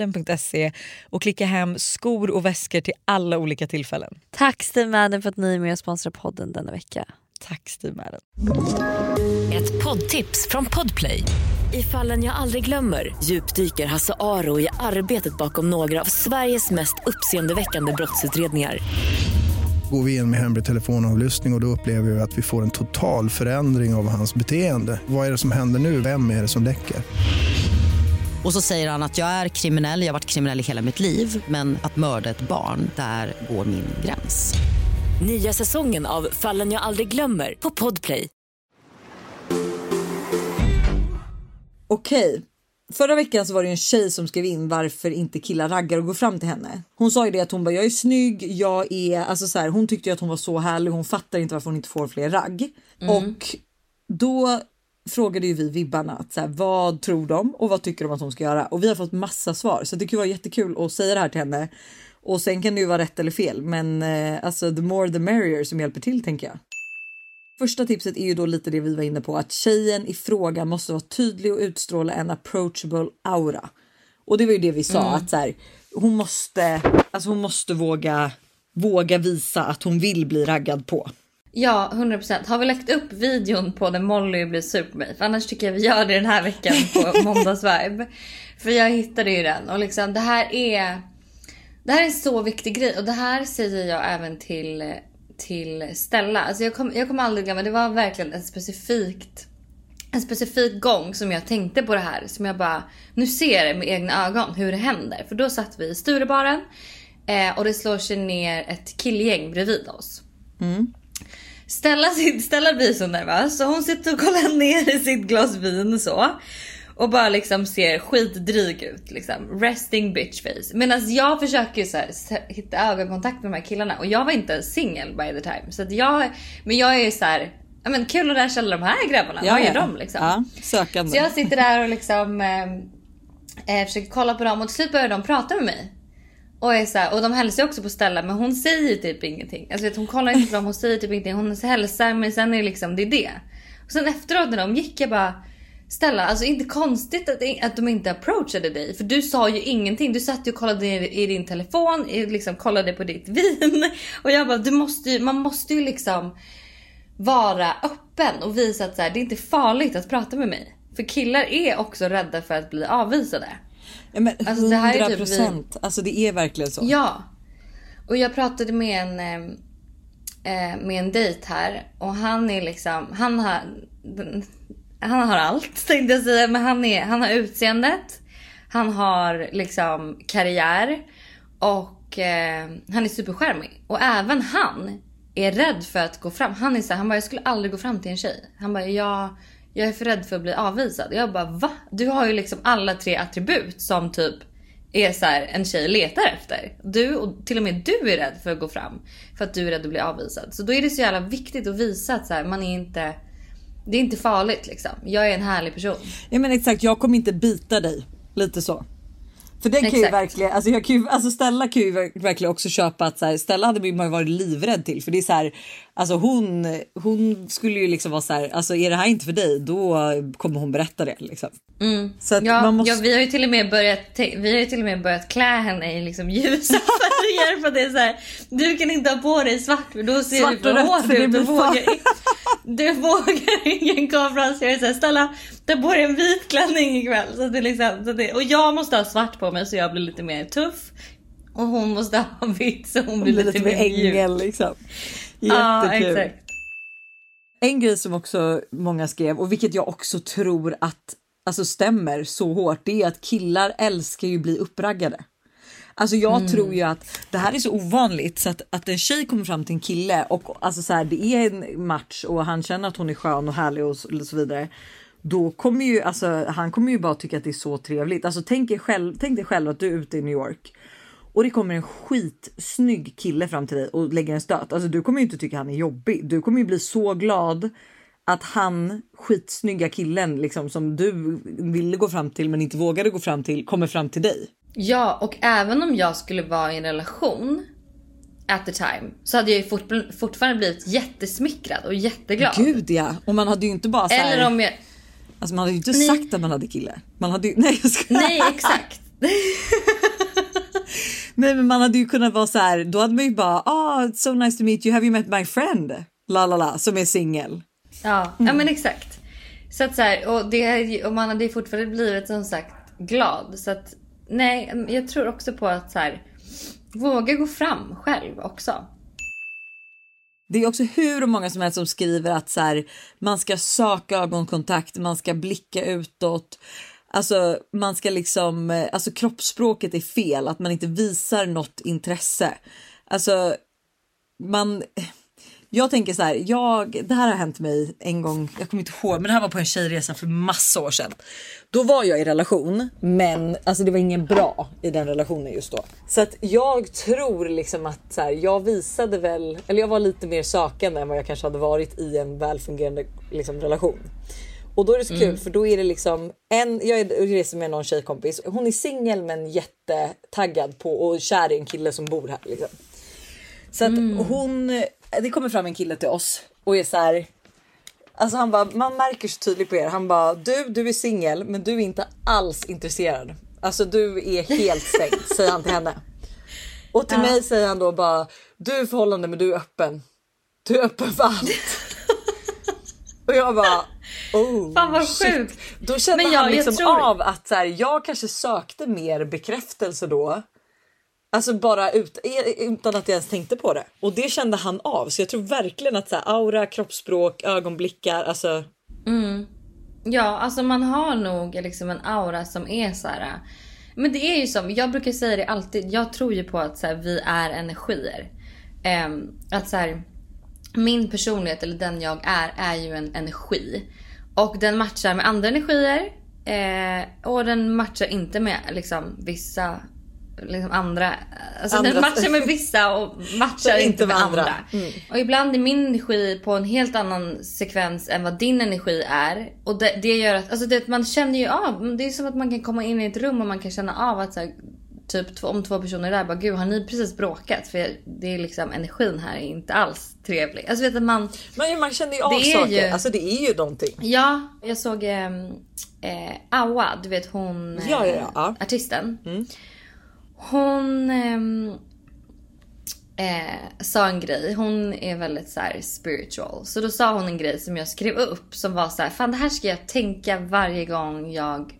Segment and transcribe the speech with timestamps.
[0.00, 0.72] stevemadden.se
[1.10, 4.18] och klicka hem skor och väskor till alla olika tillfällen.
[4.30, 7.04] Tack Steve Madden för att ni är med och sponsrar podden denna vecka.
[7.48, 8.20] Tack Steve Madden.
[9.52, 11.22] Ett poddtips från Podplay.
[11.72, 16.94] I fallen jag aldrig glömmer djupdyker Hasse Aro i arbetet bakom några av Sveriges mest
[17.06, 18.78] uppseendeväckande brottsutredningar.
[19.90, 22.70] Går vi in med hemlig telefonavlyssning och, och då upplever vi att vi får en
[22.70, 25.00] total förändring av hans beteende.
[25.06, 26.00] Vad är det som händer nu?
[26.00, 26.96] Vem är det som läcker?
[28.44, 31.00] Och så säger han att jag är kriminell, jag har varit kriminell i hela mitt
[31.00, 34.54] liv men att mörda ett barn, där går min gräns.
[35.26, 38.28] Nya säsongen av Fallen jag aldrig glömmer på Podplay.
[41.86, 42.42] Okej.
[42.92, 46.06] Förra veckan så var det en tjej som skrev in varför inte killar raggar och
[46.06, 46.82] går fram till henne.
[46.94, 49.68] Hon sa ju det att hon bara jag är snygg, jag är alltså så här,
[49.68, 50.90] hon tyckte ju att hon var så härlig.
[50.90, 52.70] Hon fattar inte varför hon inte får fler ragg
[53.08, 53.56] och
[54.08, 54.60] då
[55.10, 58.20] frågade ju vi vibbarna att så här, vad tror de och vad tycker de att
[58.20, 58.66] hon ska göra?
[58.66, 61.28] Och vi har fått massa svar så det kan vara jättekul att säga det här
[61.28, 61.68] till henne.
[62.22, 65.18] Och sen kan det ju vara rätt eller fel, men eh, alltså the more the
[65.18, 66.58] merrier som hjälper till tänker jag.
[67.58, 70.64] Första tipset är ju då lite det vi var inne på att tjejen i fråga
[70.64, 73.70] måste vara tydlig och utstråla en approachable aura.
[74.26, 75.54] Och det var ju det vi sa att så här,
[75.94, 78.32] hon måste, alltså hon måste våga,
[78.74, 81.10] våga visa att hon vill bli raggad på.
[81.52, 82.48] Ja, 100%.
[82.48, 85.14] Har vi lagt upp videon på när Molly blir sur på mig?
[85.18, 88.06] För annars tycker jag vi gör det den här veckan på måndagsvibe.
[88.58, 91.00] För jag hittade ju den och liksom det här är...
[91.84, 94.94] Det här är en så viktig grej och det här säger jag även till,
[95.38, 96.40] till Stella.
[96.40, 99.46] Alltså jag kommer jag kommer aldrig glömma, det var verkligen ett specifikt
[100.12, 102.26] en specifik gång som jag tänkte på det här.
[102.26, 102.82] Som jag bara,
[103.14, 105.24] nu ser det med egna ögon hur det händer.
[105.28, 106.60] För då satt vi i Sturebaren
[107.26, 110.22] eh, och det slår sig ner ett killgäng bredvid oss.
[111.70, 112.08] Stella,
[112.42, 116.30] Stella blir så nervös så hon sitter och kollar ner i sitt glas vin så.
[116.96, 119.60] Och bara liksom ser skitdryg ut liksom.
[119.60, 120.74] Resting bitch face.
[120.76, 122.10] Medan jag försöker så här,
[122.48, 125.62] hitta ögonkontakt med de här killarna och jag var inte singel by the time.
[125.70, 126.30] Så jag,
[126.64, 127.52] men jag är så här,
[127.84, 129.40] ja men kul att lära känna de här grabbarna.
[129.42, 130.20] Vad är de liksom?
[130.22, 131.10] Ja, sökande.
[131.10, 132.62] Så jag sitter där och liksom eh,
[133.80, 135.92] eh, försöker kolla på dem och till slut börjar de prata med mig.
[136.60, 139.24] Och, är så här, och de hälsar ju också på Stella men hon säger typ
[139.24, 139.68] ingenting.
[139.70, 141.34] Alltså vet, hon kollar inte på dem, hon säger typ ingenting.
[141.34, 143.30] Hon hälsar men sen är det liksom det är det.
[143.84, 145.34] Och sen efteråt när de gick jag bara
[145.88, 148.94] Stella, alltså inte konstigt att, att de inte approachade dig.
[148.94, 150.12] För du sa ju ingenting.
[150.12, 153.90] Du satt ju och kollade i, i din telefon, i- liksom kollade på ditt vin.
[154.22, 156.36] Och jag bara, du måste ju, man måste ju liksom
[157.16, 160.76] vara öppen och visa att så här, det är inte farligt att prata med mig.
[160.96, 163.48] För killar är också rädda för att bli avvisade.
[164.12, 165.76] Ja, men Alltså, det här är 100 typ procent.
[165.82, 166.80] Alltså det är verkligen så.
[166.84, 167.22] Ja.
[168.08, 173.06] Och jag pratade med en, eh, eh, med en dejt här och han är liksom,
[173.12, 173.60] han har,
[175.00, 176.48] han har allt tänkte jag säga.
[176.48, 178.20] Men han, är, han har utseendet,
[178.68, 180.98] han har liksom karriär
[181.58, 183.82] och eh, han är superskärmig.
[183.86, 185.00] Och även han
[185.34, 186.54] är rädd för att gå fram.
[186.54, 188.50] Han är så här, han bara jag skulle aldrig gå fram till en tjej.
[188.58, 189.36] Han bara jag,
[189.74, 191.08] jag är för rädd för att bli avvisad.
[191.12, 191.70] Jag bara va?
[191.90, 194.34] Du har ju liksom alla tre attribut som typ
[194.92, 196.72] är så här, en tjej letar efter.
[196.82, 199.00] Du och till och med du är rädd för att gå fram
[199.38, 200.54] för att du är rädd att bli avvisad.
[200.54, 203.14] Så då är det så jävla viktigt att visa att så här, man är inte
[203.86, 204.90] det är inte farligt liksom.
[205.04, 205.96] Jag är en härlig person.
[206.30, 208.06] Ja men exakt, jag kommer inte bita dig.
[208.34, 208.84] Lite så.
[209.62, 212.50] För den kan ju verkligen, alltså, jag kan ju, alltså Stella kan ju ver- verkligen
[212.50, 215.22] också köpa att så här, Stella hade man ju varit livrädd till för det är
[215.22, 215.52] så här,
[215.94, 219.32] alltså hon, hon skulle ju liksom vara så här, alltså är det här inte för
[219.32, 219.98] dig då
[220.36, 221.48] kommer hon berätta det liksom.
[222.20, 224.66] Så att Ja, man måste, ja, vi har ju till och med börjat, vi har
[224.66, 228.16] till och med börjat klä henne i liksom ljusa färger för det är så här,
[228.48, 231.32] du kan inte ha på dig svart för då ser Svart du för hård ut.
[231.32, 231.84] Du vågar,
[232.64, 235.34] du vågar ingen kamera så jag är såhär, Stella
[235.66, 237.28] ta på dig en vit klänning ikväll.
[237.36, 240.02] Så det liksom, så det, och jag måste ha svart på mig så jag blir
[240.02, 240.90] lite mer tuff.
[241.54, 244.74] Och hon måste ha vitt så hon hon blir lite, lite mer ängel liksom.
[245.40, 246.16] Ja Jättekul.
[246.16, 246.50] exakt.
[247.60, 252.52] En grej som också många skrev och vilket jag också tror att alltså stämmer så
[252.52, 252.80] hårt.
[252.84, 255.24] Det är att killar älskar ju bli uppraggade.
[255.94, 259.26] Alltså jag tror ju att det här är så ovanligt så att, att en tjej
[259.26, 262.62] kommer fram till en kille och alltså så här, det är en match och han
[262.62, 264.68] känner att hon är skön och härlig och så, och så vidare.
[265.22, 268.24] Då kommer ju alltså han kommer ju bara tycka att det är så trevligt.
[268.24, 270.72] Alltså tänk, er själv, tänk dig själv att du är ute i New York
[271.32, 274.72] och det kommer en skitsnygg kille fram till dig och lägger en stöt.
[274.72, 276.28] Alltså du kommer ju inte tycka han är jobbig.
[276.28, 277.70] Du kommer ju bli så glad
[278.24, 283.18] att han skitsnygga killen liksom som du ville gå fram till men inte vågade gå
[283.18, 284.48] fram till kommer fram till dig.
[284.74, 287.66] Ja, och även om jag skulle vara i en relation
[288.48, 292.54] at the time så hade jag ju fort, fortfarande blivit jättesmickrad och jätteglad.
[292.56, 294.78] Gud ja, och man hade ju inte bara så här, Eller om jag...
[295.38, 296.06] alltså man hade ju inte Nej.
[296.06, 297.00] sagt att man hade kille.
[297.18, 299.00] Man hade ju, nej jag ska, Nej exakt.
[301.40, 304.08] nej men man hade ju kunnat vara så här, då hade man ju bara ah
[304.14, 306.04] so nice to meet you, have you met my friend?
[306.28, 307.62] La la la som är singel.
[308.04, 309.20] Ja, ja men exakt.
[309.70, 313.58] Så att så här, och, det, och man hade ju fortfarande blivit som sagt glad.
[313.58, 313.94] Så att
[314.30, 316.22] nej, jag tror också på att så här,
[316.94, 318.86] våga gå fram själv också.
[320.48, 322.84] Det är också hur många som helst som skriver att så här,
[323.18, 326.58] man ska söka ögonkontakt, man ska blicka utåt.
[327.12, 332.54] Alltså man ska liksom, eh, alltså kroppsspråket är fel, att man inte visar något intresse.
[333.10, 333.56] Alltså
[334.44, 334.82] man,
[335.70, 338.92] jag tänker så här, jag, det här har hänt mig en gång, jag kommer inte
[339.02, 341.12] ihåg, men det här var på en tjejresa för massa år sedan.
[341.70, 345.72] Då var jag i relation, men alltså det var ingen bra i den relationen just
[345.72, 345.84] då.
[346.08, 350.26] Så att jag tror liksom att så här, jag visade väl, eller jag var lite
[350.26, 353.98] mer sökande än vad jag kanske hade varit i en välfungerande liksom, relation.
[354.80, 357.70] Och då är det så kul för då är det liksom en, jag reser med
[357.70, 362.28] någon tjejkompis, hon är singel men jättetaggad på och kär i en kille som bor
[362.28, 362.68] här liksom.
[363.72, 364.82] Så att hon,
[365.22, 367.26] det kommer fram en kille till oss och är så här.
[368.14, 369.88] Alltså han bara, man märker så tydligt på er.
[369.88, 373.34] Han bara, du, du är singel, men du är inte alls intresserad.
[373.60, 376.00] Alltså du är helt stängd, säger han till henne.
[376.92, 378.26] Och till mig säger han då bara,
[378.56, 380.02] du är förhållande men du är öppen.
[380.62, 381.50] Du är öppen för allt.
[383.26, 383.84] och jag bara,
[384.32, 385.34] oh Fan vad shit.
[385.34, 385.58] sjukt.
[385.78, 388.86] Då kände Men jag- han jag liksom tror- av att så här, jag kanske sökte
[388.86, 390.42] mer bekräftelse då.
[391.32, 392.18] Alltså bara ut,
[392.58, 393.84] utan att jag ens tänkte på det.
[394.00, 395.08] Och det kände han av.
[395.08, 398.64] Så jag tror verkligen att så här, aura, kroppsspråk, ögonblickar, alltså.
[400.04, 403.38] Ja, alltså man har nog liksom en aura som är så här.
[403.94, 406.78] Men det är ju som, jag brukar säga det alltid, jag tror ju på att
[406.78, 408.30] så här, vi är energier.
[408.84, 410.02] Ehm, att så här,
[410.74, 413.82] min personlighet eller den jag är, är ju en energi.
[414.34, 416.12] Och den matchar med andra energier.
[416.44, 419.80] Eh, och den matchar inte med liksom vissa
[420.42, 421.14] liksom andra.
[421.62, 424.54] Alltså Andra- den matchar med vissa och matchar inte med andra.
[424.72, 424.92] Mm.
[425.10, 429.52] Och ibland är min energi på en helt annan sekvens än vad din energi är.
[429.64, 432.34] Och det, det gör att, alltså det, man känner ju av, det är som att
[432.34, 434.52] man kan komma in i ett rum och man kan känna av att så här,
[435.10, 437.68] typ om två personer är där bara gud har ni precis bråkat?
[437.68, 440.66] För det är liksom energin här är inte alls trevlig.
[440.68, 442.86] Alltså vet att man, Men man känner ju av Det är saker.
[442.86, 443.94] ju- Alltså det är ju någonting.
[444.00, 445.26] ja jag såg eh,
[446.00, 448.30] eh, Awa, du vet hon eh, Ja, ja, ja.
[448.34, 448.54] Ja.
[448.60, 449.18] artisten.
[450.36, 451.72] Hon ehm,
[453.16, 456.66] eh, sa en grej, hon är väldigt så här spiritual.
[456.66, 459.30] Så då sa hon en grej som jag skrev upp som var så här, fan
[459.30, 461.72] det här ska jag tänka varje gång jag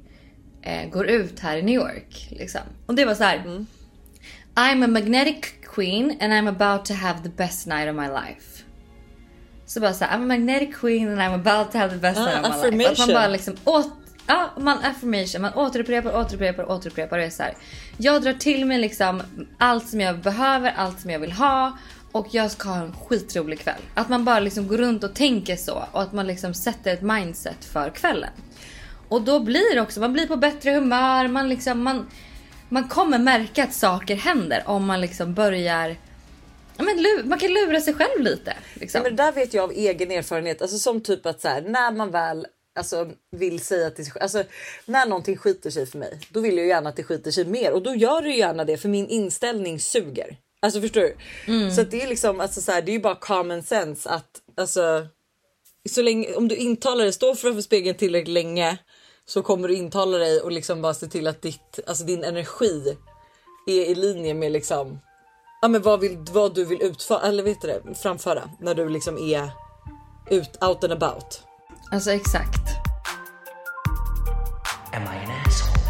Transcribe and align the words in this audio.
eh, 0.63 0.89
går 0.89 1.07
ut 1.07 1.41
här 1.41 1.57
i 1.57 1.63
New 1.63 1.75
York. 1.75 2.29
Liksom. 2.31 2.61
Och 2.87 2.95
det 2.95 3.05
var 3.05 3.15
så 3.15 3.25
här. 3.25 3.65
I'm 4.55 4.85
a 4.85 4.87
magnetic 4.87 5.45
queen 5.75 6.17
and 6.21 6.33
I'm 6.33 6.49
about 6.49 6.85
to 6.85 6.95
have 6.95 7.23
the 7.23 7.29
best 7.29 7.67
night 7.67 7.89
of 7.89 7.97
my 7.97 8.09
life. 8.09 8.65
Så 9.67 9.81
bara 9.81 9.93
så 9.93 10.05
här, 10.05 10.19
I'm 10.19 10.23
a 10.23 10.27
magnetic 10.27 10.77
queen 10.77 11.09
and 11.09 11.21
I'm 11.21 11.35
about 11.35 11.73
to 11.73 11.79
have 11.79 11.91
the 11.91 11.99
best 11.99 12.19
Ah, 12.19 12.25
night 12.25 12.47
of 12.47 12.73
my 12.73 12.79
life. 12.79 12.93
Att 12.93 12.99
man 12.99 13.09
bara 13.09 13.29
liksom 13.29 13.57
åt, 13.65 13.93
ja, 14.27 14.51
man 14.59 14.79
affirmation, 14.79 15.43
man 15.43 15.55
återupprepar, 15.55 16.17
återupprepar, 16.17 16.71
återupprepar 16.71 17.19
och 17.19 17.25
är 17.25 17.31
så 17.31 17.43
här. 17.43 17.55
Jag 17.97 18.23
drar 18.23 18.33
till 18.33 18.65
mig 18.65 18.79
liksom 18.79 19.23
allt 19.59 19.89
som 19.89 20.01
jag 20.01 20.19
behöver, 20.19 20.73
allt 20.77 21.01
som 21.01 21.11
jag 21.11 21.19
vill 21.19 21.33
ha 21.33 21.79
och 22.13 22.27
jag 22.31 22.51
ska 22.51 22.69
ha 22.69 22.77
en 22.77 22.93
skitrolig 22.93 23.61
kväll. 23.61 23.81
Att 23.95 24.09
man 24.09 24.25
bara 24.25 24.41
liksom 24.41 24.69
går 24.69 24.79
runt 24.79 25.05
och 25.05 25.15
tänker 25.15 25.57
så 25.57 25.85
och 25.93 26.03
att 26.03 26.13
man 26.13 26.27
liksom 26.27 26.55
sätter 26.55 26.93
ett 26.93 27.03
mindset 27.03 27.65
för 27.65 27.91
kvällen. 27.91 28.31
Och 29.11 29.23
då 29.23 29.41
blir 29.41 29.75
det 29.75 29.81
också, 29.81 30.01
man 30.01 30.13
blir 30.13 30.27
på 30.27 30.37
bättre 30.37 30.71
humör, 30.71 31.29
man 31.29 31.49
liksom, 31.49 31.83
man, 31.83 32.11
man 32.69 32.89
kommer 32.89 33.19
märka 33.19 33.65
att 33.65 33.75
saker 33.75 34.17
händer 34.17 34.63
om 34.67 34.85
man 34.85 35.01
liksom 35.01 35.35
börjar 35.35 35.97
Ja, 36.77 36.85
men 36.85 37.29
man 37.29 37.39
kan 37.39 37.55
lura 37.55 37.81
sig 37.81 37.95
själv 37.95 38.21
lite. 38.21 38.57
Liksom. 38.75 39.03
Men 39.03 39.17
det 39.17 39.23
där 39.23 39.33
vet 39.33 39.55
jag 39.55 39.65
av 39.65 39.73
egen 39.73 40.11
erfarenhet. 40.11 40.63
Alltså 40.63 40.79
som 40.79 41.01
typ 41.01 41.27
att 41.27 41.41
så 41.41 41.49
här, 41.49 41.63
när 41.63 41.93
man 41.93 42.11
väl 42.11 42.47
alltså, 42.79 43.11
vill 43.37 43.61
säga 43.61 43.91
till 43.91 44.05
sig 44.05 44.13
själv, 44.13 44.23
alltså 44.23 44.45
när 44.85 45.07
någonting 45.07 45.37
skiter 45.37 45.71
sig 45.71 45.87
för 45.87 45.99
mig, 45.99 46.21
då 46.31 46.41
vill 46.41 46.59
jag 46.59 46.67
gärna 46.67 46.89
att 46.89 46.97
det 46.97 47.05
skiter 47.05 47.31
sig 47.31 47.45
mer 47.45 47.73
och 47.73 47.83
då 47.83 47.95
gör 47.95 48.23
det 48.23 48.31
gärna 48.31 48.65
det 48.65 48.79
för 48.79 48.89
min 48.89 49.09
inställning 49.09 49.81
suger. 49.81 50.37
Alltså 50.61 50.81
förstår 50.81 51.01
du? 51.01 51.71
Så 51.71 51.81
att 51.81 51.91
det 51.91 52.03
är 52.03 52.09
liksom 52.09 52.41
alltså 52.41 52.61
så 52.61 52.73
här, 52.73 52.83
det 52.83 52.91
är 52.91 52.95
ju 52.95 53.01
bara 53.01 53.15
common 53.15 53.63
sense 53.63 54.09
att 54.09 54.41
alltså 54.57 55.07
så 55.89 56.03
länge 56.03 56.35
om 56.35 56.49
du 56.49 56.57
intalar 56.57 57.05
dig, 57.05 57.13
står 57.13 57.35
framför 57.35 57.63
spegeln 57.63 57.99
tillräckligt 57.99 58.35
länge 58.35 58.79
så 59.31 59.43
kommer 59.43 59.69
du 59.69 59.75
intala 59.75 60.19
dig 60.19 60.41
och 60.41 60.53
liksom 60.53 60.83
bara 60.83 60.95
se 60.95 61.07
till 61.07 61.27
att 61.27 61.43
ditt, 61.43 61.79
alltså 61.87 62.05
din 62.05 62.25
energi 62.25 62.97
är 63.67 63.85
i 63.85 63.95
linje 63.95 64.35
med 64.35 64.53
liksom 64.53 65.01
ja, 65.63 65.69
men 65.69 65.83
vad, 65.83 66.01
vill, 66.01 66.19
vad 66.33 66.55
du 66.55 66.65
vill 66.65 66.83
utföra 66.83 67.21
eller 67.21 67.43
vet 67.43 67.61
du 67.61 67.69
det, 67.69 67.95
framföra 67.95 68.51
när 68.61 68.75
du 68.75 68.89
liksom 68.89 69.19
är 69.19 69.51
ut, 70.31 70.63
out 70.63 70.85
and 70.85 70.93
about. 70.93 71.43
Alltså 71.93 72.11
exakt. 72.11 72.61
Am 74.93 75.03
I 75.03 75.07
an 75.07 75.31
asshole? 75.47 75.81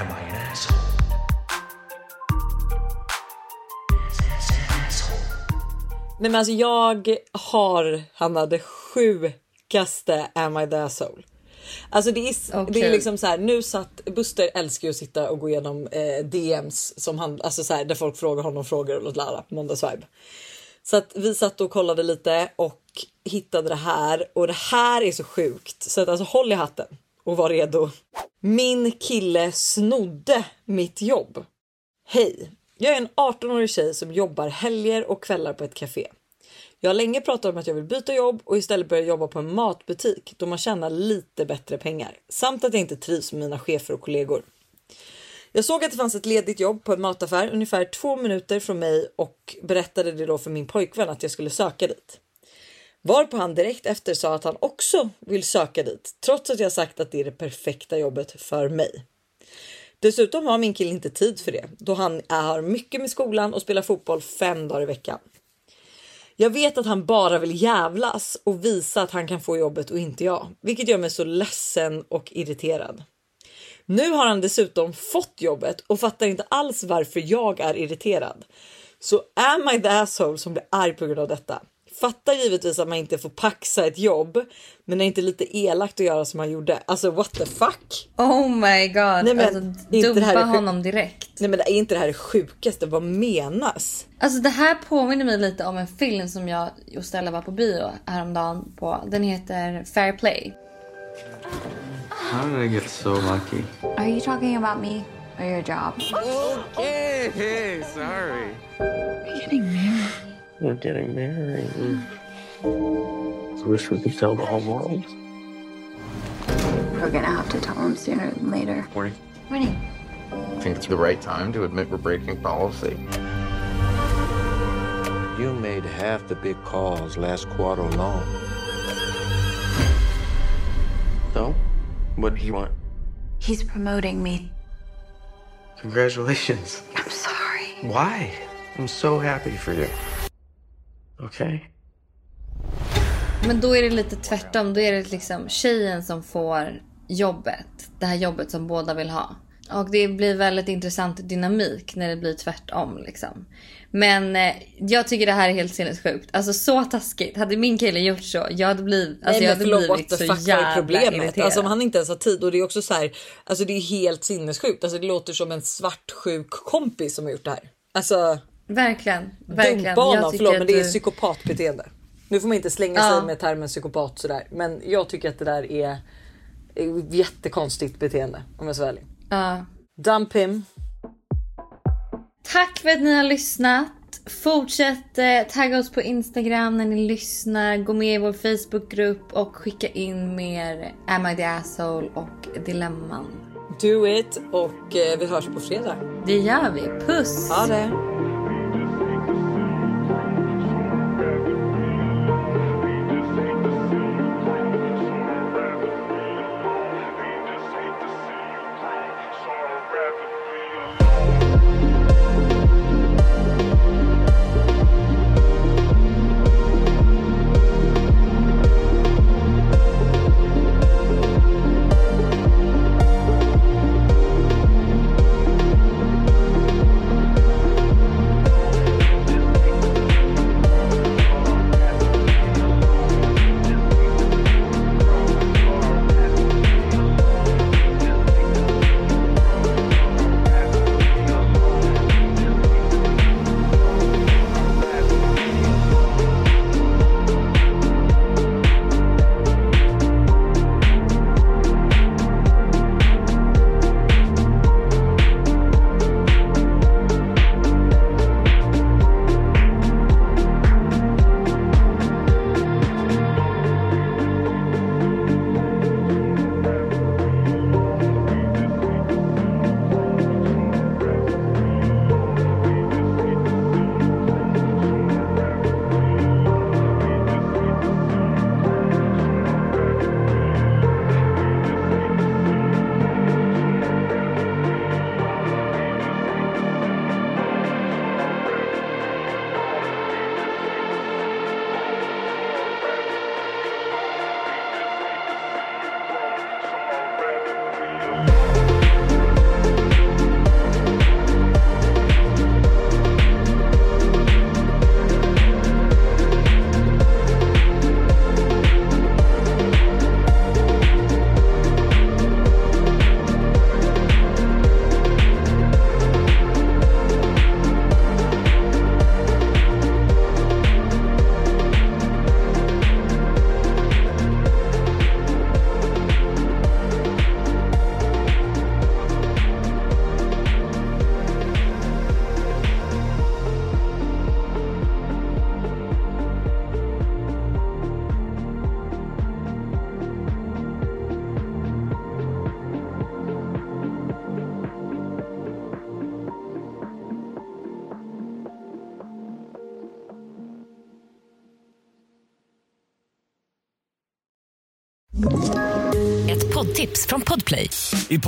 Am 0.00 0.06
I 0.06 0.30
an 0.30 0.52
asshole? 0.52 0.78
Nej 6.20 6.30
men 6.30 6.34
alltså 6.34 6.52
jag 6.52 7.16
har 7.32 8.02
Hanna 8.14 8.46
det 8.46 8.58
sjukaste 8.58 9.43
Am 10.34 10.56
I 10.56 10.66
the 10.70 10.76
asshole? 10.76 11.22
Alltså 11.90 12.12
det 12.12 12.20
är, 12.28 12.34
det 12.52 12.62
Okej. 12.62 12.82
är 12.82 12.90
liksom 12.90 13.18
så 13.18 13.26
här. 13.26 13.38
Nu 13.38 13.62
satt 13.62 14.04
Buster 14.04 14.50
älskar 14.54 14.88
ju 14.88 14.90
att 14.90 14.96
sitta 14.96 15.30
och 15.30 15.38
gå 15.38 15.48
igenom 15.48 15.86
eh, 15.86 16.24
DMs 16.24 17.00
som 17.00 17.18
han, 17.18 17.40
alltså 17.42 17.64
så 17.64 17.74
här, 17.74 17.84
där 17.84 17.94
folk 17.94 18.16
frågar 18.16 18.42
honom 18.42 18.64
frågor 18.64 19.06
och 19.06 19.16
lära 19.16 19.42
på 19.42 19.54
måndagsvibe. 19.54 20.06
Så 20.82 20.96
att 20.96 21.12
vi 21.14 21.34
satt 21.34 21.60
och 21.60 21.70
kollade 21.70 22.02
lite 22.02 22.50
och 22.56 22.82
hittade 23.24 23.68
det 23.68 23.74
här 23.74 24.24
och 24.32 24.46
det 24.46 24.52
här 24.52 25.02
är 25.02 25.12
så 25.12 25.24
sjukt 25.24 25.82
så 25.82 26.00
att 26.00 26.08
alltså 26.08 26.24
håll 26.24 26.52
i 26.52 26.54
hatten 26.54 26.86
och 27.24 27.36
var 27.36 27.48
redo. 27.48 27.90
Min 28.40 28.92
kille 28.92 29.52
snodde 29.52 30.44
mitt 30.64 31.02
jobb. 31.02 31.44
Hej! 32.06 32.50
Jag 32.78 32.92
är 32.92 32.96
en 32.96 33.08
18-årig 33.08 33.70
tjej 33.70 33.94
som 33.94 34.12
jobbar 34.12 34.48
helger 34.48 35.10
och 35.10 35.22
kvällar 35.22 35.52
på 35.52 35.64
ett 35.64 35.74
café. 35.74 36.08
Jag 36.84 36.88
har 36.88 36.94
länge 36.94 37.20
pratat 37.20 37.52
om 37.52 37.58
att 37.58 37.66
jag 37.66 37.74
vill 37.74 37.84
byta 37.84 38.14
jobb 38.14 38.42
och 38.44 38.58
istället 38.58 38.88
börja 38.88 39.02
jobba 39.02 39.28
på 39.28 39.38
en 39.38 39.54
matbutik 39.54 40.34
då 40.36 40.46
man 40.46 40.58
tjänar 40.58 40.90
lite 40.90 41.46
bättre 41.46 41.78
pengar 41.78 42.16
samt 42.28 42.64
att 42.64 42.72
jag 42.72 42.80
inte 42.80 42.96
trivs 42.96 43.32
med 43.32 43.40
mina 43.40 43.58
chefer 43.58 43.94
och 43.94 44.00
kollegor. 44.00 44.42
Jag 45.52 45.64
såg 45.64 45.84
att 45.84 45.90
det 45.90 45.96
fanns 45.96 46.14
ett 46.14 46.26
ledigt 46.26 46.60
jobb 46.60 46.84
på 46.84 46.92
en 46.92 47.00
mataffär 47.00 47.50
ungefär 47.52 47.84
två 47.84 48.16
minuter 48.16 48.60
från 48.60 48.78
mig 48.78 49.08
och 49.16 49.56
berättade 49.62 50.12
det 50.12 50.26
då 50.26 50.38
för 50.38 50.50
min 50.50 50.66
pojkvän 50.66 51.08
att 51.08 51.22
jag 51.22 51.32
skulle 51.32 51.50
söka 51.50 51.86
dit. 51.86 52.20
Varpå 53.02 53.36
han 53.36 53.54
direkt 53.54 53.86
efter 53.86 54.14
sa 54.14 54.34
att 54.34 54.44
han 54.44 54.56
också 54.60 55.08
vill 55.20 55.44
söka 55.44 55.82
dit 55.82 56.10
trots 56.26 56.50
att 56.50 56.60
jag 56.60 56.72
sagt 56.72 57.00
att 57.00 57.10
det 57.10 57.20
är 57.20 57.24
det 57.24 57.38
perfekta 57.38 57.98
jobbet 57.98 58.42
för 58.42 58.68
mig. 58.68 59.04
Dessutom 59.98 60.46
har 60.46 60.58
min 60.58 60.74
kille 60.74 60.90
inte 60.90 61.10
tid 61.10 61.40
för 61.40 61.52
det 61.52 61.64
då 61.78 61.94
han 61.94 62.22
har 62.28 62.62
mycket 62.62 63.00
med 63.00 63.10
skolan 63.10 63.54
och 63.54 63.62
spelar 63.62 63.82
fotboll 63.82 64.20
fem 64.20 64.68
dagar 64.68 64.82
i 64.82 64.86
veckan. 64.86 65.18
Jag 66.36 66.50
vet 66.50 66.78
att 66.78 66.86
han 66.86 67.06
bara 67.06 67.38
vill 67.38 67.62
jävlas 67.62 68.36
och 68.44 68.64
visa 68.64 69.02
att 69.02 69.10
han 69.10 69.28
kan 69.28 69.40
få 69.40 69.56
jobbet 69.56 69.90
och 69.90 69.98
inte 69.98 70.24
jag, 70.24 70.48
vilket 70.60 70.88
gör 70.88 70.98
mig 70.98 71.10
så 71.10 71.24
ledsen 71.24 72.04
och 72.08 72.32
irriterad. 72.32 73.02
Nu 73.86 74.10
har 74.10 74.26
han 74.26 74.40
dessutom 74.40 74.92
fått 74.92 75.34
jobbet 75.40 75.80
och 75.86 76.00
fattar 76.00 76.26
inte 76.26 76.46
alls 76.48 76.84
varför 76.84 77.22
jag 77.24 77.60
är 77.60 77.76
irriterad. 77.76 78.44
Så 78.98 79.22
am 79.34 79.68
I 79.74 79.82
the 79.82 79.88
asshole 79.88 80.38
som 80.38 80.52
blir 80.52 80.64
arg 80.70 80.92
på 80.92 81.06
grund 81.06 81.18
av 81.18 81.28
detta? 81.28 81.62
Fattar 82.00 82.32
givetvis 82.32 82.78
att 82.78 82.88
man 82.88 82.98
inte 82.98 83.18
får 83.18 83.28
paxa 83.28 83.86
ett 83.86 83.98
jobb, 83.98 84.38
men 84.84 84.98
det 84.98 85.04
är 85.04 85.06
inte 85.06 85.22
lite 85.22 85.56
elakt 85.56 86.00
att 86.00 86.06
göra 86.06 86.24
som 86.24 86.40
han 86.40 86.50
gjorde. 86.50 86.78
Alltså 86.86 87.10
what 87.10 87.32
the 87.32 87.46
fuck? 87.46 88.08
Oh 88.16 88.48
my 88.48 88.88
god. 88.88 89.24
Nej, 89.24 89.34
men 89.34 89.40
alltså, 89.40 90.14
det 90.14 90.20
här 90.20 90.36
är 90.36 90.44
honom 90.44 90.82
direkt. 90.82 91.40
Nej 91.40 91.50
men 91.50 91.58
det 91.58 91.70
är 91.70 91.74
inte 91.74 91.94
det 91.94 91.98
här 91.98 92.06
det 92.06 92.14
sjukaste, 92.14 92.86
vad 92.86 93.02
menas? 93.02 94.06
Alltså 94.18 94.40
det 94.40 94.48
här 94.48 94.74
påminner 94.74 95.24
mig 95.24 95.38
lite 95.38 95.64
om 95.64 95.76
en 95.76 95.86
film 95.86 96.28
som 96.28 96.48
jag 96.48 96.70
och 96.96 97.04
Stella 97.04 97.30
var 97.30 97.42
på 97.42 97.50
bio 97.50 97.90
häromdagen 98.06 98.72
på. 98.76 99.04
Den 99.06 99.22
heter 99.22 99.84
Fair 99.84 100.12
Play. 100.12 100.54
How 102.08 102.48
did 102.48 102.70
I 102.70 102.74
get 102.74 102.90
so 102.90 103.10
lucky? 103.10 103.62
Are 103.96 104.08
you 104.08 104.20
talking 104.20 104.56
about 104.56 104.82
me 104.82 105.04
or 105.38 105.44
your 105.44 105.62
job? 105.62 105.94
Okay, 106.76 107.82
sorry. 107.94 108.54
Are 108.78 109.26
you 109.26 109.40
getting 109.40 109.62
married? 109.62 110.33
We're 110.60 110.74
getting 110.74 111.14
married. 111.16 112.00
I 112.62 113.66
wish 113.66 113.90
we 113.90 114.00
could 114.00 114.16
tell 114.16 114.36
the 114.36 114.46
whole 114.46 114.60
world. 114.60 115.04
We're 116.92 117.10
gonna 117.10 117.26
have 117.26 117.48
to 117.50 117.60
tell 117.60 117.74
him 117.74 117.96
sooner 117.96 118.30
than 118.30 118.50
later. 118.50 118.86
Morning. 118.94 119.14
Morning. 119.50 119.76
I 120.32 120.60
think 120.60 120.76
it's 120.76 120.86
the 120.86 120.96
right 120.96 121.20
time 121.20 121.52
to 121.54 121.64
admit 121.64 121.90
we're 121.90 121.98
breaking 121.98 122.40
policy. 122.40 122.96
You 125.38 125.52
made 125.52 125.84
half 125.84 126.28
the 126.28 126.36
big 126.36 126.62
calls 126.64 127.16
last 127.16 127.48
quarter 127.50 127.82
alone. 127.82 128.24
So, 131.32 131.52
what 132.14 132.36
do 132.36 132.44
you 132.44 132.54
want? 132.54 132.70
He's 133.40 133.64
promoting 133.64 134.22
me. 134.22 134.52
Congratulations. 135.80 136.84
I'm 136.94 137.10
sorry. 137.10 137.74
Why? 137.82 138.32
I'm 138.78 138.86
so 138.88 139.18
happy 139.18 139.56
for 139.56 139.72
you. 139.72 139.88
Okay. 141.18 141.60
Men 143.46 143.60
då 143.60 143.76
är 143.76 143.82
det 143.82 143.90
lite 143.90 144.16
tvärtom. 144.16 144.74
Då 144.74 144.80
är 144.80 144.92
det 144.92 145.10
liksom 145.10 145.48
tjejen 145.48 146.02
som 146.02 146.22
får 146.22 146.82
jobbet. 147.08 147.66
Det 147.98 148.06
här 148.06 148.16
jobbet 148.16 148.50
som 148.50 148.66
båda 148.66 148.94
vill 148.94 149.10
ha. 149.10 149.36
Och 149.72 149.90
det 149.90 150.08
blir 150.08 150.34
väldigt 150.34 150.68
intressant 150.68 151.28
dynamik 151.28 151.96
när 151.96 152.08
det 152.08 152.16
blir 152.16 152.34
tvärtom 152.34 152.98
liksom. 153.06 153.46
Men 153.90 154.36
eh, 154.36 154.52
jag 154.78 155.08
tycker 155.08 155.26
det 155.26 155.32
här 155.32 155.48
är 155.48 155.52
helt 155.52 155.74
sinnessjukt. 155.74 156.30
Alltså 156.32 156.52
så 156.52 156.84
taskigt. 156.84 157.36
Hade 157.36 157.56
min 157.56 157.78
kille 157.78 158.00
gjort 158.00 158.22
så, 158.22 158.48
jag 158.50 158.68
hade 158.68 158.82
blivit, 158.82 159.24
alltså, 159.24 159.40
Nej, 159.40 159.48
jag 159.48 159.58
men 159.58 159.68
hade 159.72 159.80
förlåt, 159.80 160.08
blivit 160.08 160.40
så 160.40 160.48
jävla 160.48 160.74
problemet? 160.74 161.14
irriterad. 161.14 161.44
Alltså 161.44 161.60
om 161.60 161.66
han 161.66 161.82
inte 161.82 161.98
ens 161.98 162.08
har 162.08 162.16
tid 162.16 162.44
och 162.44 162.52
det 162.52 162.58
är 162.58 162.62
också 162.62 162.82
så 162.82 162.94
här, 162.94 163.12
alltså 163.44 163.64
det 163.64 163.72
är 163.72 163.80
helt 163.80 164.24
sinnessjukt. 164.24 164.84
Alltså 164.84 164.98
det 164.98 165.06
låter 165.06 165.32
som 165.32 165.52
en 165.52 165.62
svartsjuk 165.62 166.50
kompis 166.50 167.14
som 167.14 167.24
har 167.24 167.32
gjort 167.32 167.44
det 167.44 167.50
här. 167.50 167.70
Alltså 167.94 168.38
Verkligen, 168.66 169.30
verkligen. 169.46 169.84
dumpa 169.84 170.00
honom, 170.00 170.32
förlåt 170.36 170.58
men 170.58 170.66
det 170.66 170.80
är 170.80 170.84
psykopatbeteende. 170.84 171.86
Nu 172.28 172.40
får 172.40 172.48
man 172.48 172.56
inte 172.56 172.70
slänga 172.70 173.00
Ja. 173.00 173.16
sig 173.18 173.26
med 173.26 173.38
termen 173.38 173.68
psykopat 173.68 174.18
sådär, 174.18 174.46
men 174.50 174.82
jag 174.86 175.08
tycker 175.08 175.28
att 175.28 175.38
det 175.38 175.44
där 175.44 175.72
är 175.72 175.96
är 176.74 177.14
jättekonstigt 177.14 177.98
beteende 177.98 178.42
om 178.58 178.66
jag 178.66 178.76
ska 178.76 178.82
vara 178.84 178.90
ärlig. 178.92 179.06
Ja. 179.30 179.66
Dump 179.96 180.32
him. 180.36 180.64
Tack 182.52 182.78
för 182.78 182.88
att 182.88 183.00
ni 183.02 183.14
har 183.14 183.24
lyssnat. 183.24 183.88
Fortsätt 184.42 185.18
eh, 185.18 185.42
tagga 185.50 185.78
oss 185.78 185.90
på 185.92 186.02
Instagram 186.02 186.76
när 186.78 186.84
ni 186.84 187.08
lyssnar. 187.08 187.76
Gå 187.76 187.92
med 187.92 188.14
i 188.14 188.18
vår 188.18 188.32
Facebookgrupp 188.32 189.32
och 189.32 189.56
skicka 189.56 189.88
in 189.88 190.36
mer 190.36 190.94
Am 191.06 191.26
I 191.26 191.36
the 191.36 191.44
asshole 191.44 192.08
och 192.14 192.48
dilemman. 192.66 193.26
Do 193.80 194.06
it 194.06 194.40
och 194.52 194.96
eh, 194.96 195.18
vi 195.18 195.26
hörs 195.26 195.46
på 195.46 195.60
fredag. 195.60 195.96
Det 196.26 196.38
gör 196.38 196.70
vi. 196.70 197.06
Puss! 197.06 197.50
Ha 197.50 197.66
det! 197.66 198.13